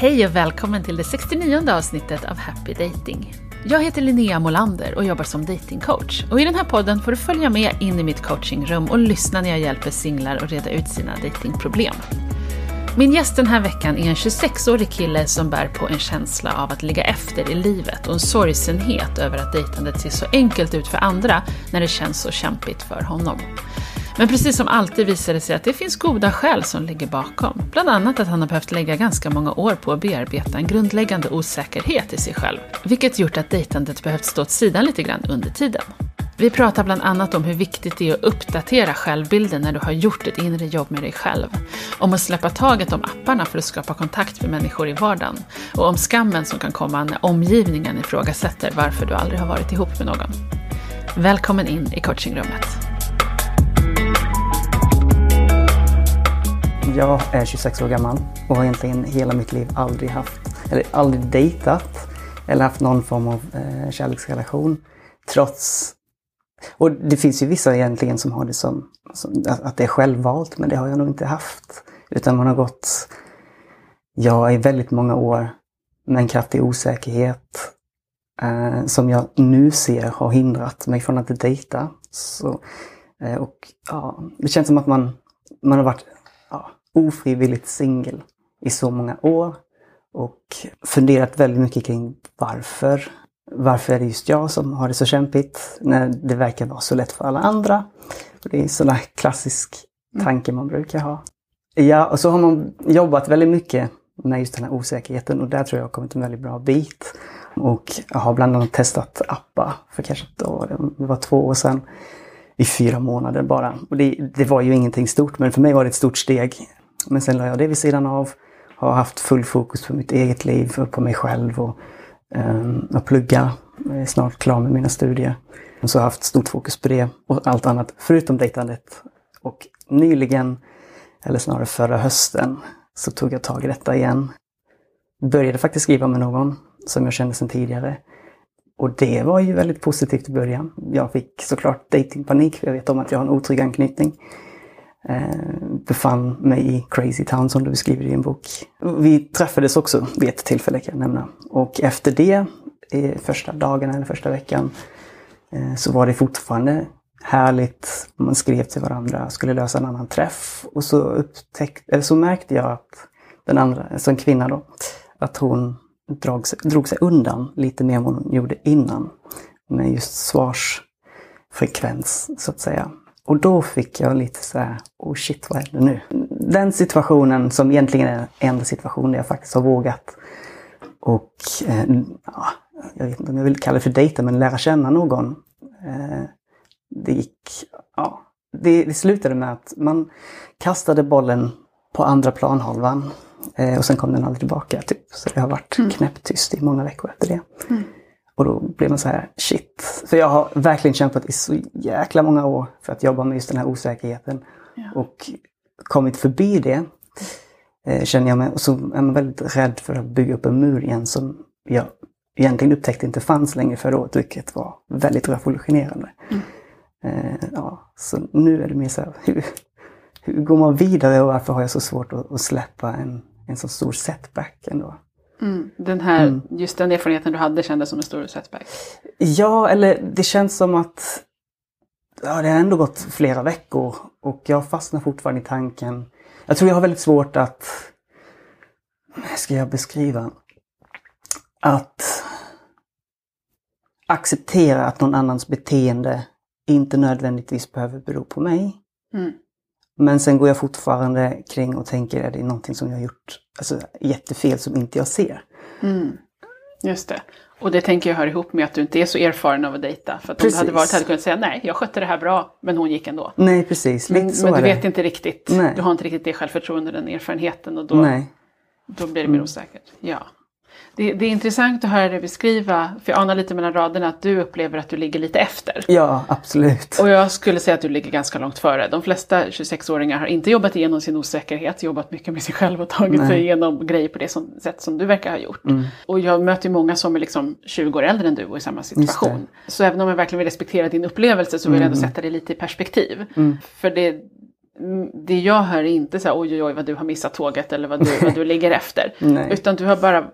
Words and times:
Hej 0.00 0.26
och 0.26 0.36
välkommen 0.36 0.82
till 0.82 0.96
det 0.96 1.04
69 1.04 1.70
avsnittet 1.70 2.24
av 2.24 2.36
Happy 2.36 2.74
Dating. 2.74 3.34
Jag 3.64 3.84
heter 3.84 4.02
Linnea 4.02 4.38
Molander 4.38 4.94
och 4.94 5.04
jobbar 5.04 5.24
som 5.24 5.44
datingcoach. 5.44 6.24
Och 6.30 6.40
I 6.40 6.44
den 6.44 6.54
här 6.54 6.64
podden 6.64 7.00
får 7.00 7.10
du 7.10 7.16
följa 7.16 7.50
med 7.50 7.76
in 7.80 7.98
i 7.98 8.02
mitt 8.02 8.22
coachingrum 8.22 8.86
och 8.86 8.98
lyssna 8.98 9.40
när 9.40 9.50
jag 9.50 9.60
hjälper 9.60 9.90
singlar 9.90 10.36
att 10.36 10.52
reda 10.52 10.70
ut 10.70 10.88
sina 10.88 11.16
datingproblem. 11.16 11.94
Min 12.96 13.12
gäst 13.12 13.36
den 13.36 13.46
här 13.46 13.60
veckan 13.60 13.96
är 13.96 14.08
en 14.08 14.14
26-årig 14.14 14.90
kille 14.90 15.26
som 15.26 15.50
bär 15.50 15.68
på 15.68 15.88
en 15.88 15.98
känsla 15.98 16.52
av 16.52 16.72
att 16.72 16.82
ligga 16.82 17.04
efter 17.04 17.50
i 17.50 17.54
livet 17.54 18.06
och 18.06 18.12
en 18.12 18.20
sorgsenhet 18.20 19.18
över 19.18 19.38
att 19.38 19.52
dejtandet 19.52 20.00
ser 20.00 20.10
så 20.10 20.26
enkelt 20.32 20.74
ut 20.74 20.88
för 20.88 20.98
andra 20.98 21.42
när 21.72 21.80
det 21.80 21.88
känns 21.88 22.22
så 22.22 22.30
kämpigt 22.30 22.82
för 22.82 23.02
honom. 23.02 23.38
Men 24.20 24.28
precis 24.28 24.56
som 24.56 24.68
alltid 24.68 25.06
visar 25.06 25.34
det 25.34 25.40
sig 25.40 25.56
att 25.56 25.64
det 25.64 25.72
finns 25.72 25.96
goda 25.96 26.32
skäl 26.32 26.64
som 26.64 26.86
ligger 26.86 27.06
bakom. 27.06 27.62
Bland 27.72 27.88
annat 27.88 28.20
att 28.20 28.28
han 28.28 28.40
har 28.40 28.48
behövt 28.48 28.72
lägga 28.72 28.96
ganska 28.96 29.30
många 29.30 29.52
år 29.52 29.74
på 29.74 29.92
att 29.92 30.00
bearbeta 30.00 30.58
en 30.58 30.66
grundläggande 30.66 31.28
osäkerhet 31.28 32.12
i 32.12 32.16
sig 32.16 32.34
själv, 32.34 32.58
vilket 32.84 33.18
gjort 33.18 33.36
att 33.36 33.50
dejtandet 33.50 34.02
behövt 34.02 34.24
stå 34.24 34.42
åt 34.42 34.50
sidan 34.50 34.84
lite 34.84 35.02
grann 35.02 35.24
under 35.28 35.50
tiden. 35.50 35.82
Vi 36.36 36.50
pratar 36.50 36.84
bland 36.84 37.02
annat 37.02 37.34
om 37.34 37.44
hur 37.44 37.54
viktigt 37.54 37.96
det 37.96 38.10
är 38.10 38.14
att 38.14 38.20
uppdatera 38.20 38.94
självbilden 38.94 39.62
när 39.62 39.72
du 39.72 39.78
har 39.78 39.92
gjort 39.92 40.26
ett 40.26 40.38
inre 40.38 40.66
jobb 40.66 40.90
med 40.90 41.02
dig 41.02 41.12
själv. 41.12 41.48
Om 41.98 42.14
att 42.14 42.20
släppa 42.20 42.50
taget 42.50 42.92
om 42.92 43.04
apparna 43.04 43.44
för 43.44 43.58
att 43.58 43.64
skapa 43.64 43.94
kontakt 43.94 44.42
med 44.42 44.50
människor 44.50 44.88
i 44.88 44.92
vardagen. 44.92 45.36
Och 45.76 45.88
om 45.88 45.96
skammen 45.96 46.44
som 46.44 46.58
kan 46.58 46.72
komma 46.72 47.04
när 47.04 47.24
omgivningen 47.24 47.98
ifrågasätter 47.98 48.72
varför 48.76 49.06
du 49.06 49.14
aldrig 49.14 49.40
har 49.40 49.46
varit 49.46 49.72
ihop 49.72 49.98
med 49.98 50.06
någon. 50.06 50.32
Välkommen 51.16 51.66
in 51.68 51.92
i 51.92 52.00
coachingrummet. 52.00 52.99
Jag 56.96 57.20
är 57.32 57.44
26 57.44 57.82
år 57.82 57.88
gammal 57.88 58.18
och 58.48 58.56
har 58.56 58.62
egentligen 58.62 59.04
hela 59.04 59.34
mitt 59.34 59.52
liv 59.52 59.68
aldrig 59.74 60.10
haft, 60.10 60.40
eller 60.72 60.84
aldrig 60.90 61.26
dejtat 61.26 62.08
eller 62.46 62.64
haft 62.64 62.80
någon 62.80 63.02
form 63.02 63.28
av 63.28 63.40
eh, 63.52 63.90
kärleksrelation. 63.90 64.84
Trots... 65.28 65.92
Och 66.76 66.90
det 66.90 67.16
finns 67.16 67.42
ju 67.42 67.46
vissa 67.46 67.76
egentligen 67.76 68.18
som 68.18 68.32
har 68.32 68.44
det 68.44 68.52
som, 68.52 68.88
som, 69.14 69.44
att 69.48 69.76
det 69.76 69.84
är 69.84 69.88
självvalt, 69.88 70.58
men 70.58 70.68
det 70.68 70.76
har 70.76 70.88
jag 70.88 70.98
nog 70.98 71.08
inte 71.08 71.26
haft. 71.26 71.84
Utan 72.10 72.36
man 72.36 72.46
har 72.46 72.54
gått, 72.54 73.08
ja, 74.14 74.52
i 74.52 74.56
väldigt 74.56 74.90
många 74.90 75.14
år 75.14 75.50
med 76.06 76.20
en 76.20 76.28
kraftig 76.28 76.64
osäkerhet 76.64 77.72
eh, 78.42 78.86
som 78.86 79.10
jag 79.10 79.28
nu 79.36 79.70
ser 79.70 80.08
har 80.08 80.30
hindrat 80.30 80.86
mig 80.86 81.00
från 81.00 81.18
att 81.18 81.40
dejta. 81.40 81.88
Så, 82.10 82.60
eh, 83.22 83.34
och 83.34 83.56
ja, 83.90 84.22
det 84.38 84.48
känns 84.48 84.66
som 84.66 84.78
att 84.78 84.86
man, 84.86 85.10
man 85.62 85.78
har 85.78 85.84
varit 85.84 86.04
ofrivilligt 86.94 87.66
singel 87.66 88.22
i 88.60 88.70
så 88.70 88.90
många 88.90 89.16
år 89.22 89.56
och 90.12 90.40
funderat 90.86 91.40
väldigt 91.40 91.60
mycket 91.60 91.84
kring 91.84 92.14
varför. 92.38 93.08
Varför 93.52 93.92
är 93.92 93.98
det 93.98 94.04
just 94.04 94.28
jag 94.28 94.50
som 94.50 94.72
har 94.72 94.88
det 94.88 94.94
så 94.94 95.04
kämpigt 95.04 95.78
när 95.80 96.08
det 96.08 96.34
verkar 96.34 96.66
vara 96.66 96.80
så 96.80 96.94
lätt 96.94 97.12
för 97.12 97.24
alla 97.24 97.40
andra? 97.40 97.84
Och 98.44 98.50
det 98.50 98.58
är 98.58 98.62
en 98.62 98.68
sån 98.68 98.86
där 98.86 99.00
klassisk 99.14 99.76
tanke 100.24 100.52
man 100.52 100.66
brukar 100.66 100.98
ha. 100.98 101.22
Ja, 101.74 102.06
och 102.06 102.20
så 102.20 102.30
har 102.30 102.38
man 102.38 102.74
jobbat 102.86 103.28
väldigt 103.28 103.48
mycket 103.48 103.90
med 104.24 104.38
just 104.38 104.54
den 104.54 104.64
här 104.64 104.72
osäkerheten 104.72 105.40
och 105.40 105.48
där 105.48 105.64
tror 105.64 105.78
jag 105.78 105.84
har 105.84 105.90
kommit 105.90 106.14
en 106.14 106.20
väldigt 106.20 106.40
bra 106.40 106.58
bit. 106.58 107.14
Och 107.56 107.92
jag 108.10 108.18
har 108.18 108.34
bland 108.34 108.56
annat 108.56 108.72
testat 108.72 109.22
appar 109.28 109.72
för 109.90 110.02
kanske 110.02 110.26
då, 110.36 110.66
det 110.98 111.06
var 111.06 111.16
två 111.16 111.46
år 111.46 111.54
sedan 111.54 111.80
i 112.56 112.64
fyra 112.64 112.98
månader 112.98 113.42
bara. 113.42 113.74
Och 113.90 113.96
det, 113.96 114.30
det, 114.34 114.44
var 114.44 114.60
ju 114.60 114.74
ingenting 114.74 115.08
stort, 115.08 115.38
men 115.38 115.52
för 115.52 115.60
mig 115.60 115.72
var 115.72 115.84
det 115.84 115.88
ett 115.88 115.94
stort 115.94 116.18
steg. 116.18 116.54
Men 117.08 117.20
sen 117.20 117.36
la 117.36 117.46
jag 117.46 117.58
det 117.58 117.66
vid 117.66 117.78
sidan 117.78 118.06
av. 118.06 118.30
Har 118.76 118.92
haft 118.92 119.20
full 119.20 119.44
fokus 119.44 119.86
på 119.86 119.94
mitt 119.94 120.12
eget 120.12 120.44
liv 120.44 120.74
och 120.78 120.90
på 120.90 121.00
mig 121.00 121.14
själv 121.14 121.60
och, 121.60 121.78
ehm, 122.34 122.60
um, 122.60 122.88
och 122.94 123.04
plugga. 123.04 123.52
Jag 123.84 124.00
är 124.00 124.06
snart 124.06 124.38
klar 124.38 124.60
med 124.60 124.72
mina 124.72 124.88
studier. 124.88 125.34
Så 125.84 125.98
har 125.98 126.00
jag 126.00 126.06
haft 126.06 126.24
stort 126.24 126.48
fokus 126.48 126.80
på 126.80 126.88
det 126.88 127.08
och 127.26 127.46
allt 127.46 127.66
annat 127.66 127.94
förutom 127.98 128.36
dejtandet. 128.36 129.02
Och 129.42 129.66
nyligen, 129.88 130.58
eller 131.24 131.38
snarare 131.38 131.66
förra 131.66 131.96
hösten, 131.96 132.56
så 132.94 133.10
tog 133.10 133.32
jag 133.32 133.42
tag 133.42 133.64
i 133.64 133.66
detta 133.66 133.96
igen. 133.96 134.28
Började 135.22 135.58
faktiskt 135.58 135.82
skriva 135.82 136.06
med 136.06 136.20
någon 136.20 136.56
som 136.86 137.04
jag 137.04 137.12
kände 137.12 137.34
sedan 137.34 137.48
tidigare. 137.48 137.96
Och 138.78 138.96
det 138.96 139.22
var 139.22 139.40
ju 139.40 139.52
väldigt 139.52 139.80
positivt 139.80 140.28
i 140.28 140.32
början. 140.32 140.72
Jag 140.92 141.12
fick 141.12 141.42
såklart 141.42 141.90
datingpanik 141.90 142.56
för 142.56 142.66
jag 142.66 142.74
vet 142.74 142.88
om 142.88 142.98
att 142.98 143.12
jag 143.12 143.18
har 143.18 143.24
en 143.24 143.30
otrygg 143.32 143.60
anknytning. 143.60 144.16
Eh, 145.08 145.36
befann 145.86 146.30
mig 146.30 146.74
i 146.74 146.86
Crazy 146.90 147.24
Town 147.24 147.50
som 147.50 147.64
du 147.64 147.70
beskriver 147.70 148.04
i 148.04 148.08
din 148.08 148.22
bok. 148.22 148.46
Vi 148.98 149.18
träffades 149.18 149.76
också 149.76 150.06
vid 150.16 150.28
ett 150.28 150.44
tillfälle 150.44 150.80
kan 150.80 150.98
jag 150.98 151.00
nämna. 151.00 151.28
Och 151.50 151.80
efter 151.80 152.12
det, 152.12 152.46
i 152.92 153.18
första 153.18 153.52
dagen 153.52 153.90
eller 153.90 154.04
första 154.04 154.30
veckan, 154.30 154.70
eh, 155.52 155.74
så 155.74 155.92
var 155.92 156.06
det 156.06 156.14
fortfarande 156.14 156.86
härligt. 157.22 158.08
Man 158.16 158.34
skrev 158.34 158.64
till 158.64 158.82
varandra, 158.82 159.30
skulle 159.30 159.54
lösa 159.54 159.78
en 159.78 159.84
annan 159.84 160.06
träff. 160.06 160.66
Och 160.74 160.84
så, 160.84 161.00
upptäckte, 161.00 161.92
eller 161.92 162.02
så 162.02 162.16
märkte 162.16 162.54
jag 162.54 162.72
att 162.72 162.88
den 163.46 163.58
andra, 163.58 163.98
som 163.98 164.16
kvinna 164.16 164.48
då, 164.48 164.66
att 165.18 165.36
hon 165.36 165.76
drog 166.22 166.46
sig, 166.46 166.58
drog 166.62 166.88
sig 166.88 166.98
undan 167.00 167.52
lite 167.56 167.84
mer 167.84 167.96
än 167.96 168.04
vad 168.04 168.14
hon 168.14 168.32
gjorde 168.32 168.56
innan. 168.64 169.10
Med 169.70 169.92
just 169.92 170.14
svarsfrekvens 170.14 172.30
så 172.38 172.50
att 172.50 172.60
säga. 172.60 172.90
Och 173.24 173.40
då 173.40 173.62
fick 173.62 174.00
jag 174.00 174.16
lite 174.16 174.44
så 174.44 174.58
här, 174.58 174.76
oh 174.98 175.14
shit 175.14 175.46
vad 175.50 175.58
händer 175.58 175.80
nu? 175.80 176.00
Den 176.30 176.72
situationen 176.72 177.50
som 177.50 177.70
egentligen 177.70 178.08
är 178.08 178.16
den 178.16 178.26
enda 178.38 178.64
situationen 178.64 179.12
där 179.12 179.18
jag 179.18 179.26
faktiskt 179.26 179.54
har 179.54 179.62
vågat 179.62 180.16
och 181.00 181.34
eh, 181.66 181.84
ja, 182.26 182.46
jag 182.94 183.06
vet 183.06 183.20
inte 183.20 183.32
om 183.32 183.38
jag 183.38 183.44
vill 183.44 183.60
kalla 183.60 183.74
det 183.74 183.80
för 183.80 183.90
dejta, 183.90 184.22
men 184.22 184.38
lära 184.38 184.58
känna 184.58 184.90
någon. 184.90 185.36
Eh, 185.86 186.24
det 186.90 187.12
gick, 187.12 187.64
ja, 187.96 188.20
det, 188.52 188.84
det 188.84 188.94
slutade 188.94 189.34
med 189.34 189.52
att 189.52 189.74
man 189.76 190.10
kastade 190.58 191.02
bollen 191.02 191.50
på 191.92 192.04
andra 192.04 192.30
planhalvan 192.30 193.10
Eh, 193.54 193.78
och 193.78 193.84
sen 193.84 193.96
kom 193.96 194.12
den 194.12 194.24
aldrig 194.24 194.38
tillbaka. 194.38 194.82
Typ. 194.82 194.98
Så 195.10 195.30
det 195.34 195.40
har 195.40 195.48
varit 195.48 195.78
mm. 195.78 195.90
knäpptyst 195.90 196.54
i 196.54 196.60
många 196.60 196.84
veckor 196.84 197.10
efter 197.10 197.28
det. 197.28 197.40
Mm. 197.70 197.82
Och 198.40 198.46
då 198.46 198.60
blev 198.60 198.90
man 198.90 198.98
så 198.98 199.08
här, 199.08 199.30
shit. 199.36 200.02
För 200.06 200.16
jag 200.16 200.28
har 200.28 200.48
verkligen 200.54 200.94
kämpat 200.94 201.28
i 201.28 201.32
så 201.32 201.54
jäkla 201.72 202.22
många 202.22 202.46
år 202.46 202.66
för 202.82 202.92
att 202.92 203.02
jobba 203.02 203.24
med 203.24 203.34
just 203.34 203.48
den 203.48 203.58
här 203.58 203.66
osäkerheten. 203.66 204.44
Ja. 204.74 204.90
Och 204.94 205.30
kommit 205.84 206.16
förbi 206.16 206.58
det, 206.58 206.84
eh, 207.86 208.04
känner 208.04 208.28
jag 208.28 208.38
mig. 208.38 208.50
Och 208.50 208.60
så 208.60 208.72
är 208.72 209.02
man 209.02 209.12
väldigt 209.12 209.56
rädd 209.56 209.80
för 209.80 209.94
att 209.94 210.04
bygga 210.04 210.34
upp 210.34 210.46
en 210.46 210.60
mur 210.60 210.84
igen 210.84 211.06
som 211.06 211.38
jag 211.64 211.84
egentligen 212.36 212.72
upptäckte 212.72 213.06
inte 213.06 213.20
fanns 213.20 213.56
längre 213.56 213.76
förra 213.76 213.98
året, 213.98 214.16
vilket 214.16 214.54
var 214.54 214.74
väldigt 214.88 215.28
revolutionerande. 215.28 216.10
Mm. 216.30 216.42
Eh, 217.04 217.48
ja, 217.52 217.92
så 217.96 218.18
nu 218.32 218.62
är 218.62 218.68
det 218.68 218.74
mer 218.74 218.88
så 218.88 219.00
här, 219.00 219.12
hur, 219.24 219.44
hur 220.22 220.42
går 220.42 220.56
man 220.56 220.76
vidare 220.76 221.20
och 221.20 221.26
varför 221.26 221.52
har 221.52 221.60
jag 221.60 221.70
så 221.70 221.80
svårt 221.80 222.12
att, 222.12 222.32
att 222.32 222.40
släppa 222.40 222.94
en, 222.94 223.22
en 223.46 223.56
så 223.56 223.68
stor 223.68 223.92
setback 223.92 224.68
ändå. 224.70 224.94
Mm, 225.40 225.70
den 225.76 226.00
här, 226.00 226.26
mm. 226.26 226.42
Just 226.50 226.78
den 226.78 226.92
erfarenheten 226.92 227.32
du 227.32 227.38
hade 227.38 227.62
kändes 227.62 227.88
som 227.88 227.98
en 227.98 228.02
stor 228.02 228.26
setback? 228.26 228.66
Ja, 229.18 229.68
eller 229.68 230.02
det 230.14 230.22
känns 230.22 230.56
som 230.56 230.74
att 230.74 231.24
ja, 232.22 232.42
det 232.42 232.48
har 232.48 232.60
ändå 232.60 232.76
gått 232.76 232.98
flera 232.98 233.42
veckor 233.42 233.96
och 234.20 234.42
jag 234.46 234.70
fastnar 234.70 235.00
fortfarande 235.00 235.40
i 235.40 235.44
tanken. 235.44 236.10
Jag 236.46 236.56
tror 236.56 236.68
jag 236.68 236.74
har 236.74 236.80
väldigt 236.80 237.00
svårt 237.00 237.36
att, 237.36 237.64
hur 239.14 239.36
ska 239.36 239.54
jag 239.54 239.70
beskriva? 239.70 240.30
Att 241.60 242.24
acceptera 244.06 244.84
att 244.84 245.00
någon 245.00 245.14
annans 245.14 245.46
beteende 245.46 246.26
inte 246.68 246.96
nödvändigtvis 246.96 247.72
behöver 247.72 248.00
bero 248.00 248.24
på 248.24 248.40
mig. 248.40 248.76
Mm. 249.14 249.32
Men 250.00 250.20
sen 250.20 250.38
går 250.38 250.48
jag 250.48 250.56
fortfarande 250.56 251.42
kring 251.50 251.76
och 251.76 251.86
tänker, 251.86 252.22
är 252.24 252.30
det 252.30 252.42
någonting 252.42 252.74
som 252.74 252.88
jag 252.88 252.96
har 252.96 253.02
gjort 253.02 253.38
alltså, 253.58 253.80
jättefel 254.00 254.58
som 254.58 254.76
inte 254.76 254.98
jag 254.98 255.06
ser? 255.06 255.44
Mm. 255.82 256.16
Just 256.82 257.08
det. 257.08 257.22
Och 257.60 257.70
det 257.70 257.80
tänker 257.80 258.10
jag 258.10 258.16
hör 258.16 258.26
ihop 258.26 258.52
med 258.52 258.64
att 258.64 258.74
du 258.74 258.80
inte 258.80 258.98
är 258.98 259.06
så 259.06 259.18
erfaren 259.18 259.64
av 259.64 259.74
att 259.74 259.82
dejta. 259.82 260.18
För 260.18 260.32
att 260.32 260.38
precis. 260.38 260.60
om 260.60 260.66
du 260.66 260.70
hade 260.70 260.78
varit 260.78 260.92
hade 260.92 261.04
du 261.04 261.06
kunnat 261.06 261.20
säga 261.20 261.36
nej, 261.36 261.60
jag 261.62 261.76
skötte 261.76 262.00
det 262.00 262.06
här 262.06 262.18
bra, 262.18 262.58
men 262.62 262.76
hon 262.76 262.90
gick 262.90 263.06
ändå. 263.06 263.32
Nej, 263.36 263.62
precis. 263.64 264.10
Lite 264.10 264.24
men, 264.24 264.34
så 264.34 264.44
men 264.44 264.52
du 264.52 264.58
är 264.58 264.74
vet 264.74 264.84
inte 264.84 265.02
riktigt. 265.02 265.50
Nej. 265.50 265.72
Du 265.76 265.82
har 265.82 265.90
inte 265.90 266.04
riktigt 266.04 266.24
det 266.24 266.32
självförtroende, 266.32 266.90
den 266.90 267.08
erfarenheten 267.08 267.78
och 267.78 267.86
då, 267.86 267.94
nej. 267.94 268.26
då 268.86 269.06
blir 269.06 269.22
det 269.22 269.28
mer 269.28 269.34
mm. 269.34 269.44
osäkert. 269.44 269.92
Ja. 270.00 270.26
Det, 270.96 271.12
det, 271.12 271.24
är 271.24 271.30
intressant 271.30 271.84
att 271.84 271.90
höra 271.90 272.08
dig 272.08 272.20
beskriva, 272.20 272.90
för 273.04 273.12
jag 273.12 273.20
anar 273.20 273.34
lite 273.34 273.54
mellan 273.54 273.72
raderna 273.72 274.08
att 274.08 274.22
du 274.22 274.40
upplever 274.40 274.78
att 274.78 274.88
du 274.88 274.96
ligger 274.96 275.20
lite 275.20 275.38
efter. 275.38 275.84
Ja, 275.88 276.24
absolut. 276.28 276.98
Och 277.00 277.08
jag 277.08 277.30
skulle 277.30 277.60
säga 277.60 277.74
att 277.74 277.80
du 277.80 277.88
ligger 277.88 278.10
ganska 278.10 278.38
långt 278.38 278.58
före. 278.58 278.88
De 278.88 279.02
flesta 279.02 279.46
26-åringar 279.46 280.18
har 280.18 280.26
inte 280.26 280.50
jobbat 280.50 280.76
igenom 280.76 281.00
sin 281.00 281.16
osäkerhet, 281.16 281.82
jobbat 281.82 282.10
mycket 282.10 282.34
med 282.34 282.42
sig 282.42 282.54
själv 282.54 282.82
och 282.82 282.88
tagit 282.88 283.20
Nej. 283.20 283.28
sig 283.28 283.40
igenom 283.40 283.86
grejer 283.86 284.08
på 284.08 284.18
det 284.18 284.28
som, 284.28 284.50
sätt 284.60 284.82
som 284.82 284.98
du 284.98 285.06
verkar 285.06 285.30
ha 285.30 285.38
gjort. 285.38 285.64
Mm. 285.64 285.84
Och 286.06 286.20
jag 286.20 286.42
möter 286.42 286.70
många 286.70 286.96
som 286.96 287.16
är 287.16 287.20
liksom 287.20 287.56
20 287.66 287.98
år 287.98 288.02
äldre 288.02 288.28
än 288.28 288.34
du 288.34 288.44
och 288.44 288.56
i 288.56 288.60
samma 288.60 288.82
situation. 288.82 289.46
Så 289.66 289.84
även 289.84 290.00
om 290.00 290.08
jag 290.08 290.16
verkligen 290.16 290.38
vill 290.38 290.46
respektera 290.46 290.88
din 290.88 291.04
upplevelse 291.04 291.58
så 291.58 291.70
vill 291.70 291.80
jag 291.80 291.86
ändå 291.86 291.98
mm. 291.98 292.08
sätta 292.08 292.20
det 292.20 292.30
lite 292.30 292.52
i 292.52 292.56
perspektiv. 292.56 293.26
Mm. 293.36 293.58
För 293.76 293.90
det 293.90 294.08
mm, 294.08 294.22
det 295.14 295.40
jag 295.40 295.62
hör 295.62 295.78
är 295.78 295.84
inte 295.84 296.20
så 296.20 296.28
här 296.28 296.38
oj 296.38 296.54
oj 296.54 296.62
oj 296.62 296.72
vad 296.72 296.86
du 296.86 296.94
har 296.94 297.04
missat 297.04 297.34
tåget 297.34 297.72
eller 297.72 297.88
vad 297.88 298.04
du, 298.04 298.18
vad 298.22 298.34
du 298.34 298.44
ligger 298.44 298.70
efter. 298.80 299.14
Utan 299.50 299.76
du 299.76 299.84
har 299.84 299.96
bara 299.96 300.24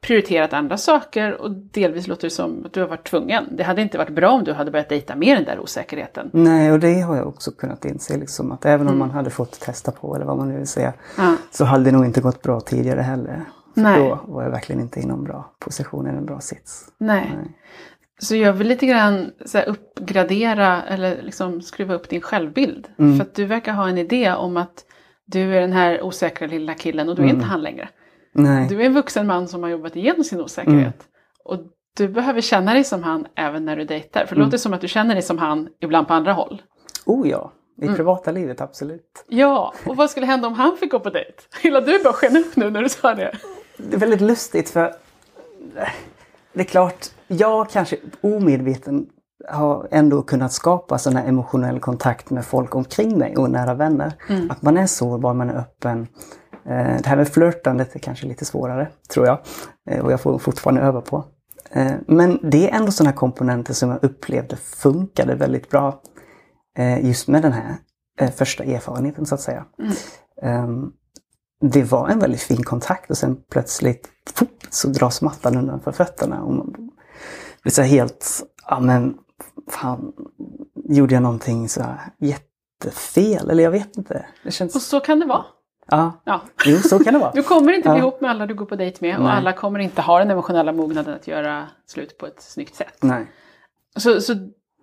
prioriterat 0.00 0.52
andra 0.52 0.76
saker 0.76 1.40
och 1.40 1.50
delvis 1.50 2.06
låter 2.06 2.26
det 2.26 2.30
som 2.34 2.66
att 2.66 2.72
du 2.72 2.80
har 2.80 2.88
varit 2.88 3.08
tvungen. 3.08 3.44
Det 3.56 3.62
hade 3.62 3.82
inte 3.82 3.98
varit 3.98 4.14
bra 4.14 4.30
om 4.30 4.44
du 4.44 4.52
hade 4.52 4.70
börjat 4.70 4.88
dejta 4.88 5.16
med 5.16 5.36
den 5.36 5.44
där 5.44 5.60
osäkerheten. 5.60 6.30
Nej, 6.32 6.72
och 6.72 6.80
det 6.80 7.00
har 7.00 7.16
jag 7.16 7.28
också 7.28 7.50
kunnat 7.50 7.84
inse. 7.84 8.16
Liksom, 8.16 8.52
att 8.52 8.64
även 8.64 8.88
om 8.88 8.98
man 8.98 9.10
hade 9.10 9.30
fått 9.30 9.60
testa 9.60 9.92
på 9.92 10.16
eller 10.16 10.24
vad 10.24 10.36
man 10.36 10.48
nu 10.48 10.58
vill 10.58 10.66
säga. 10.66 10.92
Ja. 11.16 11.36
Så 11.50 11.64
hade 11.64 11.84
det 11.84 11.92
nog 11.92 12.04
inte 12.04 12.20
gått 12.20 12.42
bra 12.42 12.60
tidigare 12.60 13.00
heller. 13.00 13.44
För 13.74 13.80
Nej. 13.80 14.00
Då 14.00 14.20
var 14.32 14.42
jag 14.42 14.50
verkligen 14.50 14.80
inte 14.80 15.00
i 15.00 15.06
någon 15.06 15.24
bra 15.24 15.50
position 15.58 16.06
eller 16.06 16.18
en 16.18 16.26
bra 16.26 16.40
sits. 16.40 16.84
Nej. 16.98 17.32
Nej. 17.36 17.56
Så 18.18 18.36
jag 18.36 18.52
vill 18.52 18.68
lite 18.68 18.86
grann 18.86 19.32
så 19.46 19.58
här, 19.58 19.68
uppgradera 19.68 20.82
eller 20.82 21.22
liksom 21.22 21.62
skruva 21.62 21.94
upp 21.94 22.08
din 22.08 22.20
självbild. 22.20 22.88
Mm. 22.98 23.16
För 23.16 23.24
att 23.24 23.34
du 23.34 23.44
verkar 23.44 23.72
ha 23.72 23.88
en 23.88 23.98
idé 23.98 24.32
om 24.32 24.56
att 24.56 24.84
du 25.26 25.56
är 25.56 25.60
den 25.60 25.72
här 25.72 26.02
osäkra 26.02 26.46
lilla 26.46 26.74
killen 26.74 27.08
och 27.08 27.14
du 27.16 27.22
är 27.22 27.26
Mm. 27.26 27.36
inte 27.36 27.46
han 27.48 27.62
längre. 27.62 27.88
Nej. 28.32 28.68
Du 28.68 28.80
är 28.82 28.86
en 28.86 28.94
vuxen 28.94 29.26
man 29.26 29.48
som 29.48 29.62
har 29.62 29.70
jobbat 29.70 29.96
igenom 29.96 30.24
sin 30.24 30.40
osäkerhet. 30.40 30.78
Mm. 30.78 30.92
Och 31.44 31.60
du 31.96 32.08
behöver 32.08 32.40
känna 32.40 32.74
dig 32.74 32.84
som 32.84 33.02
han 33.02 33.26
även 33.36 33.64
när 33.64 33.76
du 33.76 33.84
dejtar. 33.84 34.20
För 34.26 34.34
det 34.34 34.38
Mm. 34.40 34.46
låter 34.46 34.58
som 34.58 34.72
att 34.72 34.80
du 34.80 34.88
känner 34.88 35.14
dig 35.14 35.22
som 35.22 35.38
han 35.38 35.68
ibland 35.80 36.08
på 36.08 36.14
andra 36.14 36.32
håll. 36.32 36.62
Oh 37.06 37.28
ja, 37.28 37.52
i 37.80 37.84
Mm. 37.84 37.96
privata 37.96 38.30
livet 38.32 38.60
absolut. 38.60 39.24
Ja, 39.28 39.74
och 39.86 39.96
vad 39.96 40.10
skulle 40.10 40.26
hända 40.26 40.48
om 40.48 40.54
han 40.54 40.76
fick 40.76 40.90
gå 40.92 41.00
på 41.00 41.10
dejt? 41.10 41.32
Hela 41.62 41.80
du 41.80 42.02
bara 42.02 42.12
sken 42.12 42.36
upp 42.36 42.56
nu 42.56 42.70
när 42.70 42.82
du 42.82 42.88
sa 42.88 43.14
det. 43.14 43.32
Det 43.76 43.96
är 43.96 44.00
väldigt 44.00 44.20
lustigt 44.20 44.70
för 44.70 44.92
det 46.56 46.62
är 46.62 46.64
klart, 46.64 47.06
jag 47.26 47.70
kanske 47.70 47.96
omedveten 48.20 49.06
har 49.48 49.88
ändå 49.90 50.22
kunnat 50.22 50.52
skapa 50.52 50.98
sån 50.98 51.16
här 51.16 51.28
emotionell 51.28 51.80
kontakt 51.80 52.30
med 52.30 52.44
folk 52.44 52.74
omkring 52.74 53.18
mig 53.18 53.36
och 53.36 53.50
nära 53.50 53.74
vänner. 53.74 54.12
Mm. 54.28 54.50
Att 54.50 54.62
man 54.62 54.76
är 54.76 54.86
sårbar, 54.86 55.34
man 55.34 55.50
är 55.50 55.54
öppen. 55.58 56.06
Eh, 56.64 56.96
Det 57.02 57.06
här 57.06 57.16
med 57.16 57.28
flörtandet 57.28 57.94
är 57.94 57.98
kanske 57.98 58.26
lite 58.26 58.44
svårare, 58.44 58.88
tror 59.12 59.26
jag. 59.26 59.38
Eh, 59.90 60.04
Och 60.04 60.12
jag 60.12 60.20
får 60.20 60.38
fortfarande 60.38 60.80
öva 60.80 61.00
på. 61.00 61.24
Eh, 61.70 61.92
Men 62.06 62.38
det 62.42 62.70
är 62.70 62.76
ändå 62.76 62.92
sådana 62.92 63.12
komponenter 63.12 63.74
som 63.74 63.90
jag 63.90 64.04
upplevde 64.04 64.56
funkade 64.56 65.34
väldigt 65.34 65.70
bra 65.70 66.00
just 67.00 67.28
med 67.28 67.42
den 67.42 67.52
här 67.52 67.76
första 68.36 68.64
erfarenheten 68.64 69.26
så 69.26 69.34
att 69.34 69.40
säga. 69.40 69.64
Mm. 70.42 70.92
Det 71.60 71.82
var 71.82 72.08
en 72.08 72.18
väldigt 72.18 72.42
fin 72.42 72.62
kontakt 72.64 73.10
och 73.10 73.16
sen 73.16 73.36
plötsligt 73.50 74.08
pop, 74.38 74.48
så 74.70 74.88
dras 74.88 75.22
mattan 75.22 75.56
undan 75.56 75.80
för 75.80 75.92
fötterna. 75.92 76.42
Och 76.42 76.52
man 76.54 76.72
blir 77.62 77.72
så 77.72 77.82
helt, 77.82 78.42
ja 78.68 78.80
men 78.80 79.14
fan, 79.70 80.12
gjorde 80.88 81.14
jag 81.14 81.22
någonting 81.22 81.68
så 81.68 81.82
här 81.82 82.00
jättefel? 82.20 83.50
Eller 83.50 83.62
jag 83.64 83.70
vet 83.70 83.96
inte. 83.96 84.14
Det 84.42 84.48
Och 84.48 84.52
känns, 84.52 84.88
så 84.88 85.00
kan 85.00 85.20
det 85.20 85.26
vara. 85.26 85.44
ja, 85.90 86.12
Ja. 86.24 86.40
jo 86.64 86.76
så 86.78 86.98
kan 87.04 87.12
det 87.14 87.20
vara. 87.20 87.30
Du 87.34 87.42
kommer 87.42 87.72
inte 87.72 87.88
bli 87.88 87.98
Ja. 87.98 88.02
ihop 88.02 88.20
med 88.20 88.30
alla 88.30 88.46
du 88.46 88.54
går 88.54 88.66
på 88.66 88.76
dejt 88.76 88.98
med 89.00 89.16
och 89.16 89.24
Nej. 89.24 89.32
alla 89.32 89.52
kommer 89.52 89.78
inte 89.78 90.02
ha 90.02 90.18
den 90.18 90.30
emotionella 90.30 90.72
mognaden 90.72 91.14
att 91.14 91.26
göra 91.26 91.66
slut 91.86 92.18
på 92.18 92.26
ett 92.26 92.40
snyggt 92.42 92.74
sätt. 92.74 92.96
Nej. 93.00 93.26
Så, 93.96 94.20
så 94.20 94.34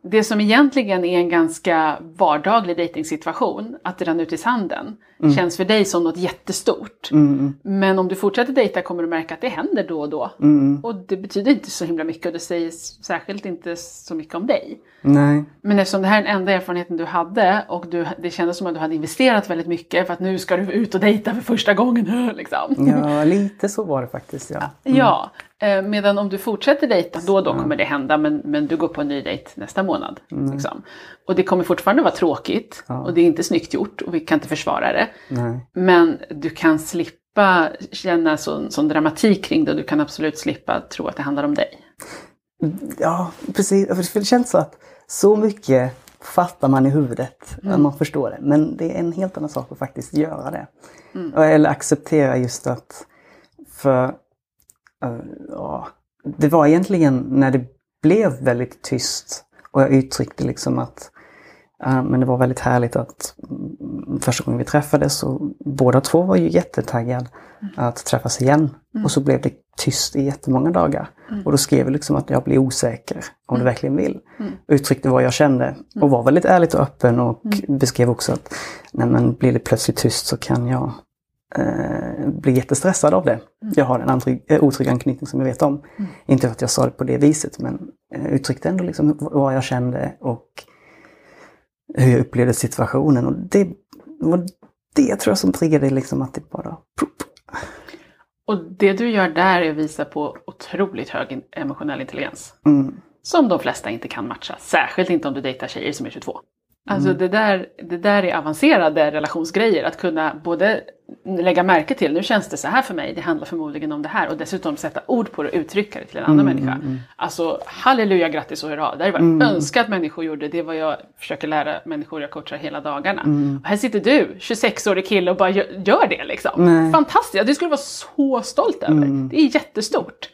det 0.04 0.24
som 0.24 0.42
egentligen 0.42 1.06
är 1.06 1.20
en 1.20 1.30
ganska 1.30 1.98
vardaglig 2.02 2.78
dejtingsituation, 2.78 3.78
att 3.84 3.98
det 3.98 4.06
rann 4.06 4.20
ut 4.20 4.34
i 4.34 4.38
sanden, 4.38 4.98
känns 5.32 5.58
för 5.58 5.66
dig 5.66 5.86
som 5.86 6.04
något 6.04 6.18
jättestort. 6.18 7.12
Mm, 7.12 7.34
mm, 7.34 7.54
Men 7.62 8.00
om 8.00 8.08
du 8.08 8.16
fortsätter 8.16 8.54
dejta 8.54 8.82
kommer 8.82 9.04
du 9.04 9.10
märka 9.10 9.34
att 9.34 9.42
det 9.42 9.48
händer 9.48 9.86
då 9.88 10.02
och 10.02 10.10
då. 10.10 10.32
mm, 10.42 10.80
Och 10.84 10.96
det 10.96 11.18
betyder 11.18 11.52
inte 11.52 11.72
så 11.72 11.86
himla 11.86 12.04
mycket 12.04 12.26
och 12.26 12.34
det 12.34 12.40
säger 12.40 12.72
särskilt 13.04 13.46
inte 13.46 13.76
så 13.76 14.16
mycket 14.16 14.36
om 14.36 14.48
dig. 14.48 14.80
nej. 15.02 15.44
Men 15.62 15.80
eftersom 15.80 16.02
det 16.02 16.08
här 16.08 16.22
är 16.22 16.24
den 16.26 16.36
enda 16.36 16.52
erfarenheten 16.52 16.98
du 16.98 17.06
hade 17.06 17.66
och 17.70 17.86
du, 17.88 18.06
det 18.20 18.30
kändes 18.30 18.58
som 18.58 18.68
att 18.68 18.74
du 18.74 18.80
hade 18.80 18.96
investerat 18.96 19.50
väldigt 19.50 19.68
mycket 19.68 20.08
för 20.08 20.14
att 20.14 20.20
nu 20.20 20.40
ska 20.40 20.58
du 20.58 20.72
ut 20.72 20.96
och 20.96 21.02
dejta 21.02 21.34
för 21.34 21.42
första 21.42 21.74
gången. 21.74 22.32
Liksom. 22.38 22.88
Ja, 22.88 23.24
lite 23.24 23.70
så 23.70 23.84
var 23.84 24.02
det 24.02 24.08
faktiskt. 24.08 24.50
Ja. 24.52 24.62
Ja, 24.84 25.32
eh, 25.60 25.82
medan 25.82 26.18
om 26.18 26.30
du 26.30 26.38
fortsätter 26.38 26.88
dejta 26.88 27.20
då 27.28 27.36
och 27.36 27.44
då 27.44 27.54
kommer 27.54 27.76
det 27.76 27.84
hända 27.84 28.18
men, 28.18 28.42
men 28.46 28.68
du 28.68 28.78
går 28.78 28.88
på 28.88 29.02
en 29.02 29.08
ny 29.08 29.22
dejt 29.22 29.50
nästa 29.56 29.84
månad. 29.84 30.20
Liksom. 30.54 30.82
Och 31.28 31.36
det 31.36 31.44
kommer 31.44 31.64
fortfarande 31.64 32.04
vara 32.04 32.14
tråkigt 32.14 32.84
Ja. 32.88 33.00
och 33.00 33.14
det 33.14 33.22
är 33.22 33.26
inte 33.26 33.44
snyggt 33.44 33.74
gjort 33.74 34.02
och 34.02 34.14
vi 34.16 34.20
kan 34.20 34.36
inte 34.36 34.48
försvara 34.48 34.94
det. 34.94 35.08
Nej. 35.30 35.70
Men 35.74 36.20
du 36.30 36.50
kan 36.50 36.80
slippa 36.80 37.70
känna 37.92 38.38
sån, 38.38 38.72
sån 38.72 38.88
dramatik 38.88 39.44
kring 39.44 39.66
det 39.66 39.72
och 39.72 39.78
du 39.78 39.84
kan 39.84 40.00
absolut 40.00 40.38
slippa 40.38 40.82
tro 40.82 41.08
att 41.08 41.16
det 41.16 41.24
handlar 41.24 41.44
om 41.44 41.56
dig. 41.56 41.80
Ja, 42.98 43.32
precis. 43.56 43.88
För 44.12 44.20
det 44.20 44.26
känns 44.26 44.50
så 44.50 44.58
att 44.58 44.78
så 45.08 45.36
mycket 45.36 45.92
fattar 46.20 46.68
man 46.68 46.86
i 46.86 46.90
huvudet. 46.90 47.58
att 47.64 47.80
Man 47.80 47.98
förstår 47.98 48.30
det. 48.30 48.38
Men 48.42 48.78
det 48.78 48.96
är 48.96 49.00
en 49.00 49.12
helt 49.12 49.38
annan 49.38 49.50
sak 49.50 49.72
att 49.72 49.78
faktiskt 49.78 50.14
göra 50.14 50.52
det. 50.52 50.68
Eller 51.36 51.70
acceptera 51.70 52.38
just 52.38 52.68
att 52.68 53.06
för 53.70 54.04
eh, 55.04 55.20
ja, 55.50 55.88
det 56.38 56.48
var 56.48 56.68
egentligen 56.68 57.26
när 57.30 57.52
det 57.52 57.66
blev 58.02 58.44
väldigt 58.44 58.82
tyst 58.82 59.46
och 59.72 59.82
jag 59.82 59.94
uttryckte 59.94 60.44
liksom 60.44 60.80
att 60.80 61.12
ja, 61.80 62.04
men 62.04 62.20
det 62.20 62.26
var 62.26 62.38
väldigt 62.38 62.60
härligt 62.60 62.96
att 62.96 63.36
mm, 63.50 63.63
första 64.20 64.44
gången 64.44 64.58
vi 64.58 64.66
träffades 64.66 65.24
och 65.24 65.42
båda 65.66 66.02
två 66.02 66.22
var 66.22 66.36
ju 66.36 66.50
jättetaggade 66.50 67.28
att 67.76 68.06
träffas 68.06 68.42
igen. 68.42 68.70
Och 69.04 69.12
så 69.12 69.22
blev 69.22 69.42
det 69.42 69.54
tyst 69.78 70.16
i 70.16 70.24
jättemånga 70.24 70.72
dagar. 70.72 71.10
Och 71.46 71.52
då 71.52 71.58
skrev 71.58 71.80
jag 71.80 71.92
liksom 71.92 72.16
att 72.16 72.30
jag 72.30 72.44
blir 72.44 72.58
osäker 72.58 73.26
om 73.46 73.60
du 73.60 73.66
verkligen 73.66 73.96
vill. 73.96 74.20
Uttryckte 74.68 75.10
vad 75.10 75.24
jag 75.24 75.34
kände 75.34 75.76
och 76.02 76.10
var 76.10 76.24
väldigt 76.24 76.46
ärligt 76.46 76.74
och 76.74 76.82
öppen 76.82 77.20
och 77.20 77.42
beskrev 77.68 78.10
också 78.10 78.34
att 78.34 78.54
nej 78.94 79.08
men 79.08 79.34
blir 79.34 79.54
det 79.54 79.60
plötsligt 79.60 79.98
tyst 79.98 80.26
så 80.26 80.38
kan 80.38 80.68
jag 80.68 80.92
eh, 81.56 82.28
bli 82.28 82.52
jättestressad 82.52 83.14
av 83.14 83.26
det. 83.26 83.40
Jag 83.76 83.86
har 83.86 84.00
en 84.00 84.10
antrygg, 84.10 84.46
eh, 84.48 84.64
otrygg 84.64 84.90
anknytning 84.90 85.28
som 85.28 85.40
jag 85.40 85.48
vet 85.48 85.62
om. 85.62 85.82
Inte 86.26 86.48
för 86.48 86.52
att 86.52 86.62
jag 86.62 86.70
sa 86.70 86.86
det 86.86 86.92
på 86.92 87.04
det 87.04 87.18
viset 87.18 87.60
men 87.60 87.80
eh, 88.16 88.26
uttryckte 88.26 88.70
ändå 88.70 88.84
liksom 88.84 89.18
vad 89.20 89.56
jag 89.56 89.64
kände 89.64 90.14
och 90.20 90.48
hur 91.96 92.12
jag 92.12 92.20
upplevde 92.20 92.54
situationen. 92.54 93.28
Och 93.28 93.34
det 93.34 93.68
var 94.32 94.46
det 94.96 95.16
tror 95.16 95.32
jag 95.32 95.38
som 95.38 95.52
triggade 95.52 95.90
liksom 95.90 96.22
att 96.22 96.34
det 96.34 96.50
bara... 96.50 96.78
Och 98.48 98.64
det 98.72 98.94
du 98.94 99.10
gör 99.10 99.30
där 99.30 99.62
är 99.62 99.72
att 99.72 99.78
visa 99.78 100.06
på 100.06 100.38
otroligt 100.48 101.10
hög 101.10 101.42
emotionell 101.52 102.02
intelligens. 102.02 102.54
Mm. 102.66 103.02
Som 103.22 103.48
de 103.48 103.60
flesta 103.60 103.90
inte 103.90 104.08
kan 104.08 104.28
matcha. 104.28 104.56
Särskilt 104.60 105.10
inte 105.10 105.28
om 105.28 105.34
du 105.34 105.42
dejtar 105.42 105.68
tjejer 105.68 105.92
som 105.92 106.06
är 106.06 106.10
22. 106.10 106.40
Alltså 106.90 107.10
Mm. 107.10 107.18
det, 107.20 107.28
där, 107.28 107.68
det 107.90 107.98
där 107.98 108.24
är 108.24 108.38
avancerade 108.38 109.12
relationsgrejer. 109.12 109.84
Att 109.84 109.98
kunna 109.98 110.36
både 110.44 110.82
lägga 111.26 111.64
märke 111.64 111.94
till, 111.94 112.14
nu 112.14 112.24
känns 112.24 112.50
det 112.50 112.58
så 112.58 112.68
här 112.68 112.82
för 112.82 112.94
mig, 112.94 113.14
det 113.14 113.22
handlar 113.22 113.46
förmodligen 113.46 113.92
om 113.92 114.02
det 114.02 114.10
här. 114.10 114.30
Och 114.30 114.38
dessutom 114.38 114.78
sätta 114.78 115.02
ord 115.06 115.32
på 115.32 115.44
det 115.44 115.50
och 115.50 115.56
uttrycka 115.56 116.00
det 116.00 116.06
till 116.06 116.18
en 116.18 116.24
annan 116.24 116.40
Mm, 116.40 116.56
människa. 116.56 116.78
Alltså 117.16 117.60
halleluja, 117.66 118.30
grattis 118.30 118.64
och 118.64 118.70
hurra. 118.70 118.96
Det 118.96 119.06
är 119.06 119.12
vad 119.12 119.22
jag 119.22 119.42
önskar 119.56 119.82
att 119.82 119.90
människor 119.90 120.26
gjorde. 120.26 120.48
Det 120.48 120.60
är 120.60 120.64
vad 120.64 120.76
jag 120.76 120.98
försöker 121.18 121.48
lära 121.48 121.76
människor 121.86 122.22
jag 122.22 122.32
coachar 122.32 122.58
hela 122.58 122.82
dagarna. 122.82 123.22
Mm. 123.22 123.62
Här 123.66 123.78
sitter 123.78 124.00
du, 124.00 124.36
26-årig 124.40 125.08
kille 125.08 125.32
och 125.32 125.38
bara 125.38 125.50
gör, 125.50 125.66
gör 125.86 126.08
det 126.08 126.24
liksom. 126.26 126.66
Nej. 126.66 126.92
Fantastiskt, 126.92 127.48
det 127.48 127.56
skulle 127.56 127.70
vara 127.70 127.78
så 127.78 128.42
stolt 128.42 128.84
över. 128.84 128.94
Mm. 128.94 129.30
Det 129.30 129.38
är 129.40 129.56
jättestort. 129.56 130.30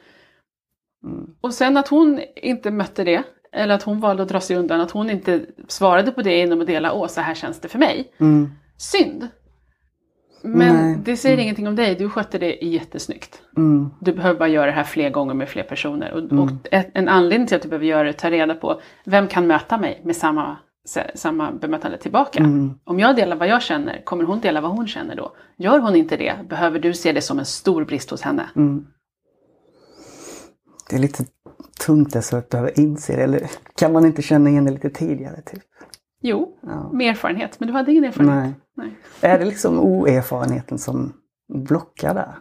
Och 1.41 1.53
sen 1.53 1.77
att 1.77 1.87
hon 1.87 2.19
inte 2.35 2.71
mötte 2.71 3.03
det, 3.03 3.23
eller 3.51 3.75
att 3.75 3.83
hon 3.83 3.99
valde 3.99 4.23
att 4.23 4.29
dra 4.29 4.39
sig 4.39 4.55
undan, 4.55 4.81
att 4.81 4.91
hon 4.91 5.09
inte 5.09 5.45
svarade 5.67 6.11
på 6.11 6.21
det 6.21 6.37
genom 6.37 6.61
att 6.61 6.67
dela, 6.67 6.93
åh 6.93 7.07
så 7.07 7.21
här 7.21 7.33
känns 7.33 7.59
det 7.59 7.67
för 7.67 7.79
mig. 7.79 8.13
Mm. 8.19 8.49
Synd. 8.77 9.27
Men 10.41 10.75
Nej. 10.75 10.99
det 11.05 11.17
säger 11.17 11.37
ingenting 11.37 11.67
om 11.67 11.75
dig, 11.75 11.95
du 11.95 12.09
skötte 12.09 12.37
det 12.37 12.57
jättesnyggt. 12.61 13.41
Mm. 13.57 13.89
Du 14.01 14.13
behöver 14.13 14.39
bara 14.39 14.49
göra 14.49 14.65
det 14.65 14.71
här 14.71 14.83
fler 14.83 15.09
gånger 15.09 15.33
med 15.33 15.49
fler 15.49 15.63
personer. 15.63 16.13
Och, 16.13 16.39
och 16.39 16.49
ett, 16.71 16.91
en 16.93 17.07
anledning 17.07 17.47
till 17.47 17.55
att 17.55 17.61
du 17.63 17.69
behöver 17.69 17.85
göra 17.85 18.03
det 18.03 18.09
är 18.09 18.13
att 18.13 18.17
ta 18.17 18.31
reda 18.31 18.55
på, 18.55 18.81
vem 19.05 19.27
kan 19.27 19.47
möta 19.47 19.77
mig 19.77 20.01
med 20.03 20.15
samma, 20.15 20.57
sa- 20.85 21.11
samma 21.15 21.51
bemötande 21.51 21.97
tillbaka? 21.97 22.39
Mm. 22.39 22.73
Om 22.83 22.99
jag 22.99 23.15
delar 23.15 23.35
vad 23.35 23.47
jag 23.47 23.61
känner, 23.61 24.01
kommer 24.05 24.23
hon 24.23 24.39
dela 24.39 24.61
vad 24.61 24.71
hon 24.71 24.87
känner 24.87 25.15
då? 25.15 25.31
Gör 25.57 25.79
hon 25.79 25.95
inte 25.95 26.17
det, 26.17 26.35
behöver 26.49 26.79
du 26.79 26.93
se 26.93 27.11
det 27.11 27.21
som 27.21 27.39
en 27.39 27.45
stor 27.45 27.85
brist 27.85 28.09
hos 28.09 28.21
henne. 28.21 28.49
Mm. 28.55 28.85
Det 30.89 30.95
är 30.95 30.99
lite 30.99 31.25
tungt 31.79 32.15
alltså 32.15 32.37
att 32.37 32.49
behöva 32.49 32.69
inse 32.69 33.15
det. 33.15 33.23
Eller 33.23 33.49
kan 33.75 33.93
man 33.93 34.05
inte 34.05 34.21
känna 34.21 34.49
igen 34.49 34.65
det 34.65 34.71
lite 34.71 34.89
tidigare? 34.89 35.41
Typ? 35.41 35.63
Jo, 36.21 36.57
Ja. 36.61 36.89
med 36.93 37.09
erfarenhet, 37.09 37.59
men 37.59 37.67
du 37.67 37.73
hade 37.73 37.91
ingen 37.91 38.03
erfarenhet. 38.03 38.55
Nej. 38.77 38.91
Nej. 39.21 39.31
Är 39.33 39.39
det 39.39 39.45
liksom 39.45 39.79
oerfarenheten 39.79 40.77
som 40.79 41.13
blockar 41.53 42.13
där? 42.13 42.35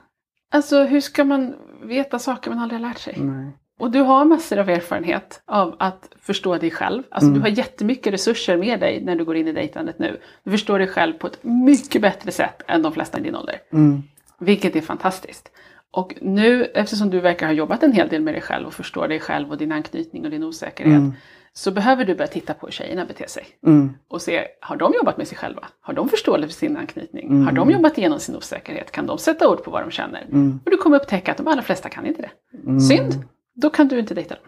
Alltså 0.52 0.82
hur 0.84 1.00
ska 1.00 1.24
man 1.24 1.54
veta 1.82 2.18
saker 2.18 2.50
man 2.50 2.58
aldrig 2.58 2.80
har 2.80 2.88
lärt 2.88 2.98
sig? 2.98 3.14
Nej. 3.20 3.56
Och 3.80 3.90
du 3.90 4.00
har 4.00 4.24
massor 4.24 4.58
av 4.58 4.68
erfarenhet 4.68 5.42
av 5.46 5.76
att 5.78 6.08
förstå 6.20 6.56
dig 6.58 6.70
själv. 6.70 7.02
Alltså 7.10 7.26
Mm. 7.28 7.34
du 7.34 7.40
har 7.40 7.48
jättemycket 7.56 8.12
resurser 8.12 8.56
med 8.56 8.80
dig 8.80 9.04
när 9.04 9.16
du 9.16 9.24
går 9.24 9.36
in 9.36 9.48
i 9.48 9.52
dejtandet 9.52 9.98
nu. 9.98 10.20
Du 10.44 10.50
förstår 10.50 10.78
dig 10.78 10.88
själv 10.88 11.12
på 11.12 11.26
ett 11.26 11.38
mycket 11.44 12.02
bättre 12.02 12.32
sätt 12.32 12.62
än 12.68 12.82
de 12.82 12.92
flesta 12.92 13.18
i 13.18 13.22
din 13.22 13.34
ålder. 13.36 13.56
Mm. 13.72 14.02
Vilket 14.40 14.76
är 14.76 14.80
fantastiskt. 14.80 15.50
Och 15.92 16.14
nu 16.20 16.64
eftersom 16.64 17.10
du 17.10 17.20
verkar 17.20 17.46
ha 17.46 17.52
jobbat 17.52 17.82
en 17.82 17.92
hel 17.92 18.08
del 18.08 18.22
med 18.22 18.34
dig 18.34 18.40
själv 18.40 18.66
och 18.66 18.74
förstår 18.74 19.08
dig 19.08 19.20
själv 19.20 19.50
och 19.50 19.58
din 19.58 19.72
anknytning 19.72 20.24
och 20.24 20.30
din 20.30 20.44
osäkerhet. 20.44 20.98
Mm. 20.98 21.12
så 21.52 21.70
behöver 21.70 22.04
du 22.04 22.14
börja 22.14 22.28
titta 22.28 22.54
på 22.54 22.66
hur 22.66 22.72
tjejerna 22.72 23.04
beter 23.04 23.26
sig. 23.26 23.46
Mm. 23.66 23.92
Och 24.08 24.22
se, 24.22 24.46
har 24.60 24.76
de 24.76 24.92
jobbat 24.94 25.16
med 25.18 25.28
sig 25.28 25.38
själva? 25.38 25.68
Har 25.80 25.94
de 25.94 26.08
förståelse 26.08 26.48
för 26.48 26.54
sin 26.54 26.76
anknytning? 26.76 27.28
Mm. 27.28 27.44
Har 27.44 27.52
de 27.52 27.70
jobbat 27.70 27.98
igenom 27.98 28.20
sin 28.20 28.36
osäkerhet? 28.36 28.90
Kan 28.90 29.06
de 29.06 29.18
sätta 29.18 29.48
ord 29.48 29.64
på 29.64 29.70
vad 29.70 29.82
de 29.82 29.90
känner? 29.90 30.22
Mm. 30.22 30.60
Och 30.64 30.70
du 30.70 30.76
kommer 30.76 30.96
upptäcka 30.96 31.30
att 31.30 31.36
de 31.36 31.48
allra 31.48 31.62
flesta 31.62 31.88
kan 31.88 32.06
inte 32.06 32.22
det. 32.22 32.30
Mm. 32.64 32.80
Synd, 32.80 33.24
då 33.54 33.70
kan 33.70 33.88
du 33.88 33.98
inte 33.98 34.14
dejta 34.14 34.34
dem. 34.34 34.44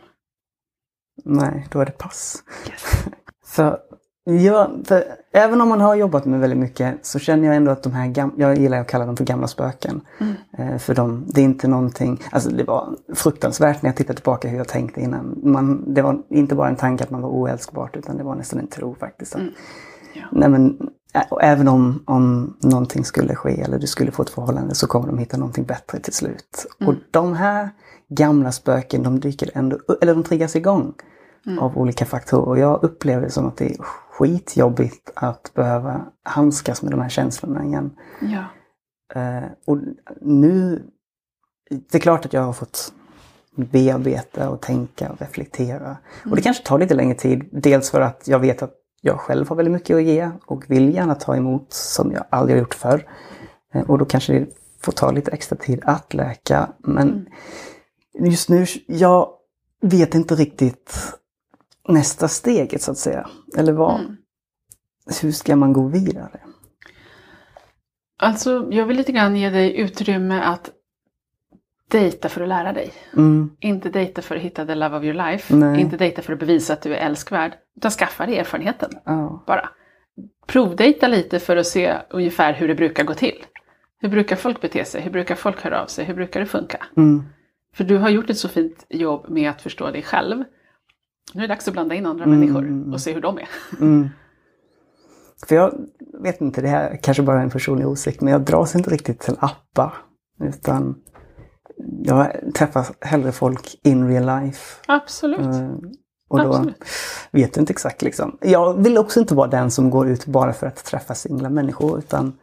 Nej, 1.25 1.66
då 1.70 1.80
är 1.80 1.87
det 1.87 1.92
pass. 1.92 2.44
Yes. 2.70 3.04
För, 3.44 3.78
ja, 4.25 4.71
för 4.85 5.05
även 5.33 5.61
om 5.61 5.69
man 5.69 5.81
har 5.81 5.95
jobbat 5.95 6.25
med 6.25 6.41
väldigt 6.41 6.59
mycket 6.59 7.07
så 7.07 7.19
känner 7.19 7.47
jag 7.47 7.57
ändå 7.57 7.71
att 7.71 7.83
de 7.83 7.93
här 7.93 8.07
gamla, 8.07 8.35
jag 8.37 8.59
gillar 8.59 8.81
att 8.81 8.87
kalla 8.89 9.07
dem 9.07 9.17
för 9.17 9.25
gamla 9.25 9.47
spöken. 9.47 10.00
Mm. 10.21 10.35
Eh, 10.59 10.79
för 10.79 10.95
dem, 10.95 11.25
det 11.29 11.41
är 11.41 11.45
inte 11.45 11.69
någonting, 11.69 12.21
alltså 12.33 12.50
det 12.50 12.65
var 12.65 12.95
fruktansvärt 13.15 13.83
när 13.83 13.89
jag 13.91 13.97
tittar 13.97 14.15
tillbaka 14.15 14.49
hur 14.49 14.59
jag 14.59 14.69
tänkte 14.69 15.00
innan. 15.00 15.41
Man, 15.43 15.95
det 15.95 16.03
var 16.03 16.23
inte 16.29 16.55
bara 16.55 16.69
en 16.69 16.77
tanke 16.77 17.05
att 17.05 17.11
man 17.11 17.23
var 17.23 17.31
oälskbart 17.31 17.97
utan 17.97 18.17
det 18.17 18.25
var 18.25 18.35
nästan 18.35 18.59
en 18.61 18.67
tro 18.69 18.95
faktiskt. 18.95 19.35
Att, 19.35 19.41
Mm. 19.41 19.53
Ja. 20.15 20.23
nej 20.33 20.49
men, 20.49 20.79
och 21.31 21.43
även 21.43 21.69
om, 21.69 22.03
om 22.07 22.57
någonting 22.62 23.05
skulle 23.05 23.35
ske 23.35 23.61
eller 23.61 23.79
du 23.79 23.87
skulle 23.87 24.11
få 24.11 24.23
ett 24.23 24.31
förhållande 24.31 24.75
så 24.75 24.87
kommer 24.87 25.07
de 25.07 25.19
hitta 25.19 25.37
någonting 25.37 25.65
bättre 25.65 26.00
till 26.00 26.12
slut. 26.12 26.67
Och 26.81 26.83
Mm. 26.83 27.00
de 27.11 27.33
här 27.33 27.69
gamla 28.09 28.53
spöken 28.53 29.03
de 29.03 29.21
dyker 29.21 29.50
ändå, 29.55 29.79
eller 30.00 30.15
de 30.15 30.23
triggas 30.25 30.57
igång 30.57 30.93
Mm. 31.47 31.59
av 31.59 31.79
olika 31.79 32.05
faktorer. 32.07 32.49
Och 32.49 32.59
jag 32.59 32.85
upplever 32.85 33.23
det 33.23 33.31
som 33.31 33.47
att 33.47 33.57
det 33.57 33.65
är 33.65 33.77
skitjobbigt 34.21 35.11
att 35.15 35.50
behöva 35.55 36.07
handskas 36.23 36.83
med 36.83 36.93
de 36.93 37.00
här 37.00 37.09
känslorna 37.09 37.65
igen. 37.65 37.91
Ja. 38.21 38.45
Eh, 39.21 39.49
och 39.67 39.79
nu, 40.21 40.83
det 41.71 41.99
är 41.99 42.00
klart 42.00 42.25
att 42.25 42.33
jag 42.33 42.43
har 42.43 42.53
fått 42.53 42.93
bearbeta 43.57 44.50
och 44.50 44.61
tänka 44.61 45.12
och 45.12 45.21
reflektera. 45.21 45.97
Och 46.31 46.37
det 46.37 46.43
kanske 46.43 46.65
tar 46.65 46.79
lite 46.79 46.95
längre 46.95 47.15
tid. 47.15 47.49
Dels 47.53 47.91
för 47.91 48.00
att 48.00 48.29
jag 48.29 48.39
vet 48.39 48.62
att 48.62 48.75
jag 49.00 49.21
själv 49.21 49.49
har 49.49 49.57
väldigt 49.57 49.73
mycket 49.73 49.97
att 49.97 50.03
ge 50.03 50.31
och 50.47 50.71
vill 50.71 50.95
gärna 50.95 51.15
ta 51.15 51.37
emot 51.37 51.73
som 51.73 52.12
jag 52.12 52.25
aldrig 52.31 52.57
har 52.57 52.61
gjort 52.61 52.75
förr. 52.75 53.07
Eh, 53.75 53.91
och 53.91 53.99
då 53.99 54.05
kanske 54.05 54.33
det 54.33 54.47
får 54.81 54.93
ta 54.93 55.11
lite 55.11 55.31
extra 55.31 55.57
tid 55.57 55.81
att 55.85 56.15
läka. 56.15 56.73
Men 56.79 57.27
just 58.19 58.49
nu, 58.49 58.67
jag 58.87 59.29
vet 59.83 60.15
inte 60.15 60.35
riktigt 60.35 61.20
nästa 61.88 62.28
steget 62.28 62.82
så 62.82 62.90
att 62.90 62.99
säga. 62.99 63.28
Eller 63.58 63.72
vad, 63.72 64.00
Mm. 64.00 64.16
hur 65.22 65.32
ska 65.32 65.56
man 65.56 65.72
gå 65.72 65.88
vidare? 65.88 66.40
Alltså, 68.22 68.68
jag 68.70 68.87
vill 68.87 68.96
lite 68.96 69.12
grann 69.12 69.37
ge 69.37 69.50
dig 69.50 69.76
utrymme 69.76 70.40
att 70.42 70.70
dejta 71.90 72.28
för 72.28 72.40
att 72.40 72.49
lära 72.49 72.72
dig. 72.72 72.92
Mm, 73.16 73.50
Inte 73.60 73.90
dejta 73.90 74.22
för 74.22 74.37
att 74.37 74.42
hitta 74.42 74.66
the 74.66 74.75
love 74.75 74.96
of 74.99 75.04
your 75.04 75.14
life. 75.30 75.54
Nej. 75.56 75.80
Inte 75.80 75.96
dejta 75.96 76.22
för 76.22 76.32
att 76.32 76.38
bevisa 76.38 76.72
att 76.72 76.82
du 76.82 76.94
är 76.94 77.06
älskvärd. 77.06 77.52
Utan 77.76 77.90
skaffa 77.90 78.26
dig 78.26 78.38
erfarenheten. 78.38 78.90
ja. 79.04 79.44
Bara. 79.46 79.68
Provdejta 80.46 81.08
lite 81.08 81.38
för 81.40 81.56
att 81.56 81.66
se 81.66 81.94
ungefär 82.10 82.52
hur 82.52 82.68
det 82.68 82.75
brukar 82.75 83.04
gå 83.04 83.14
till. 83.14 83.44
Hur 83.99 84.08
brukar 84.08 84.37
folk 84.37 84.60
bete 84.60 84.84
sig? 84.84 85.00
Hur 85.02 85.10
brukar 85.10 85.34
folk 85.34 85.62
höra 85.62 85.82
av 85.82 85.87
sig? 85.87 86.04
Hur 86.04 86.14
brukar 86.14 86.40
det 86.40 86.46
funka? 86.46 86.87
Mm, 86.96 87.22
För 87.75 87.84
du 87.84 87.96
har 87.96 88.08
gjort 88.08 88.30
ett 88.30 88.38
så 88.38 88.49
fint 88.49 88.87
jobb 88.88 89.26
med 89.28 89.50
att 89.50 89.62
förstå 89.62 89.90
dig 89.90 90.02
själv. 90.02 90.44
Nu 91.35 91.39
är 91.45 91.49
det 91.49 91.55
dags 91.55 91.69
att 91.69 91.73
blanda 91.75 91.95
in 91.95 92.07
andra 92.07 92.25
Mm. 92.25 92.41
människor 92.41 92.93
och 92.93 93.00
se 93.00 93.12
hur 93.15 93.21
de 93.21 93.39
är. 93.39 93.49
mm. 93.81 94.09
För 95.47 95.55
jag 95.55 95.75
vet 96.23 96.41
inte, 96.41 96.61
det 96.62 96.69
här 96.69 96.99
kanske 97.03 97.23
bara 97.23 97.39
är 97.39 97.43
en 97.45 97.50
personlig 97.50 97.89
åsikt, 97.89 98.21
men 98.21 98.33
jag 98.33 98.43
dras 98.45 98.75
inte 98.75 98.91
riktigt 98.91 99.21
till 99.21 99.37
appar. 99.39 99.95
Utan 100.41 100.95
jag 102.03 102.33
träffar 102.55 102.87
hellre 103.00 103.33
folk 103.33 103.81
in 103.85 104.09
real 104.09 104.43
life. 104.43 104.77
Absolut. 104.89 105.41
Eh, 105.41 105.71
Och 106.31 106.39
då 106.39 106.49
Absolut. 106.49 106.85
vet 107.33 107.57
jag 107.57 107.62
inte 107.62 107.73
exakt 107.73 108.03
liksom. 108.03 108.39
Jag 108.41 108.83
vill 108.83 108.99
också 108.99 109.21
inte 109.21 109.35
vara 109.35 109.49
den 109.49 109.71
som 109.71 109.91
går 109.91 110.09
ut 110.09 110.27
bara 110.27 110.53
för 110.53 110.67
att 110.67 110.85
träffa 110.85 111.15
singla 111.15 111.50
människor 111.50 111.99
utan 111.99 112.39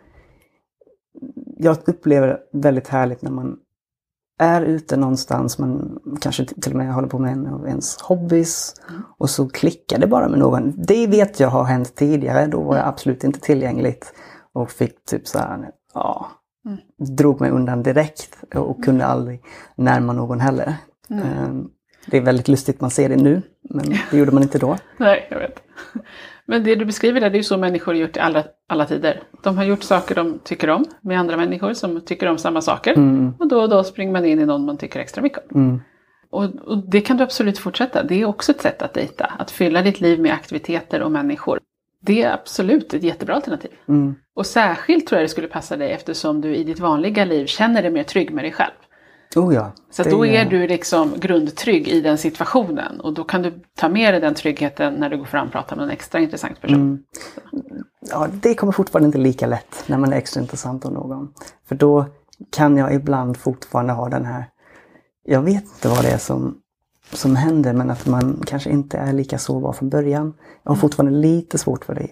jag 1.57 1.77
upplever 1.85 2.39
väldigt 2.53 2.87
härligt 2.87 3.21
när 3.21 3.31
man 3.31 3.57
är 4.37 4.61
ute 4.61 4.97
någonstans, 4.97 5.57
man 5.59 5.99
kanske 6.21 6.45
till 6.45 6.71
och 6.71 6.77
med 6.77 6.93
håller 6.93 7.07
på 7.07 7.19
med 7.19 7.31
en 7.33 7.47
av 7.47 7.67
ens 7.67 8.01
hobbys 8.01 8.73
och 9.17 9.29
så 9.29 9.49
klickar 9.49 9.99
det 9.99 10.07
bara 10.07 10.29
med 10.29 10.39
någon. 10.39 10.73
Det 10.77 11.07
vet 11.07 11.39
jag 11.39 11.47
har 11.49 11.63
hänt 11.63 11.95
tidigare, 11.95 12.47
då 12.47 12.61
var 12.63 12.77
jag 12.77 12.87
absolut 12.87 13.23
inte 13.23 13.39
tillgängligt 13.39 14.13
och 14.53 14.71
fick 14.71 15.05
typ 15.05 15.27
så 15.27 15.39
här, 15.39 15.69
ja, 15.93 16.27
Mm. 16.65 16.77
drog 17.15 17.41
mig 17.41 17.51
undan 17.51 17.83
direkt 17.83 18.37
och 18.55 18.83
kunde 18.83 19.05
aldrig 19.05 19.41
närma 19.75 20.13
någon 20.13 20.39
heller. 20.39 20.75
Nej. 21.07 21.21
Ehm, 21.45 21.67
Det 22.07 22.17
är 22.17 22.21
väldigt 22.21 22.47
lustigt, 22.47 22.81
man 22.81 22.89
ser 22.89 23.09
det 23.09 23.15
nu, 23.15 23.41
men 23.69 23.85
det 24.11 24.17
gjorde 24.17 24.31
man 24.31 24.43
inte 24.43 24.59
då. 24.59 24.77
Nej, 24.97 25.27
jag 25.31 25.39
vet. 25.39 25.59
Men 26.49 26.63
det 26.63 26.75
du 26.75 26.85
beskriver 26.85 27.21
där, 27.21 27.29
det 27.29 27.35
är 27.35 27.39
ju 27.39 27.43
så 27.43 27.57
människor 27.57 27.93
har 27.93 27.99
gjort 27.99 28.17
i 28.17 28.19
alla, 28.19 28.43
alla 28.69 28.85
tider. 28.85 29.23
De 29.43 29.57
har 29.57 29.63
gjort 29.65 29.83
saker 29.83 30.15
de 30.15 30.39
tycker 30.43 30.69
om 30.69 30.85
med 31.01 31.19
andra 31.19 31.37
människor 31.37 31.73
som 31.73 32.01
tycker 32.01 32.27
om 32.27 32.37
samma 32.37 32.61
saker. 32.61 32.93
Mm, 32.93 33.33
Och 33.39 33.47
då 33.47 33.61
och 33.61 33.69
då 33.69 33.83
springer 33.83 34.11
man 34.13 34.25
in 34.25 34.39
i 34.39 34.45
någon 34.45 34.65
man 34.65 34.77
tycker 34.77 34.99
extra 34.99 35.21
mycket 35.21 35.39
om. 35.51 35.61
mm, 35.61 35.79
Och, 36.29 36.43
och 36.43 36.89
det 36.89 37.01
kan 37.01 37.17
du 37.17 37.23
absolut 37.23 37.57
fortsätta. 37.57 38.03
Det 38.03 38.21
är 38.21 38.25
också 38.25 38.51
ett 38.51 38.61
sätt 38.61 38.81
att 38.81 38.93
dejta. 38.93 39.25
Att 39.39 39.51
fylla 39.51 39.81
ditt 39.81 40.01
liv 40.01 40.19
med 40.19 40.33
aktiviteter 40.33 41.01
och 41.01 41.11
människor. 41.11 41.59
Det 42.01 42.23
är 42.23 42.33
absolut 42.33 42.93
ett 42.93 43.03
jättebra 43.03 43.35
alternativ. 43.35 43.71
mm, 43.87 44.15
Och 44.33 44.45
särskilt 44.45 45.07
tror 45.07 45.19
jag 45.19 45.25
det 45.25 45.29
skulle 45.31 45.47
passa 45.47 45.77
dig 45.77 45.91
eftersom 45.91 46.41
du 46.41 46.55
i 46.55 46.63
ditt 46.63 46.79
vanliga 46.79 47.25
liv 47.25 47.45
känner 47.45 47.81
dig 47.81 47.91
mer 47.91 48.03
trygg 48.03 48.31
med 48.33 48.43
dig 48.43 48.51
själv. 48.51 48.71
Oh 49.35 49.53
ja. 49.53 49.71
Så 49.89 50.03
det 50.03 50.09
då 50.09 50.25
är 50.25 50.45
du 50.45 50.67
liksom 50.67 51.13
grundtrygg 51.19 51.87
i 51.87 52.01
den 52.01 52.17
situationen 52.17 52.99
och 52.99 53.13
då 53.13 53.23
kan 53.23 53.41
du 53.41 53.59
ta 53.75 53.89
med 53.89 54.13
dig 54.13 54.21
den 54.21 54.33
tryggheten 54.33 54.93
när 54.93 55.09
du 55.09 55.17
går 55.17 55.25
fram 55.25 55.47
och 55.47 55.51
pratar 55.51 55.75
med 55.75 55.83
en 55.83 55.91
extra 55.91 56.19
intressant 56.19 56.61
person. 56.61 56.81
Mm. 56.81 57.03
Ja, 58.09 58.27
det 58.31 58.55
kommer 58.55 58.73
fortfarande 58.73 59.05
inte 59.05 59.17
lika 59.17 59.47
lätt 59.47 59.83
när 59.87 59.97
man 59.97 60.13
är 60.13 60.17
extra 60.17 60.41
intressant 60.41 60.85
om 60.85 60.93
någon. 60.93 61.33
För 61.67 61.75
då 61.75 62.05
kan 62.51 62.77
jag 62.77 62.93
ibland 62.93 63.37
fortfarande 63.37 63.93
ha 63.93 64.09
den 64.09 64.25
här, 64.25 64.45
jag 65.23 65.41
vet 65.41 65.63
inte 65.63 65.89
vad 65.89 66.03
det 66.03 66.09
är 66.09 66.17
som, 66.17 66.57
som 67.13 67.35
händer 67.35 67.73
men 67.73 67.89
att 67.89 68.05
man 68.05 68.43
kanske 68.45 68.69
inte 68.69 68.97
är 68.97 69.13
lika 69.13 69.37
sårbar 69.37 69.73
från 69.73 69.89
början. 69.89 70.33
Jag 70.63 70.71
har 70.71 70.75
fortfarande 70.75 71.19
lite 71.19 71.57
svårt 71.57 71.85
för 71.85 71.95
det. 71.95 72.07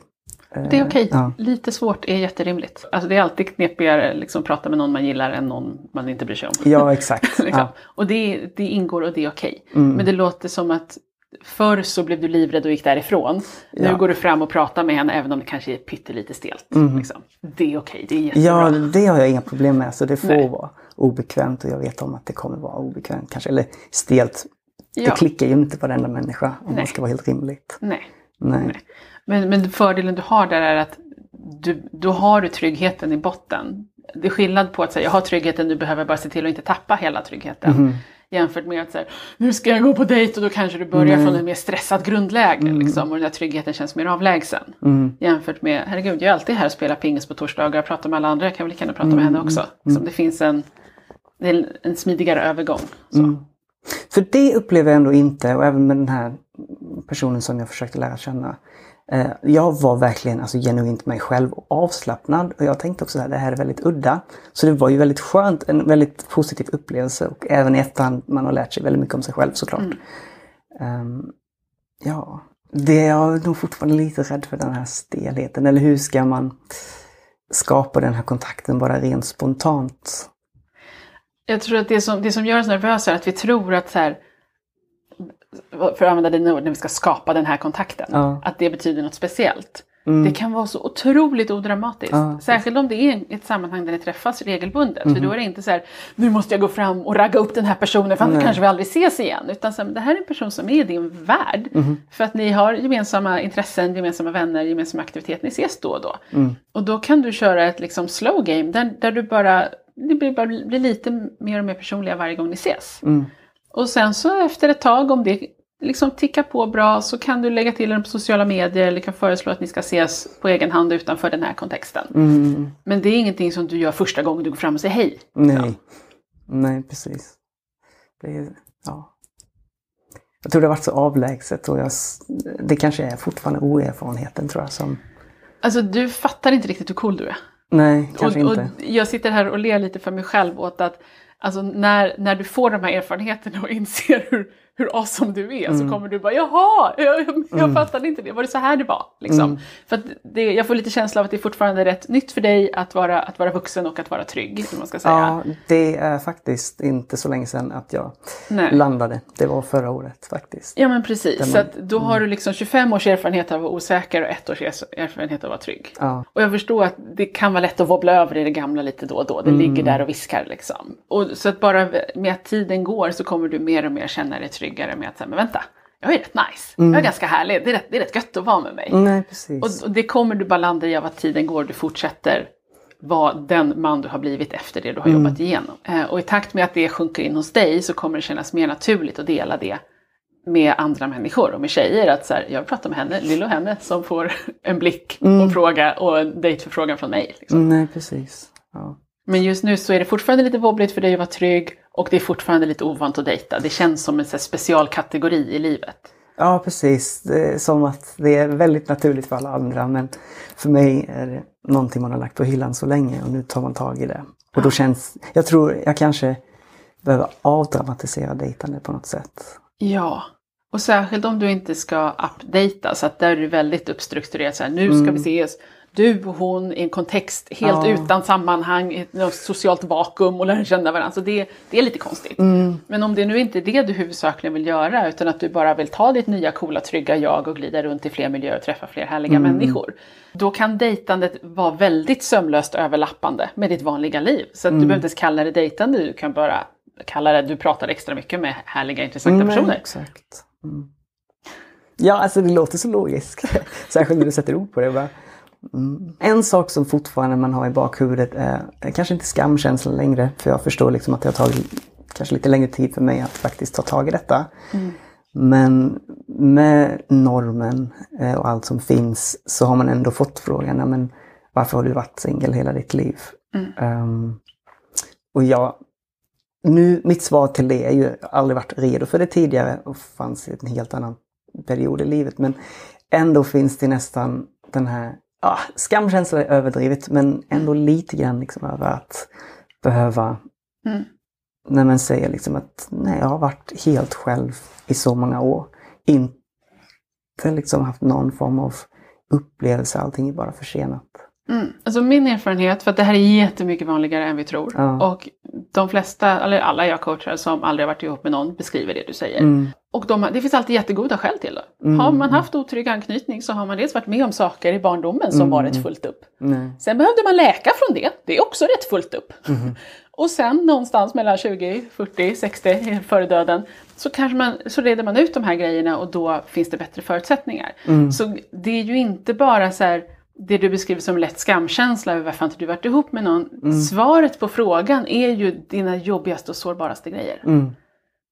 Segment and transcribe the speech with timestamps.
[0.59, 0.69] Mm.
[0.69, 1.09] Det är okej.
[1.11, 1.31] Ja.
[1.37, 2.85] Lite svårt är jätterimligt.
[2.91, 6.09] Alltså det är alltid knepigare att liksom, prata med någon man gillar än någon man
[6.09, 6.71] inte bryr sig om.
[6.71, 7.39] Ja, exakt.
[7.39, 7.59] liksom.
[7.59, 7.73] Ja.
[7.83, 9.65] Och det, det ingår och det är okej.
[9.75, 9.89] Mm.
[9.95, 10.97] Men det låter som att
[11.43, 13.41] förr så blev du livrädd och gick därifrån.
[13.73, 13.93] Nu Ja.
[13.97, 16.75] går du fram och pratar med henne även om det kanske är pyttelite stelt.
[16.75, 16.97] Mm.
[16.97, 17.21] Liksom.
[17.41, 18.49] Det är okej, det är jättebra.
[18.49, 19.95] Ja, det har jag inga problem med.
[19.95, 20.49] Så det får Nej.
[20.49, 23.49] vara obekvämt och jag vet om att det kommer vara obekvämt kanske.
[23.49, 24.45] Eller stelt.
[24.93, 25.03] Ja.
[25.03, 26.75] Det klickar ju inte på varenda människa om Nej.
[26.75, 27.77] man ska vara helt rimligt.
[27.81, 28.01] Nej.
[28.39, 28.63] Nej.
[28.65, 28.75] Nej.
[29.25, 30.99] Men, men fördelen du har där är att
[31.61, 33.87] du, då har du tryggheten i botten.
[34.13, 36.49] Det är skillnad på att säga jag har tryggheten, du behöver bara se till att
[36.49, 37.73] inte tappa hela tryggheten.
[37.73, 37.93] Mhm.
[38.29, 39.05] Jämfört med att säga
[39.37, 41.25] nu ska jag gå på dejt och då kanske du börjar Nej.
[41.25, 42.71] från en mer stressat grundläge.
[42.71, 44.73] Liksom, och den där tryggheten känns mer avlägsen.
[44.81, 45.17] Mm.
[45.19, 48.17] Jämfört med, herregud jag är alltid här och spelar pingis på torsdagar och pratar med
[48.17, 49.65] alla andra, jag kan väl lika gärna prata med henne också.
[49.85, 50.63] Liksom, det finns en,
[51.39, 52.81] det är en smidigare övergång.
[53.13, 53.37] Mm.
[54.13, 56.33] För det upplever jag ändå inte, och även med den här
[57.07, 58.57] personen som jag försökte lära känna.
[59.11, 62.53] Eh, jag var verkligen alltså, genuint mig själv och avslappnad.
[62.57, 64.21] Och jag tänkte också att det här är väldigt udda.
[64.53, 67.27] Så det var ju väldigt skönt, en väldigt positiv upplevelse.
[67.27, 69.81] Och även i efterhand, man har lärt sig väldigt mycket om sig själv såklart.
[69.81, 69.97] Mm.
[70.79, 71.23] Ehm,
[72.03, 75.65] ja, det är jag nog fortfarande lite rädd för den här stelheten.
[75.65, 76.57] Eller hur ska man
[77.51, 80.29] skapa den här kontakten bara rent spontant?
[81.45, 83.89] Jag tror att det som, det som gör oss nervösa är att vi tror att
[83.89, 84.17] så här,
[85.71, 88.41] för att använda dina ord, när vi ska skapa den här kontakten, Ja.
[88.43, 89.83] att det betyder något speciellt.
[90.25, 92.13] Det kan vara så otroligt odramatiskt.
[92.15, 95.03] Ja, Särskilt om det är ett sammanhang där ni träffas regelbundet.
[95.03, 95.83] För då är det inte så här,
[96.15, 98.67] nu måste jag gå fram och ragga upp den här personen för annars kanske vi
[98.67, 99.43] aldrig ses igen.
[99.49, 101.69] Utan så det här är en person som är i din värld.
[102.11, 105.43] För att ni har gemensamma intressen, gemensamma vänner, gemensamma aktiviteter.
[105.43, 106.15] Ni ses då och då.
[106.71, 110.31] Och då kan du köra ett liksom slow game där, där du bara, det blir,
[110.31, 113.01] bara blir lite mer och mer personliga varje gång ni ses.
[113.75, 115.47] Och sen så efter ett tag om det
[115.81, 119.13] liksom tickar på bra så kan du lägga till den på sociala medier eller kan
[119.13, 122.07] föreslå att ni ska ses på egen hand utanför den här kontexten.
[122.15, 122.71] Mm.
[122.83, 125.19] Men det är ingenting som du gör första gången du går fram och säger hej.
[125.35, 125.73] Nej.
[126.47, 127.33] Nej, precis.
[128.21, 128.49] Det, är,
[128.85, 129.17] ja.
[130.43, 131.91] Jag tror det har varit så avlägset och jag,
[132.59, 134.97] det kanske är fortfarande oerfarenheten tror jag som...
[135.61, 137.37] Alltså du fattar inte riktigt hur cool du är.
[137.71, 138.69] Nej, kanske och, inte.
[138.77, 140.99] och jag sitter här och ler lite för mig själv åt att
[141.39, 145.69] alltså, när, när du får de här erfarenheterna och inser hur, hur awesome du är
[145.69, 145.79] Mm.
[145.87, 148.77] så kommer du bara jaha, jag, jag, jag fattade inte det, var det så här
[148.77, 149.05] det var?
[149.19, 149.39] Liksom.
[149.49, 149.57] Mm.
[149.87, 152.73] För det, jag får lite känsla av att det är fortfarande rätt nytt för dig
[152.73, 154.65] att vara, att vara vuxen och att vara trygg.
[154.77, 155.13] Man ska säga.
[155.45, 158.11] Ja, det är faktiskt inte så länge sedan att jag
[158.49, 158.75] Nej.
[158.75, 159.21] landade.
[159.37, 160.79] Det var förra året faktiskt.
[160.79, 163.55] Ja men precis, Där så man- att då har du liksom 25 års erfarenhet av
[163.55, 165.93] att vara osäker och ett års erfarenhet av att vara trygg.
[165.99, 166.23] Ja.
[166.33, 169.05] Och jag förstår att det kan vara lätt att wobbla över i det gamla lite
[169.05, 169.41] då och då.
[169.41, 169.61] Det Mm.
[169.61, 170.95] ligger där och viskar liksom.
[171.07, 174.39] Och så att bara med att tiden går så kommer du mer och mer känna
[174.39, 175.63] dig tryggare med att säga, men vänta,
[176.01, 176.73] jag är rätt nice.
[176.75, 178.89] Jag är ganska härlig, det är rätt, det är rätt gött att vara med mig.
[178.91, 179.63] Nej, precis.
[179.63, 182.49] Och, och det kommer du bara landa i av att tiden går, du fortsätter
[183.01, 185.75] vara den man du har blivit efter det du har jobbat igenom.
[185.83, 188.53] Eh, och i takt med att det sjunker in hos dig så kommer det kännas
[188.53, 189.77] mer naturligt att dela det
[190.47, 192.07] med andra människor och med tjejer.
[192.07, 194.31] Att så här, jag pratar med henne, lilla henne som får
[194.63, 197.35] en blick och en fråga och en dejtförfrågan från mig.
[197.39, 197.69] Liksom.
[197.69, 198.49] Nej, precis.
[198.73, 198.97] Ja.
[199.25, 202.07] Men just nu så är det fortfarande lite wobbligt för dig att vara trygg och
[202.11, 203.59] det är fortfarande lite ovant att dejta.
[203.59, 205.97] Det känns som en specialkategori i livet.
[206.37, 207.23] ja, precis.
[207.57, 210.09] Som att det är väldigt naturligt för alla andra men
[210.55, 213.61] för mig är det någonting man har lagt på hyllan så länge och nu tar
[213.61, 214.23] man tag i det.
[214.55, 216.35] Och då känns, jag tror jag kanske
[217.01, 219.59] behöver avdramatisera dejtande på något sätt.
[219.77, 220.23] Ja,
[220.73, 224.63] och särskilt om du inte ska updata så att där är du väldigt uppstrukturerat så
[224.63, 225.57] här, nu ska vi ses,
[225.95, 227.93] du och hon i en kontext helt Ja.
[227.93, 231.11] utan sammanhang, i ett något socialt vakuum och lära känna varandra.
[231.11, 232.37] Så det, det är lite konstigt.
[232.87, 235.73] Men om det nu inte är det du huvudsakligen vill göra utan att du bara
[235.73, 238.87] vill ta ditt nya coola trygga jag och glida runt i fler miljöer och träffa
[238.87, 239.93] fler härliga människor.
[240.33, 244.45] Då kan dejtandet vara väldigt sömlöst överlappande med ditt vanliga liv.
[244.53, 246.67] Så att du behöver inte ens kalla det dejtande, du kan bara
[247.05, 249.75] kalla det du pratar extra mycket med härliga intressanta Mm, personer.
[249.75, 250.43] Exakt.
[250.63, 250.87] Mm.
[251.97, 253.45] Ja, alltså det låter så logiskt.
[253.89, 254.91] Särskilt när du sätter ord på det.
[254.91, 255.07] Bara.
[255.73, 256.13] Mm.
[256.19, 260.29] En sak som fortfarande man har i bakhuvudet är, är kanske inte skamkänslan längre.
[260.37, 261.73] För jag förstår liksom att det har tagit
[262.13, 264.45] kanske lite längre tid för mig att faktiskt ta tag i detta.
[265.33, 270.85] Men med normen eh, och allt som finns så har man ändå fått frågan, "Ja,
[270.85, 271.11] men
[271.53, 273.19] varför har du varit singel hela ditt liv?
[273.77, 274.39] Ehm,
[275.33, 275.75] och jag,
[276.63, 280.47] nu, mitt svar till det är ju, aldrig varit redo för det tidigare och fanns
[280.47, 281.15] i en helt annan
[281.67, 282.37] period i livet.
[282.37, 282.53] Men
[283.11, 288.67] ändå finns det nästan den här, ja, skamkänslan är överdrivet men ändå lite grann liksom
[288.67, 289.27] över att
[289.83, 290.37] behöva
[290.85, 291.03] Mm.
[291.69, 294.51] när man säger liksom att nej, jag har varit helt själv
[294.87, 295.67] i så många år.
[296.05, 298.73] Inte liksom haft någon form av
[299.29, 301.03] upplevelse, allting är bara försenat.
[301.49, 301.73] Mm.
[301.83, 304.73] Alltså min erfarenhet, för att det här är jättemycket vanligare än vi tror.
[304.75, 305.11] Ja.
[305.11, 305.29] Och
[305.73, 309.03] de flesta, eller alla jag coachar som aldrig har varit ihop med någon beskriver det
[309.07, 309.39] du säger.
[309.39, 309.69] Mm.
[309.91, 311.89] Och de, det finns alltid jättegoda skäl till det.
[311.97, 315.31] Har man haft otrygg anknytning så har man dels varit med om saker i barndomen
[315.31, 316.25] som var rätt fullt upp.
[316.37, 316.69] Nej.
[316.79, 319.33] Sen behövde man läka från det, det är också rätt fullt upp.
[320.11, 323.61] Och sen någonstans mellan 20, 40, 60 före döden
[323.95, 327.01] så, kanske man, så reder man ut de här grejerna och då finns det bättre
[327.01, 327.73] förutsättningar.
[328.11, 330.03] Så det är ju inte bara så här
[330.37, 333.73] det du beskriver som lätt skamkänsla över varför inte du varit ihop med någon.
[333.73, 337.41] Svaret på frågan är ju dina jobbigaste och sårbaraste grejer.
[337.43, 337.75] Mm.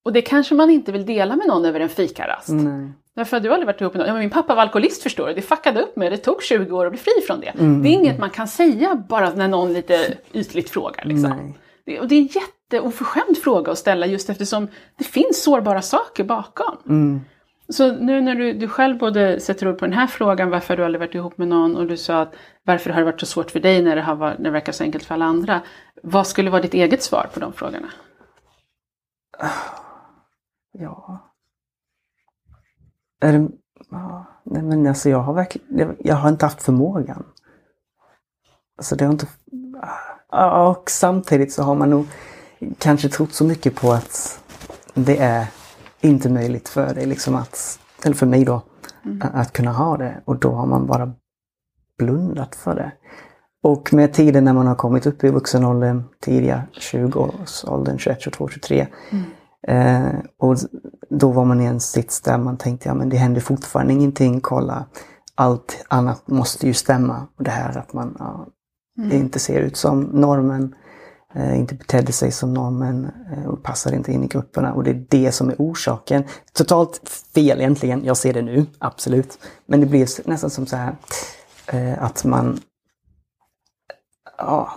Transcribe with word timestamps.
Och 0.06 0.14
det 0.14 0.22
kanske 0.22 0.56
man 0.56 0.70
inte 0.70 0.92
vill 0.92 1.06
dela 1.06 1.36
med 1.36 1.48
någon 1.48 1.66
över 1.66 1.80
en 1.80 1.90
fikarast. 1.90 2.50
Nej. 2.50 2.92
Därför 3.16 3.38
att 3.38 3.44
du 3.44 3.50
har 3.50 3.54
aldrig 3.54 3.68
varit 3.68 3.82
ihop 3.82 3.94
med 3.94 4.00
någon. 4.00 4.08
Ja, 4.08 4.14
men 4.14 4.20
min 4.20 4.30
pappa 4.30 4.56
var 4.56 4.62
alkoholist 4.62 5.04
förstår 5.04 5.28
du. 5.28 5.34
Det 5.34 5.42
fuckade 5.42 5.82
upp 5.82 5.96
mig. 5.96 6.10
Det 6.10 6.18
tog 6.18 6.44
20 6.44 6.78
år 6.78 6.86
att 6.86 6.92
bli 6.92 7.00
fri 7.00 7.12
från 7.28 7.40
det. 7.40 7.48
Mm. 7.48 7.84
Det 7.84 7.90
är 7.90 7.92
inget 7.92 8.20
man 8.20 8.30
kan 8.30 8.48
säga 8.48 9.04
bara 9.10 9.30
när 9.30 9.48
någon 9.48 9.74
lite 9.74 10.14
ytligt 10.34 10.70
frågar. 10.70 11.06
Liksom. 11.06 11.54
Det, 11.86 12.00
och 12.00 12.08
det 12.08 12.16
är 12.16 12.20
en 12.20 12.30
jätteoförskämd 12.72 13.38
fråga 13.38 13.72
att 13.72 13.78
ställa 13.78 14.06
just 14.06 14.30
eftersom 14.30 14.68
det 14.98 15.04
finns 15.04 15.44
sårbara 15.44 15.82
saker 15.82 16.24
bakom. 16.24 16.78
Så 17.70 17.92
nu 17.92 18.22
när 18.22 18.36
du, 18.36 18.54
du 18.54 18.68
själv 18.68 18.98
både 18.98 19.40
sätter 19.40 19.68
ord 19.68 19.78
på 19.78 19.86
den 19.86 19.94
här 19.94 20.08
frågan, 20.08 20.50
varför 20.50 20.78
du 20.78 20.86
aldrig 20.86 21.00
varit 21.00 21.16
ihop 21.16 21.38
med 21.38 21.48
någon 21.48 21.76
och 21.76 21.88
du 21.88 21.98
sa 21.98 22.22
att 22.22 22.36
varför 22.64 22.90
har 22.90 23.00
det 23.00 23.06
varit 23.06 23.20
så 23.20 23.26
svårt 23.26 23.52
för 23.52 23.60
dig 23.60 23.82
när 23.82 23.96
det, 23.96 24.02
har 24.02 24.16
varit, 24.16 24.38
när 24.38 24.46
det 24.46 24.52
verkar 24.52 24.72
så 24.72 24.84
enkelt 24.84 25.04
för 25.04 25.14
alla 25.14 25.26
andra. 25.26 25.62
Vad 26.04 26.28
skulle 26.28 26.50
vara 26.50 26.62
ditt 26.62 26.74
eget 26.74 27.04
svar 27.04 27.30
på 27.34 27.40
de 27.40 27.54
frågorna? 27.54 27.88
Ja. 30.76 31.30
Är 33.22 33.34
det, 33.34 33.50
ja. 33.90 34.26
Nej 34.44 34.62
men 34.62 34.88
alltså 34.88 35.10
jag 35.10 35.20
har 35.20 35.34
verkligen, 35.34 35.96
jag, 36.00 36.16
har 36.16 36.30
inte 36.30 36.46
haft 36.46 36.64
förmågan. 36.64 37.26
Alltså 38.78 38.96
det 38.96 39.06
har 39.06 39.12
inte... 39.12 39.28
Ah, 40.30 40.48
ah, 40.48 40.70
och 40.70 40.90
samtidigt 40.90 41.54
så 41.54 41.64
har 41.64 41.76
man 41.76 41.90
nog 41.90 42.08
kanske 42.78 43.10
trott 43.10 43.34
så 43.34 43.44
mycket 43.44 43.76
på 43.76 43.92
att 43.92 44.44
det 44.94 45.18
är 45.18 45.48
inte 46.04 46.30
möjligt 46.30 46.70
för 46.70 46.94
dig 46.94 47.06
liksom 47.06 47.36
att, 47.36 47.80
eller 48.04 48.16
för 48.16 48.26
mig 48.26 48.46
då, 48.46 48.62
att, 49.22 49.36
att 49.36 49.54
kunna 49.54 49.72
ha 49.72 49.98
det. 49.98 50.22
Och 50.26 50.40
då 50.40 50.52
har 50.52 50.66
man 50.66 50.88
bara 50.88 51.14
blundat 51.98 52.56
för 52.56 52.76
det. 52.76 52.92
Och 53.64 53.94
med 53.94 54.14
tiden 54.14 54.44
när 54.44 54.54
man 54.54 54.68
har 54.68 54.76
kommit 54.76 55.06
upp 55.06 55.24
i 55.24 55.30
vuxen 55.30 55.66
ålder, 55.66 56.04
tidiga 56.20 56.64
20-årsåldern, 56.74 57.98
21, 57.98 58.22
22, 58.22 58.48
23. 58.48 58.88
Mm. 59.12 59.26
Eh, 59.68 60.20
och 60.38 60.58
då 61.10 61.32
var 61.32 61.46
man 61.46 61.62
i 61.62 61.66
en 61.66 61.80
sits 61.80 62.22
där 62.22 62.38
man 62.38 62.58
tänkte, 62.58 62.90
ja 62.90 62.94
men 62.94 63.10
det 63.10 63.18
händer 63.18 63.42
fortfarande 63.42 63.94
ingenting, 63.94 64.42
kolla. 64.42 64.86
Allt 65.36 65.86
annat 65.88 66.28
måste 66.28 66.68
ju 66.68 66.74
stämma. 66.74 67.28
Och 67.38 67.44
det 67.44 67.52
här 67.52 67.78
att 67.78 67.94
man 67.94 68.16
ja, 68.20 68.48
mm. 68.98 69.12
inte 69.12 69.40
ser 69.40 69.60
ut 69.60 69.78
som 69.78 70.02
normen, 70.02 70.76
inte 71.36 71.76
betedde 71.76 72.12
sig 72.12 72.32
som 72.32 72.54
normen 72.54 73.12
eh, 73.32 73.46
och 73.46 73.64
passade 73.64 73.96
inte 73.96 74.12
in 74.12 74.24
i 74.24 74.28
grupperna. 74.28 74.74
Och 74.74 74.84
det 74.84 74.92
är 74.92 75.06
det 75.10 75.32
som 75.32 75.50
är 75.50 75.56
orsaken. 75.58 76.24
Totalt 76.54 77.10
fel 77.36 77.60
egentligen, 77.60 78.06
jag 78.06 78.18
ser 78.18 78.34
det 78.34 78.42
nu, 78.42 78.66
absolut. 78.80 79.38
Men 79.66 79.80
det 79.80 79.86
blir 79.86 80.30
nästan 80.30 80.50
som 80.50 80.66
så 80.66 80.76
här 80.76 80.96
eh, 81.68 82.04
att 82.04 82.24
man 82.24 82.60
ja, 84.38 84.74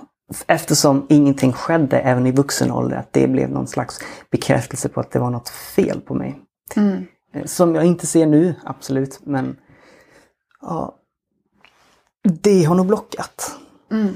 eftersom 0.47 1.07
ingenting 1.09 1.53
skedde 1.53 2.01
även 2.01 2.27
i 2.27 2.33
vuxen 2.33 2.73
ålder, 2.73 2.97
att 2.97 3.12
det 3.12 3.29
blev 3.29 3.51
någon 3.51 3.66
slags 3.66 4.01
bekräftelse 4.31 4.88
på 4.88 5.01
att 5.01 5.11
det 5.11 5.19
var 5.19 5.31
något 5.31 5.49
fel 5.49 6.01
på 6.01 6.14
mig. 6.14 6.40
Mm. 6.77 7.07
Eh, 7.33 7.45
som 7.45 7.75
jag 7.75 7.85
inte 7.85 8.07
ser 8.07 8.27
nu, 8.27 8.55
absolut, 8.64 9.21
men 9.23 9.57
ja, 10.61 10.99
det 12.23 12.64
har 12.64 12.75
nog 12.75 12.87
blockat. 12.87 13.57
Mm. 13.92 14.09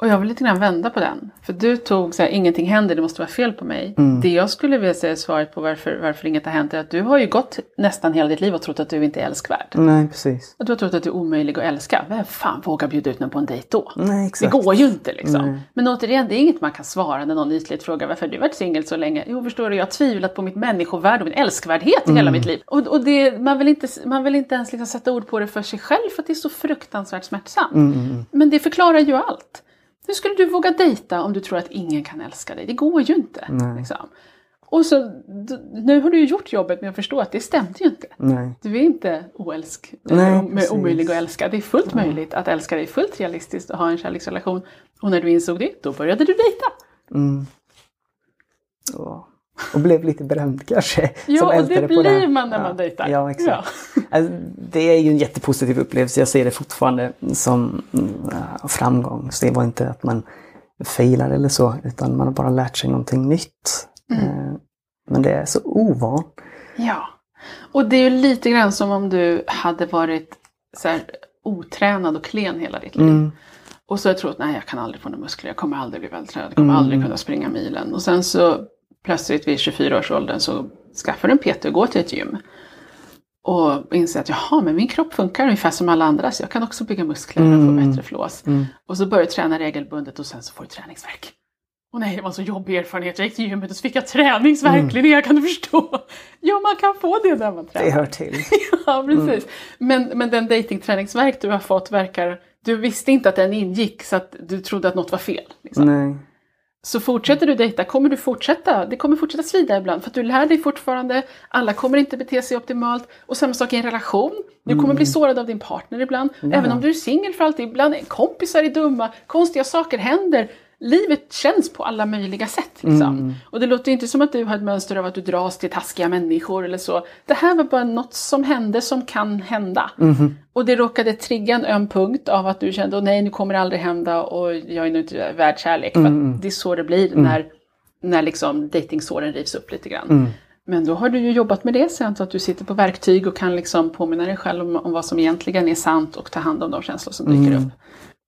Och 0.00 0.08
jag 0.08 0.18
vill 0.18 0.28
lite 0.28 0.44
grann 0.44 0.60
vända 0.60 0.90
på 0.90 1.00
den. 1.00 1.30
För 1.42 1.52
du 1.52 1.76
tog 1.76 2.14
så 2.14 2.22
här, 2.22 2.30
ingenting 2.30 2.66
händer, 2.66 2.94
det 2.94 3.02
måste 3.02 3.20
vara 3.20 3.28
fel 3.28 3.52
på 3.52 3.64
mig. 3.64 3.94
Mm. 3.98 4.20
Det 4.20 4.28
jag 4.28 4.50
skulle 4.50 4.78
vilja 4.78 4.94
säga 4.94 5.16
svaret 5.16 5.54
på 5.54 5.60
varför, 5.60 5.98
varför 6.02 6.26
inget 6.28 6.44
har 6.44 6.52
hänt 6.52 6.74
är 6.74 6.78
att 6.78 6.90
du 6.90 7.02
har 7.02 7.18
ju 7.18 7.26
gått 7.26 7.58
nästan 7.78 8.12
hela 8.12 8.28
ditt 8.28 8.40
liv 8.40 8.54
och 8.54 8.62
trott 8.62 8.80
att 8.80 8.90
du 8.90 9.04
inte 9.04 9.20
är 9.20 9.26
älskvärd. 9.26 9.66
Nej, 9.74 10.08
precis. 10.08 10.56
Att 10.58 10.66
du 10.66 10.72
har 10.72 10.78
trott 10.78 10.94
att 10.94 11.02
du 11.02 11.10
är 11.10 11.14
omöjlig 11.14 11.58
att 11.58 11.64
älska. 11.64 12.04
Vem 12.08 12.24
fan 12.24 12.62
vågar 12.64 12.88
bjuda 12.88 13.10
ut 13.10 13.20
någon 13.20 13.30
på 13.30 13.38
en 13.38 13.46
dejt 13.46 13.68
då? 13.70 13.92
Nej, 13.96 14.26
exakt. 14.26 14.52
Det 14.52 14.58
går 14.58 14.74
ju 14.74 14.84
inte 14.84 15.12
liksom. 15.12 15.46
Nej. 15.46 15.60
Men 15.74 15.88
återigen, 15.88 16.28
det 16.28 16.34
är 16.34 16.38
inget 16.38 16.60
man 16.60 16.72
kan 16.72 16.84
svara 16.84 17.24
när 17.24 17.34
någon 17.34 17.52
ytligt 17.52 17.82
frågar 17.82 18.08
varför 18.08 18.28
du 18.28 18.38
varit 18.38 18.54
singel 18.54 18.86
så 18.86 18.96
länge? 18.96 19.24
Jo, 19.26 19.42
förstår 19.42 19.70
du, 19.70 19.76
jag 19.76 19.84
har 19.84 19.90
tvivlat 19.90 20.34
på 20.34 20.42
mitt 20.42 20.56
människovärde 20.56 21.24
och 21.24 21.30
min 21.30 21.38
älskvärdhet 21.38 22.06
mm. 22.06 22.16
i 22.16 22.20
hela 22.20 22.30
mitt 22.30 22.46
liv. 22.46 22.60
Och, 22.66 22.86
och 22.86 23.04
det, 23.04 23.38
man, 23.38 23.58
vill 23.58 23.68
inte, 23.68 23.88
man 24.04 24.24
vill 24.24 24.34
inte 24.34 24.54
ens 24.54 24.72
liksom 24.72 24.86
sätta 24.86 25.12
ord 25.12 25.26
på 25.26 25.38
det 25.38 25.46
för 25.46 25.62
sig 25.62 25.78
själv 25.78 26.08
för 26.16 26.22
att 26.22 26.26
det 26.26 26.32
är 26.32 26.34
så 26.34 26.48
fruktansvärt 26.48 27.24
smärtsamt. 27.24 27.74
Mm. 27.74 27.92
mm, 27.92 28.10
mm. 28.10 28.24
Men 28.30 28.50
det 28.50 28.58
förklarar 28.58 28.98
ju 28.98 29.14
allt. 29.14 29.62
Hur 30.06 30.14
skulle 30.14 30.34
du 30.34 30.46
våga 30.46 30.70
dejta 30.70 31.22
om 31.22 31.32
du 31.32 31.40
tror 31.40 31.58
att 31.58 31.70
ingen 31.70 32.04
kan 32.04 32.20
älska 32.20 32.54
dig? 32.54 32.66
Det 32.66 32.72
går 32.72 33.02
ju 33.02 33.14
inte. 33.14 33.46
Liksom. 33.78 34.08
Och 34.66 34.86
så, 34.86 35.10
nu 35.72 36.00
har 36.00 36.10
du 36.10 36.18
ju 36.18 36.24
gjort 36.24 36.52
jobbet 36.52 36.80
med 36.80 36.90
att 36.90 36.96
förstå 36.96 37.20
att 37.20 37.32
det 37.32 37.40
stämde 37.40 37.72
ju 37.80 37.86
inte. 37.86 38.06
Nej. 38.16 38.58
Du 38.62 38.76
är 38.76 38.82
inte 38.82 39.24
oälsk, 39.34 39.94
Nej, 40.02 40.68
omöjlig 40.70 41.04
att 41.04 41.16
älska. 41.16 41.48
Det 41.48 41.56
är 41.56 41.60
fullt 41.60 41.90
ja. 41.90 41.96
möjligt 41.96 42.34
att 42.34 42.48
älska 42.48 42.76
dig, 42.76 42.86
fullt 42.86 43.20
realistiskt 43.20 43.70
att 43.70 43.78
ha 43.78 43.90
en 43.90 43.98
kärleksrelation. 43.98 44.62
Och 45.00 45.10
när 45.10 45.20
du 45.20 45.30
insåg 45.30 45.58
det, 45.58 45.82
då 45.82 45.92
började 45.92 46.24
du 46.24 46.32
dejta. 46.32 46.66
Mm. 47.10 47.46
Ja. 48.92 49.28
Och 49.74 49.80
blev 49.80 50.04
lite 50.04 50.24
berömd 50.24 50.66
kanske. 50.66 51.10
Ja, 51.26 51.60
och 51.60 51.68
det 51.68 51.88
blir 51.88 52.02
det. 52.02 52.28
man 52.28 52.50
när 52.50 52.62
man 52.62 52.76
dejtar. 52.76 53.08
Ja, 53.08 53.30
exakt. 53.30 53.68
Ja. 53.96 54.02
Alltså, 54.10 54.32
det 54.70 54.80
är 54.80 55.00
ju 55.00 55.10
en 55.10 55.18
jättepositiv 55.18 55.78
upplevelse. 55.78 56.20
Jag 56.20 56.28
ser 56.28 56.44
det 56.44 56.50
fortfarande 56.50 57.12
som 57.32 57.82
uh, 57.94 58.66
framgång. 58.68 59.32
Så 59.32 59.46
det 59.46 59.52
var 59.52 59.64
inte 59.64 59.88
att 59.88 60.02
man 60.02 60.22
failar 60.84 61.30
eller 61.30 61.48
så, 61.48 61.74
utan 61.84 62.16
man 62.16 62.26
har 62.26 62.34
bara 62.34 62.50
lärt 62.50 62.76
sig 62.76 62.90
någonting 62.90 63.28
nytt. 63.28 63.88
Mm. 64.12 64.24
Uh, 64.24 64.54
men 65.10 65.22
det 65.22 65.32
är 65.32 65.44
så 65.44 65.60
ovant. 65.64 66.26
Ja. 66.76 67.08
Och 67.72 67.88
det 67.88 67.96
är 67.96 68.10
ju 68.10 68.10
lite 68.10 68.50
grann 68.50 68.72
som 68.72 68.90
om 68.90 69.08
du 69.08 69.44
hade 69.46 69.86
varit 69.86 70.34
så 70.76 70.88
här, 70.88 71.02
otränad 71.44 72.16
och 72.16 72.24
klen 72.24 72.60
hela 72.60 72.78
ditt 72.78 72.96
liv. 72.96 73.08
Mm. 73.08 73.32
Och 73.86 74.00
så 74.00 74.08
har 74.08 74.12
jag 74.12 74.20
trott, 74.20 74.38
nej 74.38 74.54
jag 74.54 74.66
kan 74.66 74.78
aldrig 74.78 75.02
få 75.02 75.08
några 75.08 75.22
muskler, 75.22 75.50
jag 75.50 75.56
kommer 75.56 75.76
aldrig 75.76 76.00
bli 76.00 76.10
vältränad, 76.10 76.50
jag 76.50 76.56
kommer 76.56 76.72
mm. 76.72 76.76
aldrig 76.76 77.02
kunna 77.02 77.16
springa 77.16 77.48
milen. 77.48 77.94
Och 77.94 78.02
sen 78.02 78.24
så 78.24 78.66
plötsligt 79.04 79.48
vid 79.48 79.56
24-årsåldern 79.56 80.40
så 80.40 80.70
skaffar 81.04 81.28
du 81.28 81.32
en 81.32 81.38
PT 81.38 81.64
och 81.64 81.72
går 81.72 81.86
till 81.86 82.00
ett 82.00 82.12
gym. 82.12 82.36
Och 83.42 83.94
inser 83.94 84.20
att 84.20 84.28
jaha, 84.28 84.60
men 84.60 84.76
min 84.76 84.88
kropp 84.88 85.14
funkar 85.14 85.44
ungefär 85.44 85.70
som 85.70 85.88
alla 85.88 86.04
andra 86.04 86.30
så 86.30 86.42
jag 86.42 86.50
kan 86.50 86.62
också 86.62 86.84
bygga 86.84 87.04
muskler 87.04 87.42
och 87.42 87.48
få 87.48 87.70
mm. 87.70 87.90
bättre 87.90 88.02
flås. 88.02 88.46
Mm. 88.46 88.66
Och 88.88 88.96
så 88.96 89.06
börjar 89.06 89.24
du 89.24 89.30
träna 89.30 89.58
regelbundet 89.58 90.18
och 90.18 90.26
sen 90.26 90.42
så 90.42 90.52
får 90.54 90.64
du 90.64 90.68
träningsverk. 90.68 91.32
Och 91.92 92.00
nej, 92.00 92.16
det 92.16 92.22
var 92.22 92.28
en 92.28 92.34
så 92.34 92.42
jobbig 92.42 92.76
erfarenhet. 92.76 93.18
Jag 93.18 93.26
gick 93.26 93.36
till 93.36 93.48
gymmet 93.48 93.70
och 93.70 93.76
så 93.76 93.82
fick 93.82 93.96
jag 93.96 94.06
träningsvärk. 94.06 94.80
Mm. 94.80 94.88
Linnea, 94.88 95.22
kan 95.22 95.36
du 95.36 95.42
förstå? 95.42 95.98
Ja, 96.40 96.60
man 96.60 96.76
kan 96.76 96.94
få 97.00 97.20
det 97.22 97.34
när 97.34 97.52
man 97.52 97.66
tränar. 97.66 97.86
Det 97.86 97.92
hör 97.92 98.06
till. 98.06 98.34
ja, 98.86 99.04
precis. 99.06 99.26
Mm. 99.28 99.48
Men, 99.78 100.18
men 100.18 100.30
den 100.30 100.46
datingträningsverk 100.46 101.40
du 101.40 101.48
har 101.48 101.58
fått 101.58 101.90
verkar... 101.90 102.40
Du 102.64 102.76
visste 102.76 103.12
inte 103.12 103.28
att 103.28 103.36
den 103.36 103.52
ingick 103.52 104.02
så 104.02 104.16
att 104.16 104.36
du 104.40 104.60
trodde 104.60 104.88
att 104.88 104.94
något 104.94 105.12
var 105.12 105.18
fel. 105.18 105.52
Liksom. 105.62 105.84
Nej. 105.86 106.16
Så 106.84 107.00
fortsätter 107.00 107.46
du 107.46 107.54
dejta 107.54 107.84
kommer 107.84 108.08
du 108.08 108.16
fortsätta, 108.16 108.86
det 108.86 108.96
kommer 108.96 109.16
fortsätta 109.16 109.42
svida 109.42 109.76
ibland 109.76 110.02
för 110.02 110.10
att 110.10 110.14
du 110.14 110.22
lär 110.22 110.46
dig 110.46 110.58
fortfarande, 110.58 111.22
alla 111.48 111.72
kommer 111.72 111.98
inte 111.98 112.16
bete 112.16 112.42
sig 112.42 112.56
optimalt 112.56 113.08
och 113.26 113.36
samma 113.36 113.54
sak 113.54 113.72
i 113.72 113.76
en 113.76 113.82
relation. 113.82 114.32
Du 114.64 114.74
kommer 114.74 114.84
mm. 114.84 114.96
bli 114.96 115.06
sårad 115.06 115.38
av 115.38 115.46
din 115.46 115.58
partner 115.58 116.00
ibland, 116.00 116.30
ja. 116.40 116.48
även 116.52 116.72
om 116.72 116.80
du 116.80 116.88
är 116.88 116.92
singel 116.92 117.32
för 117.32 117.44
alltid. 117.44 117.68
Ibland 117.68 118.08
kompisar 118.08 118.62
är 118.62 118.68
dumma, 118.68 119.12
konstiga 119.26 119.64
saker 119.64 119.98
händer 119.98 120.50
livet 120.80 121.32
känns 121.32 121.72
på 121.72 121.84
alla 121.84 122.06
möjliga 122.06 122.46
sätt. 122.46 122.70
Liksom. 122.80 123.18
Mm. 123.18 123.34
Och 123.50 123.60
det 123.60 123.66
låter 123.66 123.92
inte 123.92 124.08
som 124.08 124.22
att 124.22 124.32
du 124.32 124.44
har 124.44 124.56
ett 124.56 124.62
mönster 124.62 124.96
av 124.96 125.06
att 125.06 125.14
du 125.14 125.20
dras 125.20 125.58
till 125.58 125.70
taskiga 125.70 126.08
människor 126.08 126.64
eller 126.64 126.78
så. 126.78 127.06
Det 127.26 127.34
här 127.34 127.56
var 127.56 127.64
bara 127.64 127.84
något 127.84 128.14
som 128.14 128.44
hände 128.44 128.80
som 128.80 129.02
kan 129.02 129.42
hända. 129.42 129.90
Mm. 130.00 130.34
Och 130.52 130.64
det 130.64 130.76
råkade 130.76 131.12
trigga 131.12 131.54
en 131.54 131.64
öm 131.64 131.88
punkt 131.88 132.28
av 132.28 132.46
att 132.46 132.60
du 132.60 132.72
kände, 132.72 133.00
nej 133.00 133.22
nu 133.22 133.30
kommer 133.30 133.54
det 133.54 133.60
aldrig 133.60 133.80
hända 133.80 134.22
och 134.22 134.54
jag 134.54 134.86
är 134.86 134.90
nog 134.90 135.02
inte 135.02 135.32
värd 135.36 135.58
kärlek. 135.58 135.96
Mm. 135.96 136.32
För 136.32 136.42
det 136.42 136.48
är 136.48 136.50
så 136.50 136.74
det 136.74 136.84
blir 136.84 137.12
mm. 137.12 137.24
när, 137.24 137.46
när 138.02 138.22
liksom 138.22 138.68
dejtingsåren 138.68 139.32
rivs 139.32 139.54
upp 139.54 139.72
lite 139.72 139.88
grann. 139.88 140.10
Mm. 140.10 140.26
Men 140.66 140.84
då 140.84 140.94
har 140.94 141.08
du 141.08 141.18
ju 141.18 141.30
jobbat 141.30 141.64
med 141.64 141.74
det 141.74 141.88
sen 141.88 142.16
så 142.16 142.22
att 142.22 142.30
du 142.30 142.38
sitter 142.38 142.64
på 142.64 142.74
verktyg 142.74 143.26
och 143.26 143.36
kan 143.36 143.56
liksom 143.56 143.90
påminna 143.90 144.24
dig 144.24 144.36
själv 144.36 144.68
om, 144.68 144.76
om 144.76 144.92
vad 144.92 145.04
som 145.04 145.18
egentligen 145.18 145.68
är 145.68 145.74
sant 145.74 146.16
och 146.16 146.30
ta 146.30 146.40
hand 146.40 146.62
om 146.62 146.70
de 146.70 146.82
känslor 146.82 147.12
som 147.12 147.26
dyker 147.26 147.56
mm. 147.56 147.66
upp. 147.66 147.72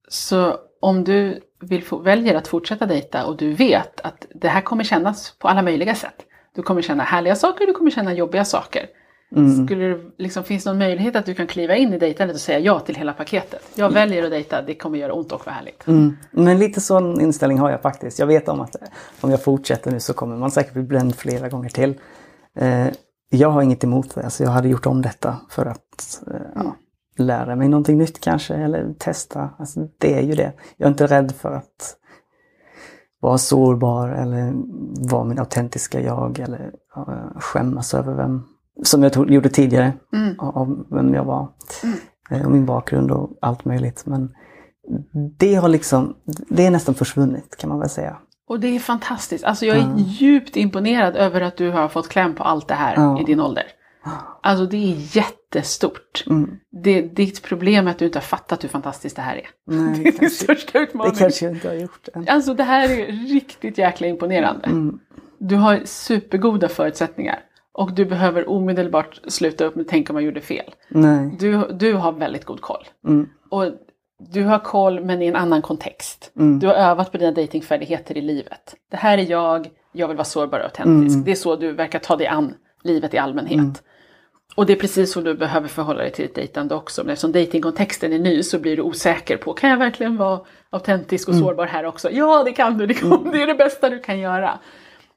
Så 0.09 0.57
om 0.81 1.05
du 1.05 1.41
vill 1.61 1.85
få, 1.85 1.99
väljer 1.99 2.35
att 2.35 2.49
fortsätta 2.49 2.87
dejta 2.87 3.27
och 3.27 3.37
du 3.37 3.53
vet 3.53 4.01
att 4.01 4.27
det 4.35 4.49
här 4.49 4.61
kommer 4.61 4.85
kännas 4.85 5.35
på 5.39 5.49
alla 5.49 5.63
möjliga 5.63 5.95
sätt. 5.95 6.27
Du 6.55 6.63
kommer 6.63 6.83
känna 6.83 7.03
härliga 7.03 7.37
saker, 7.37 7.67
du 7.67 7.73
kommer 7.73 7.91
känna 7.91 8.15
jobbiga 8.15 8.45
saker. 8.45 8.87
Mm. 9.37 9.67
Skulle 9.67 9.85
det, 9.85 10.01
liksom, 10.19 10.45
finns 10.45 10.65
det 10.65 10.71
någon 10.71 10.79
möjlighet 10.79 11.17
att 11.17 11.27
du 11.27 11.35
kan 11.35 11.47
kliva 11.47 11.77
in 11.77 11.95
i 11.95 11.99
dejtandet 11.99 12.35
och 12.35 12.41
säga 12.41 12.59
ja 12.59 12.81
till 12.81 12.95
hela 12.95 13.13
paketet? 13.13 13.63
Jag 13.75 13.91
väljer 13.91 14.25
att 14.25 14.31
dejta, 14.31 14.63
det 14.63 14.75
kommer 14.75 14.99
göra 14.99 15.13
ont 15.13 15.33
och 15.33 15.47
vara 15.47 15.55
härligt. 15.55 15.87
Mm. 15.87 16.17
Men 16.31 16.59
lite 16.59 16.81
sån 16.81 17.21
inställning 17.21 17.59
har 17.59 17.71
jag 17.71 17.83
faktiskt. 17.83 18.19
Jag 18.19 18.27
vet 18.27 18.49
om 18.49 18.61
att 18.61 18.77
om 19.21 19.31
jag 19.31 19.43
fortsätter 19.43 19.91
nu 19.91 20.01
så 20.01 20.13
kommer 20.13 20.37
man 20.37 20.51
säkert 20.51 20.73
bli 20.73 20.83
bränd 20.83 21.17
flera 21.17 21.49
gånger 21.49 21.69
till. 21.69 21.95
Eh, 22.59 22.87
jag 23.31 23.49
har 23.49 23.63
inget 23.63 23.85
emot 23.85 24.15
det, 24.15 24.23
alltså 24.25 24.43
jag 24.43 24.51
hade 24.51 24.69
gjort 24.69 24.87
om 24.87 25.03
detta 25.03 25.37
för 25.51 25.67
att 25.67 26.23
eh, 26.27 26.41
ja, 26.55 26.77
lära 27.17 27.57
mig 27.57 27.69
någonting 27.69 27.99
nytt 27.99 28.21
kanske 28.21 28.55
eller 28.55 28.95
testa. 28.99 29.51
Alltså, 29.59 29.89
det 29.99 30.19
är 30.19 30.23
ju 30.23 30.35
det. 30.35 30.53
Jag 30.77 30.87
är 30.87 30.91
inte 30.91 31.07
rädd 31.07 31.33
för 31.33 31.53
att 31.53 31.97
vara 33.21 33.39
sårbar 33.39 34.09
eller 34.09 34.53
vara 35.11 35.25
min 35.25 35.39
autentiska 35.39 36.01
jag 36.01 36.39
eller 36.39 36.73
uh, 36.97 37.41
skämmas 37.41 37.95
över 37.95 38.15
vem, 38.15 38.43
som 38.83 39.03
jag 39.03 39.13
tog, 39.13 39.31
gjorde 39.31 39.49
tidigare, 39.49 39.93
mm. 40.13 40.41
av 40.41 40.87
vem 40.91 41.15
jag 41.15 41.25
var. 41.25 41.49
Mm. 41.83 41.97
Eh, 42.31 42.47
och 42.47 42.53
min 42.53 42.67
bakgrund 42.67 43.11
och 43.11 43.39
allt 43.41 43.65
möjligt. 43.65 44.07
Men 44.07 44.31
det 45.39 45.55
har 45.55 45.69
liksom, 45.69 46.17
det 46.49 46.67
är 46.67 46.71
nästan 46.71 46.95
försvunnit 46.95 47.57
kan 47.57 47.71
man 47.71 47.79
väl 47.79 47.89
säga. 47.89 48.17
Och 48.49 48.61
det 48.61 48.69
är 48.69 48.79
fantastiskt. 48.79 49.45
Alltså 49.45 49.67
jag 49.67 49.77
är 49.77 49.83
mm. 49.83 49.99
djupt 49.99 50.57
imponerad 50.57 51.17
över 51.17 51.41
att 51.41 51.57
du 51.57 51.71
har 51.71 51.89
fått 51.89 52.09
kläm 52.09 52.35
på 52.35 52.43
allt 52.43 52.69
det 52.69 52.75
här 52.75 53.21
i 53.21 53.25
din 53.25 53.41
ålder. 53.41 53.65
Alltså 54.43 54.67
det 54.67 54.77
är 54.77 55.17
jättestort. 55.57 56.25
Mm. 56.27 56.59
Det, 56.83 57.01
ditt 57.03 57.43
problem 57.43 57.87
är 57.87 57.91
att 57.91 57.99
du 57.99 58.05
inte 58.05 58.19
har 58.19 58.25
fattat 58.25 58.65
hur 58.65 58.69
fantastiskt 58.69 59.17
det 59.17 59.23
här 59.23 59.37
är. 59.37 59.47
Nej, 59.67 60.01
det 60.03 60.09
är 60.09 60.21
din 60.21 60.31
största 60.31 60.79
utmaning. 60.79 61.13
Det 61.13 61.19
kanske 61.19 61.47
jag 61.47 61.55
inte 61.55 61.69
har 61.69 61.75
gjort 61.75 62.09
än. 62.15 62.29
Alltså 62.29 62.55
det 62.55 62.65
här 62.65 62.89
är 62.89 63.07
riktigt 63.07 63.79
jäkla 63.79 64.07
imponerande. 64.07 64.67
Mm. 64.67 64.99
Du 65.39 65.57
har 65.57 65.81
supergoda 65.85 66.69
förutsättningar. 66.69 67.39
Och 67.73 67.93
du 67.93 68.05
behöver 68.05 68.51
omedelbart 68.51 69.21
sluta 69.29 69.65
upp 69.65 69.75
med 69.75 69.83
att 69.83 69.89
tänka 69.89 70.13
om 70.13 70.15
man 70.15 70.25
gjorde 70.25 70.41
fel. 70.41 70.75
Nej. 70.89 71.37
Du, 71.39 71.69
du 71.73 71.95
har 71.95 72.13
väldigt 72.13 72.45
god 72.45 72.61
koll. 72.61 72.85
Mm. 73.07 73.29
Och 73.51 73.65
du 74.19 74.45
har 74.45 74.59
koll 74.59 75.05
men 75.05 75.23
i 75.23 75.27
en 75.27 75.37
annan 75.37 75.63
kontext. 75.63 76.33
Mm. 76.37 76.59
Du 76.59 76.67
har 76.67 76.75
övat 76.75 77.13
på 77.13 77.19
dina 77.19 77.31
datingfärdigheter 77.33 78.17
i 78.17 78.21
livet. 78.21 78.75
Det 78.91 78.97
här 78.97 79.19
är 79.19 79.31
jag, 79.31 79.69
jag 79.93 80.09
vill 80.09 80.17
vara 80.17 80.25
sårbar 80.25 80.59
och 80.59 80.65
autentisk. 80.65 81.15
Mm. 81.15 81.25
Det 81.25 81.31
är 81.31 81.35
så 81.35 81.57
du 81.57 81.73
verkar 81.73 81.99
ta 81.99 82.17
dig 82.17 82.27
an 82.27 82.55
livet 82.83 83.15
i 83.15 83.19
allmänhet. 83.19 83.83
Mm. 84.57 84.63
Och 84.63 84.67
det 84.67 84.73
är 84.73 84.77
precis 84.77 85.13
så 85.13 85.21
du 85.21 85.35
behöver 85.35 85.69
förhålla 85.69 86.03
dig 86.03 86.13
till 86.13 86.27
ditt 86.27 86.35
dejtande 86.35 86.75
också. 86.75 87.03
Men 87.03 87.11
eftersom 87.11 87.33
dejtingkontexten 87.33 88.13
är 88.13 88.19
ny 88.19 88.43
så 88.43 88.59
blir 88.59 88.77
du 88.77 88.83
osäker 88.83 89.37
på, 89.37 89.53
kan 89.53 89.71
jag 89.71 89.77
verkligen 89.77 90.17
vara 90.17 90.41
autentisk 90.71 91.29
och 91.29 91.35
mm. 91.35 91.47
sårbar 91.47 91.67
här 91.67 91.85
också? 91.85 92.11
Ja, 92.11 92.43
det 92.45 92.53
kan 92.53 92.79
du, 92.79 92.87
det, 92.87 92.95
kan, 92.95 93.13
mm. 93.13 93.33
det 93.33 93.43
är 93.43 93.47
det 93.47 93.55
bästa 93.55 93.91
du 93.91 93.99
kan 93.99 94.19
göra. 94.19 94.59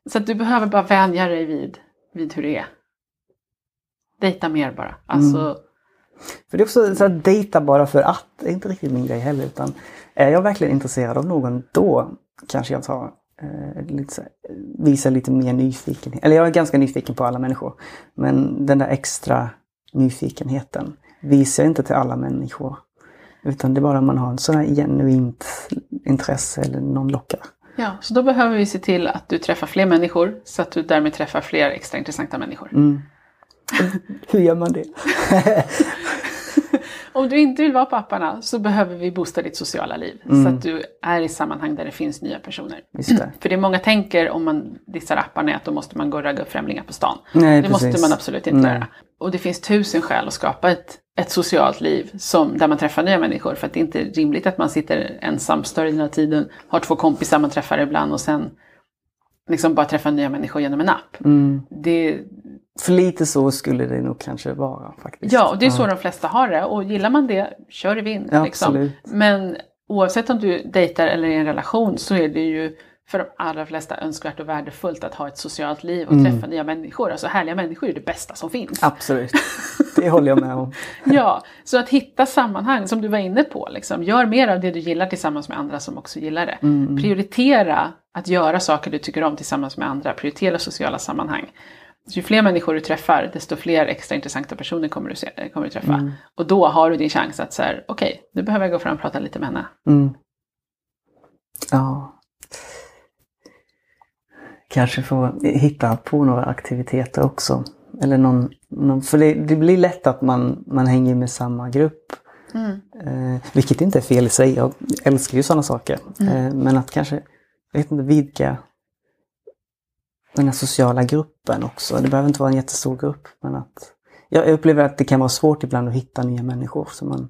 Så 0.09 0.17
att 0.17 0.27
du 0.27 0.35
behöver 0.35 0.67
bara 0.67 0.83
vänja 0.83 1.27
dig 1.27 1.45
vid, 1.45 1.77
vid 2.13 2.33
hur 2.33 2.43
det 2.43 2.57
är. 2.57 2.65
Dejta 4.21 4.49
mer 4.49 4.71
bara. 4.71 4.95
Alltså, 5.05 5.57
För 6.51 6.57
det 6.57 6.61
är 6.61 6.65
också 6.65 6.95
så 6.95 7.05
att 7.05 7.23
dejta 7.23 7.61
bara 7.61 7.87
för 7.87 8.01
att, 8.01 8.25
det 8.39 8.49
är 8.49 8.53
inte 8.53 8.69
riktigt 8.69 8.91
min 8.91 9.07
grej 9.07 9.19
heller. 9.19 9.45
Utan 9.45 9.73
är 10.13 10.29
jag 10.29 10.41
verkligen 10.41 10.73
intresserad 10.73 11.17
av 11.17 11.25
någon, 11.25 11.63
då 11.71 12.11
kanske 12.47 12.73
jag 12.73 12.83
tar 12.83 13.11
lite, 13.87 14.13
så 14.13 14.21
här, 14.21 14.31
visar 14.79 15.11
lite 15.11 15.31
mer 15.31 15.53
nyfikenhet. 15.53 16.23
Eller 16.23 16.35
jag 16.35 16.47
är 16.47 16.51
ganska 16.51 16.77
nyfiken 16.77 17.15
på 17.15 17.25
alla 17.25 17.39
människor. 17.39 17.73
Men 18.13 18.65
den 18.65 18.77
där 18.77 18.87
extra 18.87 19.49
nyfikenheten 19.93 20.93
visar 21.21 21.63
jag 21.63 21.71
inte 21.71 21.83
till 21.83 21.95
alla 21.95 22.15
människor. 22.15 22.77
Utan 23.43 23.73
det 23.73 23.79
är 23.79 23.81
bara 23.81 23.99
om 23.99 24.05
man 24.05 24.17
har 24.17 24.31
en 24.31 24.37
sån 24.37 24.55
här 24.55 24.65
genuint 24.65 25.45
intresse 26.05 26.61
eller 26.61 26.79
någon 26.79 27.07
lockar. 27.07 27.39
Ja, 27.75 27.97
så 28.01 28.13
då 28.13 28.23
behöver 28.23 28.57
vi 28.57 28.65
se 28.65 28.79
till 28.79 29.07
att 29.07 29.29
du 29.29 29.37
träffar 29.37 29.67
fler 29.67 29.85
människor 29.85 30.35
så 30.43 30.61
att 30.61 30.71
du 30.71 30.83
därmed 30.83 31.13
träffar 31.13 31.41
fler 31.41 31.69
extra 31.69 31.97
intressanta 31.97 32.37
människor. 32.37 32.69
Mm. 32.73 33.01
Hur 34.27 34.39
gör 34.39 34.55
man 34.55 34.71
det? 34.73 34.83
Om 37.13 37.29
du 37.29 37.39
inte 37.39 37.61
vill 37.61 37.73
vara 37.73 37.85
på 37.85 37.95
apparna 37.95 38.41
så 38.41 38.59
behöver 38.59 38.95
vi 38.95 39.11
boosta 39.11 39.41
ditt 39.41 39.55
sociala 39.57 39.97
liv. 39.97 40.21
Så 40.23 40.31
Mm. 40.33 40.55
att 40.55 40.61
du 40.63 40.83
är 41.01 41.21
i 41.21 41.29
sammanhang 41.29 41.75
där 41.75 41.85
det 41.85 41.91
finns 41.91 42.21
nya 42.21 42.39
personer. 42.39 42.79
Det. 42.91 43.31
För 43.39 43.49
det 43.49 43.57
många 43.57 43.79
tänker 43.79 44.29
om 44.29 44.45
man 44.45 44.77
dissar 44.87 45.17
apparna 45.17 45.51
är 45.51 45.55
att 45.55 45.65
då 45.65 45.71
måste 45.71 45.97
man 45.97 46.09
gå 46.09 46.17
och 46.17 46.23
ragga 46.23 46.41
upp 46.41 46.51
främlingar 46.51 46.83
på 46.83 46.93
stan. 46.93 47.17
Nej, 47.33 47.61
det 47.61 47.69
måste 47.69 47.85
precis. 47.85 48.01
man 48.01 48.13
absolut 48.13 48.47
inte 48.47 48.59
Nej. 48.59 48.73
göra. 48.73 48.87
Och 49.19 49.31
det 49.31 49.37
finns 49.37 49.61
tusen 49.61 50.01
skäl 50.01 50.27
att 50.27 50.33
skapa 50.33 50.71
ett, 50.71 50.97
ett 51.19 51.29
socialt 51.31 51.81
liv 51.81 52.11
som, 52.17 52.57
där 52.57 52.67
man 52.67 52.77
träffar 52.77 53.03
nya 53.03 53.19
människor. 53.19 53.55
För 53.55 53.67
att 53.67 53.73
det 53.73 53.79
är 53.79 53.81
inte 53.81 53.99
rimligt 54.03 54.47
att 54.47 54.57
man 54.57 54.69
sitter 54.69 55.17
ensam 55.21 55.63
större 55.63 55.85
delen 55.85 56.01
av 56.05 56.07
tiden, 56.09 56.49
har 56.67 56.79
två 56.79 56.95
kompisar 56.95 57.39
man 57.39 57.49
träffar 57.49 57.77
ibland 57.77 58.11
och 58.13 58.21
sen 58.21 58.49
liksom 59.49 59.73
bara 59.75 59.85
träffar 59.85 60.11
nya 60.11 60.29
människor 60.29 60.61
genom 60.61 60.81
en 60.81 60.89
app. 60.89 61.25
Mm. 61.25 61.61
Det, 61.69 62.19
För 62.81 62.91
lite 62.91 63.25
så 63.25 63.51
skulle 63.51 63.85
det 63.85 64.01
nog 64.01 64.19
kanske 64.19 64.53
vara 64.53 64.93
faktiskt. 65.03 65.33
ja, 65.33 65.49
och 65.49 65.57
det 65.59 65.65
är 65.65 65.69
så 65.69 65.87
de 65.87 65.97
flesta 65.97 66.27
har 66.27 66.47
det. 66.47 66.63
Och 66.63 66.83
gillar 66.83 67.09
man 67.09 67.27
det, 67.27 67.53
kör 67.69 67.97
i 67.97 68.01
vind. 68.01 68.29
Ja, 68.31 68.43
liksom. 68.43 68.89
Men 69.03 69.57
oavsett 69.87 70.29
om 70.29 70.39
du 70.39 70.61
dejtar 70.73 71.07
eller 71.07 71.27
är 71.27 71.31
i 71.31 71.35
en 71.35 71.45
relation 71.45 71.97
så 71.97 72.15
är 72.15 72.29
det 72.29 72.39
ju 72.45 72.75
för 73.09 73.19
de 73.19 73.25
allra 73.37 73.65
flesta 73.65 73.97
önskvärt 74.01 74.39
och 74.39 74.49
värdefullt 74.49 75.03
att 75.03 75.15
ha 75.15 75.27
ett 75.27 75.37
socialt 75.37 75.83
liv 75.83 76.07
och 76.07 76.13
Mm. 76.13 76.25
träffa 76.31 76.47
nya 76.47 76.63
människor. 76.63 77.11
Alltså 77.11 77.27
härliga 77.27 77.55
människor 77.55 77.89
är 77.89 77.93
det 77.93 78.05
bästa 78.05 78.35
som 78.35 78.49
finns. 78.49 78.83
Absolut. 78.83 79.31
Det 79.95 80.09
håller 80.09 80.27
jag 80.27 80.41
med 80.41 80.55
om. 80.55 80.71
Ja, 81.05 81.43
så 81.63 81.79
att 81.79 81.89
hitta 81.89 82.25
sammanhang 82.25 82.87
som 82.87 83.01
du 83.01 83.07
var 83.07 83.17
inne 83.17 83.43
på. 83.43 83.67
Liksom. 83.71 84.03
Gör 84.03 84.25
mer 84.25 84.47
av 84.47 84.59
det 84.59 84.71
du 84.71 84.79
gillar 84.79 85.05
tillsammans 85.05 85.49
med 85.49 85.59
andra 85.59 85.79
som 85.79 85.97
också 85.97 86.19
gillar 86.19 86.45
det. 86.45 86.57
Mm. 86.61 86.97
Prioritera 86.97 87.93
att 88.13 88.27
göra 88.27 88.59
saker 88.59 88.91
du 88.91 88.97
tycker 88.97 89.23
om 89.23 89.35
tillsammans 89.35 89.77
med 89.77 89.89
andra. 89.89 90.13
Prioritera 90.13 90.59
sociala 90.59 90.97
sammanhang. 90.99 91.45
Så 92.09 92.19
ju 92.19 92.23
fler 92.23 92.41
människor 92.41 92.73
du 92.73 92.79
träffar, 92.79 93.29
desto 93.33 93.55
fler 93.55 93.85
extra 93.85 94.15
intressanta 94.15 94.55
personer 94.55 94.87
kommer 94.87 95.09
du, 95.09 95.15
se, 95.15 95.49
kommer 95.53 95.67
du 95.67 95.71
träffa. 95.71 95.93
Mm. 95.93 96.11
Och 96.35 96.47
då 96.47 96.67
har 96.67 96.89
du 96.91 96.97
din 96.97 97.09
chans 97.09 97.39
att 97.39 97.53
säga, 97.53 97.81
okej, 97.87 98.21
nu 98.33 98.43
behöver 98.43 98.65
jag 98.65 98.71
gå 98.71 98.79
fram 98.79 98.95
och 98.95 99.01
prata 99.01 99.19
lite 99.19 99.39
med 99.39 99.47
henne. 99.47 99.67
Mm. 99.87 100.13
Ja. 101.71 102.19
Kanske 104.69 105.01
få 105.01 105.39
hitta 105.43 105.97
på 105.97 106.23
några 106.23 106.43
aktiviteter 106.43 107.23
också. 107.23 107.63
Eller 108.01 108.17
någon, 108.17 108.49
någon 108.69 109.01
för 109.01 109.17
det, 109.17 109.33
det 109.33 109.55
blir 109.55 109.77
lätt 109.77 110.07
att 110.07 110.21
man, 110.21 110.63
man 110.67 110.87
hänger 110.87 111.15
med 111.15 111.29
samma 111.29 111.69
grupp. 111.69 112.13
Eh, 113.05 113.41
vilket 113.53 113.81
inte 113.81 113.99
är 113.99 114.03
fel 114.03 114.25
i 114.25 114.29
sig. 114.29 114.53
Jag 114.55 114.73
älskar 115.03 115.37
ju 115.37 115.43
sådana 115.43 115.63
saker. 115.63 115.99
Eh, 116.19 116.53
men 116.53 116.77
att 116.77 116.91
kanske, 116.91 117.15
jag 117.71 117.79
vet 117.79 117.91
inte, 117.91 118.03
vidga 118.03 118.57
den 120.35 120.45
här 120.45 120.53
sociala 120.53 121.03
gruppen 121.03 121.63
också. 121.63 121.95
Det 121.95 122.09
behöver 122.09 122.27
inte 122.27 122.39
vara 122.39 122.49
en 122.49 122.55
jättestor 122.55 122.97
grupp. 122.97 123.27
Men 123.41 123.55
att, 123.55 123.93
jag 124.29 124.47
upplever 124.47 124.83
att 124.83 124.97
det 124.97 125.03
kan 125.03 125.19
vara 125.19 125.29
svårt 125.29 125.63
ibland 125.63 125.87
att 125.87 125.93
hitta 125.93 126.23
nya 126.23 126.43
människor 126.43 126.87
som 126.91 127.09
man 127.09 127.29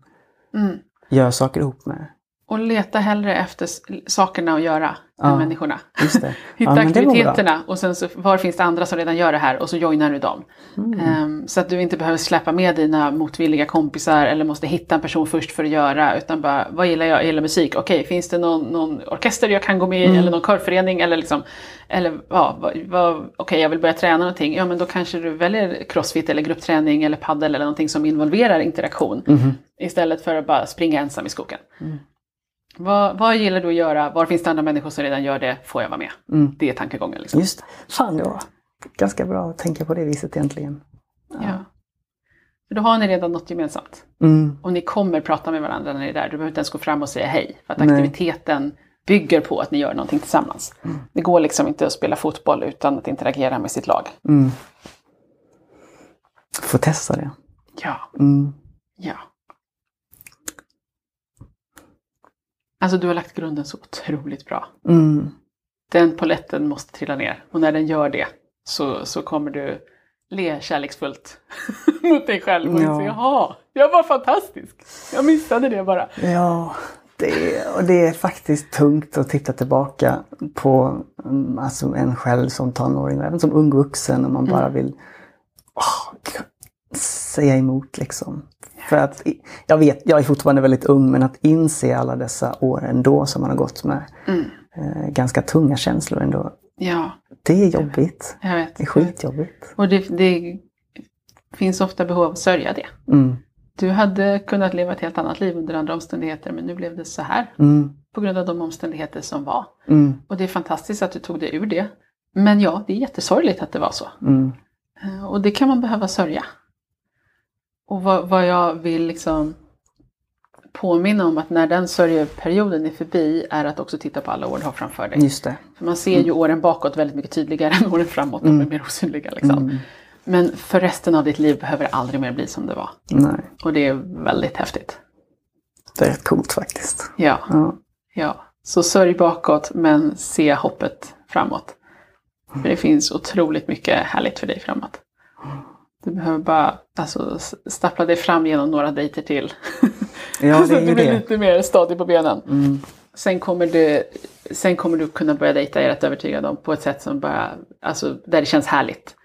Mm. 0.54 0.78
gör 1.10 1.32
saker 1.32 1.62
ihop 1.62 1.86
med. 1.86 2.08
Och 2.50 2.60
leta 2.60 3.00
hellre 3.00 3.36
efter 3.36 3.68
sakerna 4.08 4.54
att 4.56 4.62
göra 4.62 4.96
Ja. 5.22 5.32
än 5.32 5.38
människorna. 5.38 5.80
Hitta 6.00 6.28
Ja, 6.58 6.80
aktiviteterna 6.82 7.62
och 7.68 7.80
sen 7.80 7.96
så 7.96 8.08
var 8.16 8.38
finns 8.38 8.58
det 8.58 8.64
andra 8.64 8.86
som 8.86 8.98
redan 8.98 9.18
gör 9.18 9.32
det 9.32 9.38
här 9.38 9.58
och 9.62 9.70
så 9.70 9.78
joinar 9.78 10.10
du 10.12 10.20
dem. 10.20 10.44
Mm. 10.78 11.00
Ehm, 11.00 11.48
så 11.48 11.60
att 11.60 11.70
du 11.70 11.82
inte 11.82 11.98
behöver 11.98 12.18
släppa 12.18 12.52
med 12.52 12.76
dina 12.76 13.12
motvilliga 13.12 13.66
kompisar 13.66 14.26
eller 14.26 14.46
måste 14.46 14.68
hitta 14.68 14.96
en 14.96 15.02
person 15.02 15.28
först 15.28 15.52
för 15.52 15.64
att 15.64 15.70
göra 15.70 16.18
utan 16.18 16.42
bara 16.42 16.68
vad 16.72 16.88
gillar 16.88 17.06
jag? 17.06 17.18
Jag 17.18 17.26
gillar 17.26 17.42
musik. 17.42 17.76
Okej, 17.76 18.04
finns 18.06 18.30
det 18.30 18.38
någon, 18.38 18.62
någon 18.62 19.02
orkester 19.08 19.50
jag 19.50 19.64
kan 19.64 19.80
gå 19.80 19.88
med 19.88 20.02
i 20.02 20.06
Mm. 20.06 20.18
eller 20.18 20.32
någon 20.32 20.42
körförening 20.42 21.00
eller 21.02 21.18
liksom 21.18 21.44
eller 21.88 22.20
ja, 22.30 22.72
okej 23.38 23.60
jag 23.62 23.70
vill 23.70 23.80
börja 23.80 23.94
träna 23.94 24.18
någonting. 24.18 24.56
Ja 24.56 24.66
men 24.66 24.78
då 24.78 24.86
kanske 24.86 25.20
du 25.20 25.30
väljer 25.30 25.84
crossfit 25.90 26.30
eller 26.30 26.42
gruppträning 26.42 27.04
eller 27.04 27.18
paddel 27.18 27.56
eller 27.56 27.66
någonting 27.66 27.90
som 27.90 28.06
involverar 28.06 28.60
interaktion. 28.60 29.24
Mhm. 29.26 29.54
Istället 29.82 30.22
för 30.24 30.36
att 30.36 30.48
bara 30.48 30.66
springa 30.66 31.02
ensam 31.02 31.26
i 31.26 31.30
skogen. 31.30 31.60
Vad, 32.78 33.18
vad 33.18 33.38
gillar 33.38 33.62
du 33.62 33.68
att 33.68 33.74
göra? 33.74 34.10
Var 34.10 34.26
finns 34.26 34.44
det 34.44 34.50
andra 34.50 34.64
människor 34.64 34.90
som 34.90 35.04
redan 35.04 35.24
gör 35.24 35.40
det? 35.40 35.58
Får 35.64 35.82
jag 35.82 35.90
vara 35.90 35.98
med? 35.98 36.12
Mm. 36.32 36.56
Det 36.60 36.70
är 36.70 36.74
tankegången. 36.74 37.22
Liksom. 37.22 37.40
Just 37.40 37.60
det. 37.60 37.94
Fan, 37.94 38.18
det 38.18 38.24
var 38.24 38.40
ganska 38.98 39.26
bra 39.26 39.50
att 39.50 39.58
tänka 39.58 39.86
på 39.86 39.94
det 39.94 40.06
viset 40.06 40.36
egentligen. 40.38 40.82
Ja. 41.30 41.66
För 42.68 42.76
då 42.76 42.82
har 42.82 42.98
ni 42.98 43.08
redan 43.08 43.32
något 43.32 43.50
gemensamt. 43.50 44.06
Mm. 44.22 44.58
Och 44.62 44.74
ni 44.74 44.82
kommer 44.82 45.22
prata 45.22 45.52
med 45.52 45.62
varandra 45.62 45.94
när 45.94 46.00
ni 46.00 46.08
är 46.10 46.14
där. 46.14 46.24
Du 46.24 46.30
behöver 46.32 46.48
inte 46.48 46.60
ens 46.60 46.70
gå 46.70 46.78
fram 46.78 47.02
och 47.02 47.10
säga 47.10 47.28
hej. 47.28 47.62
För 47.68 47.74
att 47.74 47.80
Nej. 47.80 47.90
aktiviteten 47.92 48.72
bygger 49.08 49.42
på 49.42 49.60
att 49.60 49.72
ni 49.72 49.78
gör 49.78 49.94
någonting 49.94 50.20
tillsammans. 50.20 50.76
Det 51.14 51.22
går 51.22 51.40
liksom 51.40 51.68
inte 51.68 51.86
att 51.86 51.92
spela 51.92 52.16
fotboll 52.16 52.64
utan 52.64 52.98
att 52.98 53.08
interagera 53.08 53.60
med 53.60 53.72
sitt 53.72 53.88
lag. 53.88 54.08
Mm. 54.28 54.50
Får 56.62 56.78
testa 56.80 57.16
det. 57.16 57.30
Ja, 57.84 57.96
Mm. 58.20 58.54
ja. 58.98 59.14
Alltså 62.82 62.98
du 62.98 63.08
har 63.08 63.14
lagt 63.14 63.34
grunden 63.34 63.66
så 63.66 63.78
otroligt 63.78 64.46
bra. 64.46 64.68
Mm. 64.88 65.30
Den 65.92 66.18
poletten 66.18 66.68
måste 66.68 66.94
trilla 66.94 67.16
ner. 67.16 67.44
Och 67.52 67.62
när 67.62 67.72
den 67.72 67.88
gör 67.88 68.10
det 68.10 68.28
så, 68.64 69.06
så 69.06 69.22
kommer 69.22 69.52
du 69.52 69.86
le 70.30 70.62
kärleksfullt 70.62 71.38
mot 72.04 72.28
dig 72.28 72.42
själv 72.42 72.76
och 72.76 72.82
Ja. 72.82 72.92
inse 72.94 73.04
jaha, 73.06 73.56
jag 73.74 73.90
var 73.92 74.04
fantastisk. 74.04 74.76
Jag 75.14 75.26
missade 75.26 75.70
det 75.70 75.84
bara. 75.84 76.10
Ja, 76.22 76.76
det, 77.18 77.66
och 77.76 77.84
det 77.84 78.08
är 78.08 78.12
faktiskt 78.14 78.72
tungt 78.72 79.18
att 79.18 79.30
titta 79.30 79.54
tillbaka 79.54 80.24
på 80.54 81.04
mm, 81.26 81.60
alltså 81.60 81.86
en 81.96 82.16
själv 82.16 82.50
som 82.50 82.72
tonåring, 82.74 83.20
och 83.20 83.26
även 83.26 83.40
som 83.40 83.54
ung 83.54 83.72
vuxen, 83.72 84.26
om 84.26 84.34
man 84.34 84.46
bara 84.46 84.70
vill 84.70 84.94
åh, 85.74 86.14
säga 87.40 87.58
emot 87.58 87.98
liksom. 87.98 88.42
För 88.90 88.98
att, 88.98 89.24
jag 89.68 89.78
vet, 89.78 90.02
jag 90.06 90.20
är 90.20 90.24
fortfarande 90.24 90.62
väldigt 90.62 90.86
ung, 90.86 91.12
men 91.12 91.24
att 91.24 91.38
inse 91.42 91.98
alla 91.98 92.16
dessa 92.16 92.56
år 92.60 92.86
ändå 92.86 93.26
som 93.26 93.42
man 93.42 93.50
har 93.50 93.58
gått 93.58 93.84
med 93.84 94.04
Mm. 94.28 94.46
eh, 94.76 95.10
ganska 95.10 95.42
tunga 95.42 95.78
känslor 95.78 96.22
ändå. 96.22 96.54
Ja, 96.78 97.12
Det 97.44 97.64
är 97.64 97.70
jobbigt. 97.82 98.38
jag 98.42 98.56
vet. 98.56 98.76
Det 98.76 98.84
är 98.84 98.88
skitjobbigt. 98.88 99.74
Och 99.76 99.90
det, 99.90 100.18
det 100.18 100.60
finns 101.54 101.82
ofta 101.82 102.06
behov 102.06 102.24
av 102.24 102.32
att 102.32 102.38
sörja 102.38 102.74
det. 102.74 102.86
Mm. 103.14 103.36
Du 103.78 103.90
hade 103.90 104.40
kunnat 104.40 104.74
leva 104.74 104.92
ett 104.94 105.00
helt 105.00 105.18
annat 105.18 105.40
liv 105.40 105.58
under 105.58 105.74
andra 105.74 105.94
omständigheter 105.94 106.52
men 106.52 106.66
nu 106.66 106.76
blev 106.76 106.98
det 106.98 107.06
så 107.06 107.22
här 107.22 107.54
Mm. 107.60 107.90
på 108.16 108.22
grund 108.22 108.38
av 108.38 108.46
de 108.46 108.62
omständigheter 108.62 109.22
som 109.22 109.44
var. 109.44 109.66
Mm. 109.88 110.14
Och 110.28 110.38
det 110.38 110.44
är 110.44 110.48
fantastiskt 110.48 111.02
att 111.04 111.12
du 111.12 111.20
tog 111.20 111.40
dig 111.40 111.56
ur 111.56 111.66
det. 111.66 111.88
Men 112.36 112.60
ja, 112.62 112.84
det 112.88 112.94
är 112.94 112.98
jättesorgligt 112.98 113.62
att 113.62 113.72
det 113.72 113.80
var 113.80 113.92
så. 113.92 114.06
Mm. 114.22 114.52
Eh, 115.04 115.26
Och 115.26 115.42
det 115.42 115.52
kan 115.52 115.68
man 115.68 115.82
behöva 115.82 116.08
sörja. 116.08 116.44
Och 117.90 118.04
vad, 118.04 118.30
vad 118.30 118.48
jag 118.48 118.74
vill 118.76 119.06
liksom 119.08 119.56
påminna 120.74 121.26
om 121.26 121.38
att 121.38 121.50
när 121.50 121.68
den 121.68 121.88
sörjeperioden 121.88 122.86
är 122.86 122.90
förbi 122.90 123.46
är 123.50 123.66
att 123.66 123.80
också 123.80 123.98
titta 123.98 124.22
på 124.22 124.32
alla 124.32 124.48
år 124.48 124.58
du 124.58 124.64
har 124.64 124.72
framför 124.72 125.08
dig. 125.08 125.24
Just 125.24 125.44
det. 125.44 125.58
För 125.78 125.86
man 125.86 125.96
ser 125.96 126.20
ju 126.20 126.32
åren 126.32 126.62
bakåt 126.62 126.98
väldigt 126.98 127.16
mycket 127.16 127.32
tydligare 127.32 127.74
än 127.86 127.94
åren 127.94 128.06
framåt. 128.06 128.44
De 128.44 128.62
är 128.62 128.66
mer 128.66 128.82
osynliga 128.82 129.32
liksom. 129.32 129.58
Mm. 129.58 129.78
Men 130.24 130.56
för 130.56 130.80
resten 130.80 131.16
av 131.16 131.24
ditt 131.24 131.40
liv 131.40 131.60
behöver 131.60 131.84
det 131.84 131.90
aldrig 131.90 132.22
mer 132.22 132.32
bli 132.32 132.48
som 132.48 132.66
det 132.68 132.76
var. 132.76 132.90
Nej, 133.12 133.42
Och 133.64 133.74
det 133.74 133.88
är 133.88 133.94
väldigt 134.24 134.58
häftigt. 134.58 134.98
det 136.00 136.06
är 136.06 136.10
rätt 136.10 136.24
coolt 136.24 136.54
faktiskt. 136.54 137.12
Ja, 137.18 137.40
Ja. 137.50 137.76
ja. 138.14 138.46
Så 138.64 138.84
sörj 138.84 139.14
bakåt 139.14 139.72
men 139.74 140.18
se 140.18 140.54
hoppet 140.54 141.16
framåt. 141.28 141.76
För 142.54 142.70
det 142.70 142.76
finns 142.76 143.12
otroligt 143.12 143.68
mycket 143.68 143.96
härligt 144.00 144.40
för 144.40 144.48
dig 144.48 144.60
framåt. 144.60 145.02
Du 146.04 146.12
behöver 146.12 146.40
bara 146.40 146.80
alltså, 147.00 147.40
stappla 147.66 148.06
dig 148.06 148.16
fram 148.16 148.48
genom 148.48 148.72
några 148.72 148.92
dejter 148.92 149.22
till. 149.22 149.54
Ja, 150.42 150.64
så 150.68 150.74
det 150.74 150.78
att 150.78 150.82
är 150.82 150.82
du 150.82 150.88
ju 150.88 150.96
blir 150.96 151.06
det. 151.06 151.14
lite 151.14 151.38
mer 151.38 151.62
stadig 151.62 151.98
på 151.98 152.06
benen. 152.06 152.42
Mm. 152.48 152.80
Sen 153.14 153.40
kommer, 153.40 153.68
du, 153.68 154.04
sen 154.52 154.76
kommer 154.76 154.98
du 154.98 155.08
kunna 155.08 155.34
börja 155.34 155.54
dejta, 155.54 155.80
jag 155.82 155.90
är 155.90 155.94
rätt 155.96 156.04
övertygad 156.04 156.46
om, 156.46 156.58
på 156.58 156.74
ett 156.74 156.82
sätt 156.82 157.02
som 157.02 157.20
bara, 157.20 157.52
alltså, 157.82 158.18
där 158.26 158.40
det 158.42 158.46
känns 158.46 158.68
härligt. 158.68 159.16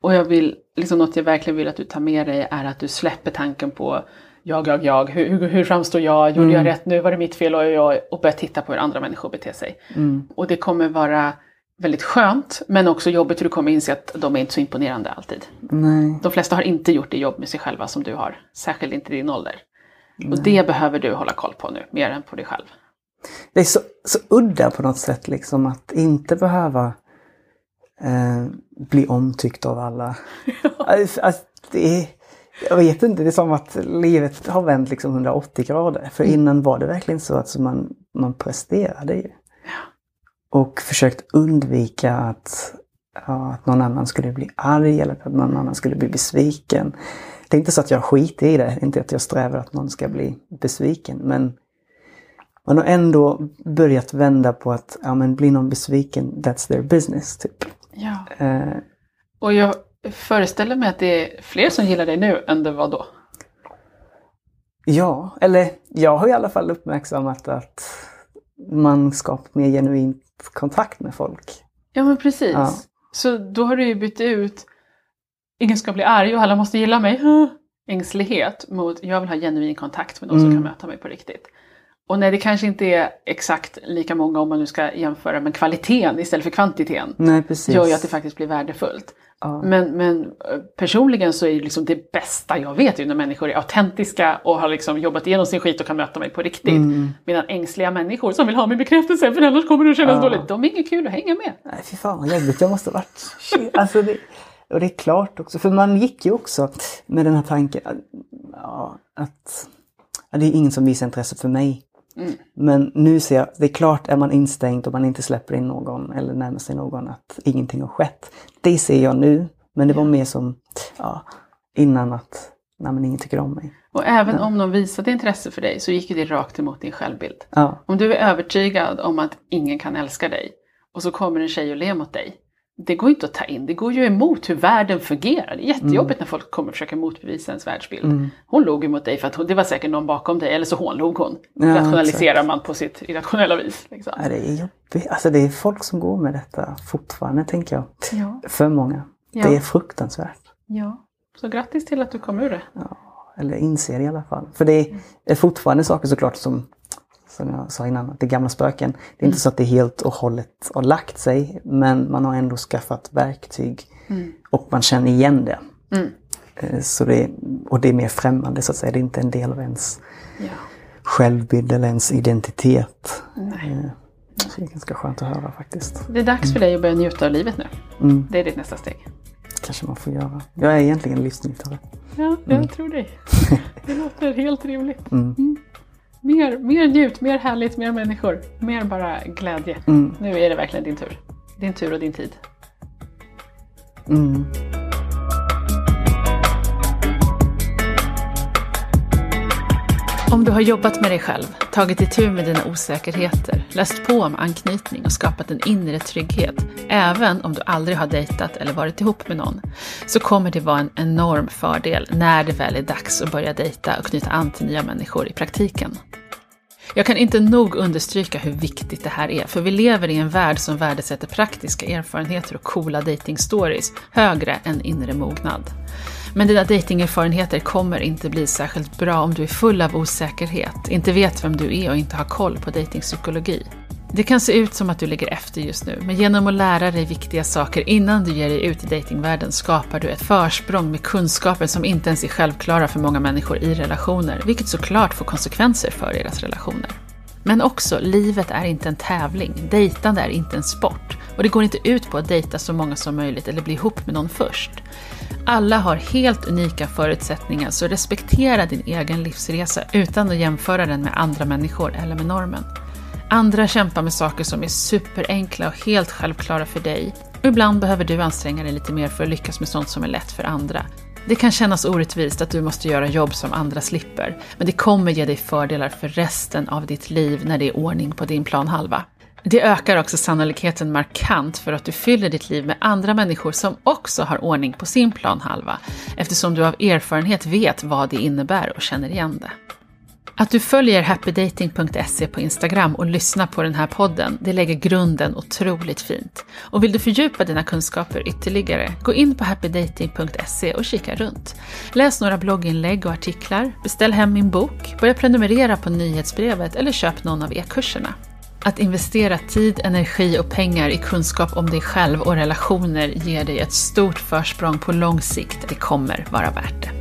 Och 0.00 0.14
jag 0.14 0.24
vill, 0.24 0.56
liksom 0.76 0.98
något 0.98 1.16
jag 1.16 1.22
verkligen 1.22 1.56
vill 1.56 1.68
att 1.68 1.76
du 1.76 1.84
tar 1.84 2.00
med 2.00 2.26
dig 2.26 2.48
är 2.50 2.64
att 2.64 2.78
du 2.78 2.88
släpper 2.88 3.30
tanken 3.30 3.70
på 3.70 4.04
jag, 4.42 4.66
jag, 4.66 4.84
jag, 4.84 5.10
hur, 5.10 5.28
hur, 5.28 5.48
hur 5.48 5.64
framstår 5.64 6.00
jag, 6.00 6.30
gjorde 6.36 6.52
jag 6.52 6.66
rätt 6.66 6.86
nu, 6.86 7.00
var 7.00 7.10
det 7.10 7.16
mitt 7.16 7.34
fel, 7.34 7.54
oj, 7.54 7.78
och 8.10 8.20
börjar 8.20 8.36
titta 8.36 8.62
på 8.62 8.72
hur 8.72 8.78
andra 8.78 9.00
människor 9.00 9.28
beter 9.28 9.52
sig. 9.52 9.78
Mm. 9.96 10.28
Och 10.36 10.46
det 10.46 10.56
kommer 10.56 10.88
vara 10.88 11.32
väldigt 11.78 12.02
skönt, 12.02 12.62
men 12.68 12.88
också 12.88 13.10
jobbigt 13.10 13.38
för 13.38 13.44
du 13.44 13.48
kommer 13.48 13.72
inse 13.72 13.92
att 13.92 14.10
de 14.14 14.36
är 14.36 14.40
inte 14.40 14.52
så 14.52 14.60
imponerande 14.60 15.10
alltid. 15.10 15.46
Nej. 15.60 16.18
De 16.22 16.32
flesta 16.32 16.56
har 16.56 16.62
inte 16.62 16.92
gjort 16.92 17.10
det 17.10 17.18
jobb 17.18 17.38
med 17.38 17.48
sig 17.48 17.60
själva 17.60 17.86
som 17.88 18.02
du 18.02 18.14
har, 18.14 18.40
särskilt 18.56 18.92
inte 18.92 19.12
i 19.12 19.16
din 19.16 19.30
ålder. 19.30 19.62
Och 20.30 20.42
det 20.42 20.66
behöver 20.66 20.98
du 20.98 21.14
hålla 21.14 21.32
koll 21.32 21.54
på 21.58 21.70
nu, 21.70 21.86
mer 21.90 22.10
än 22.10 22.22
på 22.22 22.36
dig 22.36 22.44
själv. 22.44 22.64
Det 23.52 23.60
är 23.60 23.64
så, 23.64 23.80
så 24.04 24.18
udda 24.28 24.70
på 24.70 24.82
något 24.82 24.98
sätt 24.98 25.28
liksom 25.28 25.66
att 25.66 25.92
inte 25.92 26.36
behöva 26.36 26.92
eh, 28.00 28.46
bli 28.70 29.06
omtyckt 29.06 29.66
av 29.66 29.78
alla. 29.78 30.16
alltså, 30.78 31.20
alltså, 31.20 31.42
det 31.70 32.00
är, 32.00 32.06
jag 32.68 32.76
vet 32.76 33.02
inte, 33.02 33.22
det 33.22 33.28
är 33.28 33.32
som 33.32 33.52
att 33.52 33.78
livet 33.84 34.46
har 34.46 34.62
vänt 34.62 34.90
liksom 34.90 35.12
180 35.12 35.64
grader. 35.64 36.08
För 36.12 36.24
innan 36.24 36.62
var 36.62 36.78
det 36.78 36.86
verkligen 36.86 37.20
så 37.20 37.34
att 37.34 37.56
man, 37.56 37.94
man 38.18 38.34
presterade 38.34 39.14
ju. 39.14 39.30
Och 40.50 40.80
försökt 40.80 41.24
undvika 41.32 42.14
att, 42.14 42.74
ja, 43.26 43.52
att 43.52 43.66
någon 43.66 43.82
annan 43.82 44.06
skulle 44.06 44.32
bli 44.32 44.50
arg 44.56 45.00
eller 45.00 45.12
att 45.12 45.24
någon 45.32 45.56
annan 45.56 45.74
skulle 45.74 45.96
bli 45.96 46.08
besviken. 46.08 46.96
Det 47.48 47.56
är 47.56 47.58
inte 47.58 47.72
så 47.72 47.80
att 47.80 47.90
jag 47.90 48.04
skiter 48.04 48.46
i 48.46 48.56
det, 48.56 48.78
inte 48.82 49.00
att 49.00 49.12
jag 49.12 49.20
strävar 49.20 49.58
att 49.58 49.72
någon 49.72 49.90
ska 49.90 50.08
bli 50.08 50.38
besviken. 50.60 51.18
Men 51.18 51.52
man 52.66 52.76
har 52.78 52.84
ändå 52.84 53.48
börjat 53.64 54.14
vända 54.14 54.52
på 54.52 54.72
att, 54.72 54.96
ja 55.02 55.14
men 55.14 55.34
blir 55.36 55.50
någon 55.50 55.68
besviken, 55.68 56.32
that's 56.32 56.68
their 56.68 56.82
business. 56.82 57.38
Typ. 57.38 57.64
Ja. 57.92 58.46
Eh, 58.46 58.76
Och 59.38 59.52
jag 59.52 59.74
föreställer 60.10 60.76
mig 60.76 60.88
att 60.88 60.98
det 60.98 61.36
är 61.38 61.42
fler 61.42 61.70
som 61.70 61.84
gillar 61.84 62.06
dig 62.06 62.16
nu 62.16 62.44
än 62.48 62.62
det 62.62 62.72
var 62.72 62.88
då. 62.88 63.06
ja, 64.84 65.36
eller 65.40 65.70
jag 65.88 66.16
har 66.16 66.28
i 66.28 66.32
alla 66.32 66.48
fall 66.48 66.70
uppmärksammat 66.70 67.48
att 67.48 67.82
man 68.72 69.12
skapar 69.12 69.50
mer 69.52 69.70
genuint 69.70 70.22
kontakt 70.42 71.00
med 71.00 71.14
folk. 71.14 71.50
Ja 71.92 72.04
men 72.04 72.16
precis. 72.16 72.52
Ja. 72.52 72.72
Så 73.12 73.38
då 73.38 73.64
har 73.64 73.76
du 73.76 73.84
ju 73.86 73.94
bytt 73.94 74.20
ut 74.20 74.66
ingen 75.60 75.76
ska 75.76 75.92
bli 75.92 76.02
arg 76.04 76.34
och 76.36 76.42
alla 76.42 76.56
måste 76.56 76.78
gilla 76.78 77.00
mig. 77.00 77.20
Ängslighet 77.88 78.64
mot 78.68 79.02
jag 79.02 79.20
vill 79.20 79.28
ha 79.28 79.36
genuin 79.36 79.74
kontakt 79.74 80.20
med 80.20 80.28
någon 80.30 80.40
som 80.40 80.50
Mm. 80.50 80.62
kan 80.62 80.70
möta 80.72 80.86
mig 80.86 80.96
på 80.96 81.08
riktigt. 81.08 81.46
Och 82.08 82.18
nej, 82.18 82.30
det 82.30 82.38
kanske 82.38 82.66
inte 82.66 82.86
är 82.86 83.10
exakt 83.26 83.78
lika 83.82 84.14
många 84.14 84.40
om 84.40 84.48
man 84.48 84.58
nu 84.58 84.66
ska 84.66 84.94
jämföra 84.94 85.40
med 85.40 85.54
kvaliteten 85.54 86.18
istället 86.18 86.44
för 86.44 86.50
kvantiteten. 86.50 87.14
Nej, 87.18 87.42
precis. 87.42 87.74
gör 87.74 87.86
ju 87.86 87.92
att 87.92 88.02
det 88.02 88.08
faktiskt 88.08 88.36
blir 88.36 88.46
värdefullt. 88.46 89.14
Ja. 89.40 89.62
Men, 89.62 89.96
men 89.96 90.22
eh, 90.24 90.58
personligen 90.76 91.32
så 91.32 91.46
är 91.46 91.54
det 91.54 91.60
liksom 91.60 91.84
det 91.84 92.12
bästa 92.12 92.58
jag 92.58 92.74
vet 92.74 92.98
ju 92.98 93.04
när 93.06 93.14
människor 93.14 93.50
är 93.50 93.56
autentiska 93.56 94.40
och 94.44 94.60
har 94.60 94.68
liksom 94.68 94.98
jobbat 94.98 95.26
igenom 95.26 95.46
sin 95.46 95.60
skit 95.60 95.80
och 95.80 95.86
kan 95.86 95.96
möta 95.96 96.20
mig 96.20 96.30
på 96.30 96.42
riktigt. 96.42 96.68
Mm. 96.68 97.10
Medan 97.24 97.44
ängsliga 97.48 97.90
människor 97.90 98.32
som 98.32 98.46
vill 98.46 98.56
ha 98.56 98.66
min 98.66 98.78
bekräftelse 98.78 99.32
för 99.32 99.42
annars 99.42 99.68
kommer 99.68 99.84
det 99.84 99.90
att 99.90 99.96
kännas 99.96 100.14
Ja. 100.24 100.28
dåligt, 100.30 100.48
de 100.48 100.64
är 100.64 100.68
inget 100.68 100.90
kul 100.90 101.06
att 101.06 101.12
hänga 101.12 101.34
med. 101.34 101.52
Nej, 101.64 101.80
fy 101.84 101.96
fan 101.96 102.18
vad 102.18 102.28
jobbigt 102.28 102.60
jag 102.60 102.70
måste 102.70 102.90
ha 102.90 102.94
varit. 102.94 103.36
Alltså 103.76 104.02
det, 104.02 104.16
och 104.74 104.80
det 104.80 104.86
är 104.86 104.96
klart 104.98 105.40
också, 105.40 105.58
för 105.58 105.70
man 105.70 105.96
gick 105.96 106.24
ju 106.26 106.32
också 106.32 106.70
med 107.06 107.26
den 107.26 107.34
här 107.34 107.42
tanken 107.42 107.80
att, 107.84 107.96
ja, 108.52 108.98
att 109.16 109.68
det 110.32 110.46
är 110.46 110.52
ingen 110.52 110.72
som 110.72 110.84
visar 110.84 111.06
intresse 111.06 111.36
för 111.36 111.48
mig. 111.48 111.82
Mm. 112.18 112.32
Men 112.54 112.92
nu 112.94 113.20
ser 113.20 113.36
jag, 113.36 113.48
det 113.58 113.64
är 113.64 113.74
klart 113.74 114.08
är 114.08 114.16
man 114.16 114.32
instängd 114.32 114.86
och 114.86 114.92
man 114.92 115.04
inte 115.04 115.22
släpper 115.22 115.54
in 115.54 115.68
någon 115.68 116.12
eller 116.12 116.34
närmar 116.34 116.58
sig 116.58 116.76
någon 116.76 117.08
att 117.08 117.38
ingenting 117.44 117.80
har 117.80 117.88
skett. 117.88 118.30
Det 118.60 118.78
ser 118.78 119.02
jag 119.02 119.16
nu, 119.16 119.48
men 119.74 119.88
det 119.88 119.94
var 119.94 120.04
mer 120.04 120.24
som 120.24 120.56
ja, 120.96 121.24
innan 121.76 122.12
att 122.12 122.52
nej, 122.78 122.92
men 122.92 123.04
ingen 123.04 123.18
tycker 123.18 123.38
om 123.38 123.54
mig. 123.54 123.72
Och 123.92 124.04
även 124.06 124.38
om 124.38 124.58
de 124.58 124.70
visade 124.70 125.10
intresse 125.10 125.50
för 125.50 125.60
dig 125.60 125.80
så 125.80 125.92
gick 125.92 126.08
det 126.08 126.24
rakt 126.24 126.58
emot 126.58 126.80
din 126.80 126.92
självbild. 126.92 127.44
Ja, 127.50 127.84
Om 127.86 127.96
du 127.96 128.14
är 128.14 128.30
övertygad 128.30 129.00
om 129.00 129.18
att 129.18 129.38
ingen 129.50 129.78
kan 129.78 129.96
älska 129.96 130.28
dig 130.28 130.52
och 130.94 131.02
så 131.02 131.10
kommer 131.10 131.40
en 131.40 131.48
tjej 131.48 131.70
och 131.70 131.76
ler 131.76 131.94
mot 131.94 132.12
dig. 132.12 132.36
Det 132.86 132.96
går 132.96 133.10
inte 133.10 133.26
att 133.26 133.34
ta 133.34 133.44
in, 133.44 133.66
det 133.66 133.74
går 133.74 133.92
ju 133.92 134.04
emot 134.04 134.50
hur 134.50 134.54
världen 134.54 135.00
fungerar. 135.00 135.56
Det 135.56 135.62
är 135.62 135.66
jättejobbigt 135.66 136.20
när 136.20 136.26
folk 136.26 136.50
kommer 136.50 136.68
och 136.68 136.74
försöker 136.74 136.96
motbevisa 136.96 137.52
ens 137.52 137.66
världsbild. 137.66 138.04
Mm. 138.04 138.28
Hon 138.46 138.62
log 138.62 138.82
ju 138.84 138.88
mot 138.88 139.04
dig 139.04 139.16
för 139.16 139.28
att 139.28 139.34
hon, 139.34 139.46
det 139.46 139.54
var 139.54 139.64
säkert 139.64 139.90
någon 139.90 140.06
bakom 140.06 140.38
dig, 140.38 140.54
eller 140.54 140.64
så 140.64 140.76
hånlog 140.76 141.18
hon. 141.18 141.36
Ja, 141.54 141.66
Rationaliserar 141.66 142.44
man 142.44 142.60
på 142.60 142.74
sitt 142.74 143.02
irrationella 143.02 143.56
vis. 143.56 143.86
Liksom. 143.90 144.12
ja, 144.22 144.28
det 144.28 144.48
är 144.48 144.54
jobbigt. 144.54 145.10
Alltså 145.10 145.30
det 145.30 145.38
är 145.38 145.48
folk 145.48 145.84
som 145.84 146.00
går 146.00 146.16
med 146.16 146.32
detta 146.32 146.76
fortfarande, 146.90 147.44
tänker 147.44 147.76
jag. 147.76 147.84
Ja. 148.12 148.40
För 148.48 148.68
många. 148.68 149.02
Ja. 149.32 149.48
Det 149.48 149.56
är 149.56 149.60
fruktansvärt. 149.60 150.40
ja. 150.66 151.04
Så 151.40 151.48
grattis 151.48 151.84
till 151.86 152.02
att 152.02 152.10
du 152.10 152.18
kom 152.18 152.40
ur 152.40 152.50
det. 152.50 152.62
Eller 153.36 153.56
inser 153.56 154.00
i 154.00 154.06
alla 154.08 154.22
fall. 154.22 154.48
För 154.54 154.64
det 154.64 154.92
är 155.26 155.34
fortfarande 155.34 155.84
saker 155.84 156.08
såklart 156.08 156.36
som, 156.36 156.66
som 157.38 157.48
jag 157.54 157.72
sa 157.72 157.86
innan, 157.86 158.10
att 158.10 158.20
det 158.20 158.26
är 158.26 158.30
gamla 158.30 158.48
spöken. 158.48 158.92
Det 159.18 159.24
är 159.24 159.26
inte 159.26 159.40
så 159.40 159.48
att 159.48 159.56
det 159.56 159.64
helt 159.64 160.02
och 160.02 160.12
hållet 160.14 160.70
har 160.74 160.82
lagt 160.82 161.18
sig, 161.18 161.60
men 161.64 162.10
man 162.10 162.24
har 162.24 162.34
ändå 162.34 162.56
skaffat 162.56 163.08
verktyg 163.12 163.82
och 164.50 164.68
man 164.70 164.82
känner 164.82 165.10
igen 165.10 165.44
det. 165.44 165.58
Mm. 165.96 166.08
Eh, 166.56 166.80
Så 166.80 167.04
det 167.04 167.30
och 167.70 167.80
det 167.80 167.88
är 167.88 167.92
mer 167.92 168.08
främmande 168.08 168.62
så 168.62 168.72
att 168.72 168.76
säga, 168.76 168.92
det 168.92 168.98
är 168.98 169.00
inte 169.00 169.20
en 169.20 169.30
del 169.30 169.52
av 169.52 169.60
ens 169.60 170.00
Ja. 170.38 170.46
självbild 171.02 171.72
eller 171.72 171.88
ens 171.88 172.12
identitet. 172.12 173.22
Nej. 173.36 173.70
Eh, 173.72 173.90
Så 174.36 174.60
det 174.60 174.66
är 174.66 174.70
ganska 174.70 174.94
skönt 174.94 175.22
att 175.22 175.28
höra 175.36 175.52
faktiskt. 175.52 176.08
Det 176.08 176.20
är 176.20 176.24
dags 176.24 176.52
för 176.52 176.60
dig 176.60 176.74
att 176.74 176.82
börja 176.82 176.94
njuta 176.94 177.26
av 177.26 177.32
livet 177.32 177.54
nu. 177.58 177.64
Mm, 178.00 178.26
Det 178.30 178.40
är 178.40 178.44
ditt 178.44 178.56
nästa 178.56 178.76
steg. 178.76 179.06
kanske 179.62 179.86
man 179.86 179.96
får 179.96 180.12
göra. 180.12 180.40
Jag 180.54 180.72
är 180.72 180.78
egentligen 180.78 181.22
livsnjutare. 181.22 181.78
Ja, 182.16 182.36
jag 182.44 182.70
tror 182.70 182.88
dig. 182.88 183.08
Det 183.86 183.94
låter 183.94 184.32
helt 184.32 184.64
rimligt. 184.64 185.12
Mm. 185.12 185.56
Mer, 186.20 186.58
mer 186.58 186.86
njut, 186.86 187.20
mer 187.20 187.38
härligt, 187.38 187.76
mer 187.76 187.92
människor. 187.92 188.40
Mer 188.58 188.84
bara 188.84 189.18
glädje. 189.24 189.76
Mm. 189.86 190.14
Nu 190.20 190.38
är 190.38 190.50
det 190.50 190.56
verkligen 190.56 190.84
din 190.84 190.96
tur. 190.96 191.18
Din 191.60 191.72
tur 191.72 191.92
och 191.92 192.00
din 192.00 192.12
tid. 192.12 192.36
Mm. 194.08 194.44
Om 200.30 200.44
du 200.44 200.50
har 200.50 200.60
jobbat 200.60 201.00
med 201.00 201.10
dig 201.10 201.18
själv, 201.18 201.44
tagit 201.72 202.00
itu 202.00 202.30
med 202.30 202.44
dina 202.44 202.64
osäkerheter, 202.64 203.66
läst 203.72 204.04
på 204.06 204.22
om 204.22 204.36
anknytning 204.36 205.04
och 205.04 205.12
skapat 205.12 205.50
en 205.50 205.60
inre 205.66 205.98
trygghet, 205.98 206.54
även 206.88 207.40
om 207.40 207.52
du 207.52 207.60
aldrig 207.66 207.96
har 207.96 208.06
dejtat 208.06 208.56
eller 208.56 208.72
varit 208.72 209.00
ihop 209.00 209.28
med 209.28 209.36
någon, 209.36 209.60
så 210.06 210.20
kommer 210.20 210.50
det 210.50 210.60
vara 210.60 210.80
en 210.80 210.90
enorm 210.96 211.48
fördel 211.48 212.08
när 212.10 212.44
det 212.44 212.52
väl 212.52 212.76
är 212.76 212.82
dags 212.82 213.22
att 213.22 213.32
börja 213.32 213.52
dejta 213.52 213.98
och 213.98 214.04
knyta 214.04 214.30
an 214.30 214.50
till 214.50 214.66
nya 214.66 214.82
människor 214.82 215.28
i 215.28 215.32
praktiken. 215.32 215.98
Jag 216.94 217.06
kan 217.06 217.16
inte 217.16 217.40
nog 217.40 217.74
understryka 217.74 218.38
hur 218.38 218.52
viktigt 218.52 219.04
det 219.04 219.10
här 219.10 219.30
är, 219.30 219.46
för 219.46 219.60
vi 219.60 219.70
lever 219.70 220.08
i 220.08 220.16
en 220.16 220.28
värld 220.28 220.58
som 220.58 220.76
värdesätter 220.76 221.26
praktiska 221.26 221.86
erfarenheter 221.86 222.54
och 222.54 222.62
coola 222.62 223.00
dating-stories 223.00 223.92
högre 224.10 224.58
än 224.64 224.80
inre 224.80 225.14
mognad. 225.14 225.70
Men 226.38 226.46
dina 226.46 226.64
dejtingerfarenheter 226.64 227.58
kommer 227.58 228.00
inte 228.00 228.30
bli 228.30 228.46
särskilt 228.46 228.98
bra 228.98 229.20
om 229.20 229.34
du 229.34 229.42
är 229.42 229.46
full 229.46 229.82
av 229.82 229.96
osäkerhet, 229.96 230.88
inte 230.88 231.12
vet 231.12 231.44
vem 231.44 231.56
du 231.56 231.76
är 231.76 231.90
och 231.90 231.96
inte 231.96 232.16
har 232.16 232.24
koll 232.24 232.58
på 232.58 232.70
dejtingpsykologi. 232.70 233.62
Det 234.12 234.22
kan 234.22 234.40
se 234.40 234.52
ut 234.52 234.74
som 234.74 234.90
att 234.90 234.98
du 234.98 235.06
ligger 235.06 235.32
efter 235.32 235.60
just 235.60 235.86
nu, 235.86 235.98
men 236.02 236.16
genom 236.16 236.46
att 236.46 236.54
lära 236.54 236.90
dig 236.90 237.04
viktiga 237.04 237.44
saker 237.44 237.88
innan 237.88 238.24
du 238.24 238.32
ger 238.32 238.48
dig 238.48 238.64
ut 238.64 238.84
i 238.84 238.86
datingvärlden 238.86 239.52
skapar 239.52 240.00
du 240.00 240.08
ett 240.08 240.22
försprång 240.22 240.90
med 240.90 241.02
kunskaper 241.02 241.66
som 241.66 241.84
inte 241.84 242.10
ens 242.10 242.24
är 242.24 242.28
självklara 242.28 242.88
för 242.88 243.00
många 243.00 243.20
människor 243.20 243.58
i 243.58 243.74
relationer, 243.74 244.42
vilket 244.46 244.68
såklart 244.68 245.14
får 245.14 245.24
konsekvenser 245.24 245.90
för 245.90 246.12
deras 246.12 246.40
relationer. 246.40 246.90
Men 247.42 247.62
också, 247.62 247.98
livet 248.00 248.50
är 248.50 248.64
inte 248.64 248.88
en 248.88 248.96
tävling, 248.96 249.54
dejtande 249.70 250.20
är 250.20 250.28
inte 250.28 250.56
en 250.56 250.62
sport 250.62 251.16
och 251.38 251.44
det 251.44 251.48
går 251.48 251.62
inte 251.62 251.88
ut 251.88 252.10
på 252.10 252.18
att 252.18 252.28
dejta 252.28 252.58
så 252.58 252.72
många 252.72 252.96
som 252.96 253.16
möjligt 253.16 253.48
eller 253.48 253.62
bli 253.62 253.74
ihop 253.74 254.06
med 254.06 254.14
någon 254.14 254.28
först. 254.28 254.70
Alla 255.46 255.78
har 255.78 255.96
helt 255.96 256.48
unika 256.48 256.86
förutsättningar, 256.86 257.70
så 257.70 257.86
respektera 257.86 258.66
din 258.66 258.82
egen 258.86 259.22
livsresa 259.22 259.82
utan 259.92 260.30
att 260.30 260.36
jämföra 260.36 260.86
den 260.86 261.02
med 261.02 261.12
andra 261.16 261.44
människor 261.44 261.96
eller 261.96 262.14
med 262.14 262.26
normen. 262.26 262.64
Andra 263.30 263.68
kämpar 263.68 264.02
med 264.02 264.12
saker 264.12 264.44
som 264.44 264.62
är 264.62 264.68
superenkla 264.68 265.68
och 265.68 265.86
helt 265.86 266.10
självklara 266.10 266.66
för 266.66 266.80
dig. 266.80 267.14
Och 267.42 267.44
ibland 267.44 267.80
behöver 267.80 268.04
du 268.04 268.22
anstränga 268.22 268.62
dig 268.62 268.72
lite 268.72 268.92
mer 268.92 269.08
för 269.08 269.24
att 269.24 269.30
lyckas 269.30 269.60
med 269.60 269.68
sånt 269.68 269.88
som 269.88 270.04
är 270.04 270.08
lätt 270.08 270.32
för 270.32 270.44
andra. 270.44 270.86
Det 271.26 271.34
kan 271.34 271.50
kännas 271.50 271.84
orättvist 271.84 272.40
att 272.40 272.50
du 272.50 272.62
måste 272.62 272.88
göra 272.88 273.08
jobb 273.08 273.34
som 273.34 273.52
andra 273.52 273.80
slipper, 273.80 274.36
men 274.56 274.66
det 274.66 274.72
kommer 274.72 275.12
ge 275.12 275.24
dig 275.24 275.36
fördelar 275.36 275.88
för 275.88 276.08
resten 276.08 276.68
av 276.68 276.86
ditt 276.86 277.10
liv 277.10 277.40
när 277.44 277.58
det 277.58 277.68
är 277.68 277.76
ordning 277.76 278.12
på 278.12 278.24
din 278.24 278.44
planhalva. 278.44 279.04
Det 279.42 279.62
ökar 279.62 279.96
också 279.96 280.16
sannolikheten 280.16 280.92
markant 280.92 281.58
för 281.58 281.72
att 281.72 281.84
du 281.84 281.92
fyller 281.92 282.30
ditt 282.30 282.50
liv 282.50 282.66
med 282.66 282.76
andra 282.80 283.14
människor 283.14 283.52
som 283.52 283.76
också 283.84 284.22
har 284.22 284.44
ordning 284.44 284.72
på 284.72 284.86
sin 284.86 285.12
planhalva, 285.12 285.78
eftersom 286.16 286.54
du 286.54 286.64
av 286.64 286.74
erfarenhet 286.80 287.46
vet 287.46 287.84
vad 287.84 288.08
det 288.08 288.16
innebär 288.16 288.72
och 288.76 288.82
känner 288.82 289.08
igen 289.08 289.38
det. 289.40 289.50
Att 290.40 290.50
du 290.50 290.60
följer 290.60 291.02
happydating.se 291.02 292.26
på 292.26 292.40
Instagram 292.40 292.94
och 292.94 293.06
lyssnar 293.06 293.46
på 293.46 293.62
den 293.62 293.74
här 293.74 293.86
podden, 293.86 294.38
det 294.40 294.52
lägger 294.52 294.74
grunden 294.74 295.36
otroligt 295.36 296.00
fint. 296.00 296.44
Och 296.58 296.84
vill 296.84 296.92
du 296.92 296.98
fördjupa 296.98 297.44
dina 297.44 297.62
kunskaper 297.62 298.28
ytterligare, 298.28 298.92
gå 299.02 299.14
in 299.14 299.34
på 299.34 299.44
happydating.se 299.44 300.74
och 300.74 300.84
kika 300.84 301.14
runt. 301.14 301.56
Läs 301.92 302.20
några 302.20 302.38
blogginlägg 302.38 303.06
och 303.06 303.12
artiklar, 303.12 303.72
beställ 303.82 304.12
hem 304.12 304.32
min 304.32 304.50
bok, 304.50 305.00
börja 305.00 305.14
prenumerera 305.14 305.76
på 305.76 305.90
nyhetsbrevet 305.90 306.76
eller 306.76 306.92
köp 306.92 307.24
någon 307.24 307.42
av 307.42 307.52
e-kurserna. 307.52 308.14
Att 308.60 308.78
investera 308.78 309.38
tid, 309.38 309.80
energi 309.84 310.38
och 310.38 310.50
pengar 310.50 310.88
i 310.88 310.96
kunskap 310.96 311.56
om 311.56 311.70
dig 311.70 311.80
själv 311.80 312.20
och 312.20 312.34
relationer 312.34 313.08
ger 313.08 313.44
dig 313.44 313.58
ett 313.58 313.72
stort 313.72 314.18
försprång 314.18 314.78
på 314.78 314.92
lång 314.92 315.20
sikt. 315.20 315.68
Det 315.68 315.74
kommer 315.74 316.26
vara 316.30 316.50
värt 316.50 316.82
det. 316.82 316.97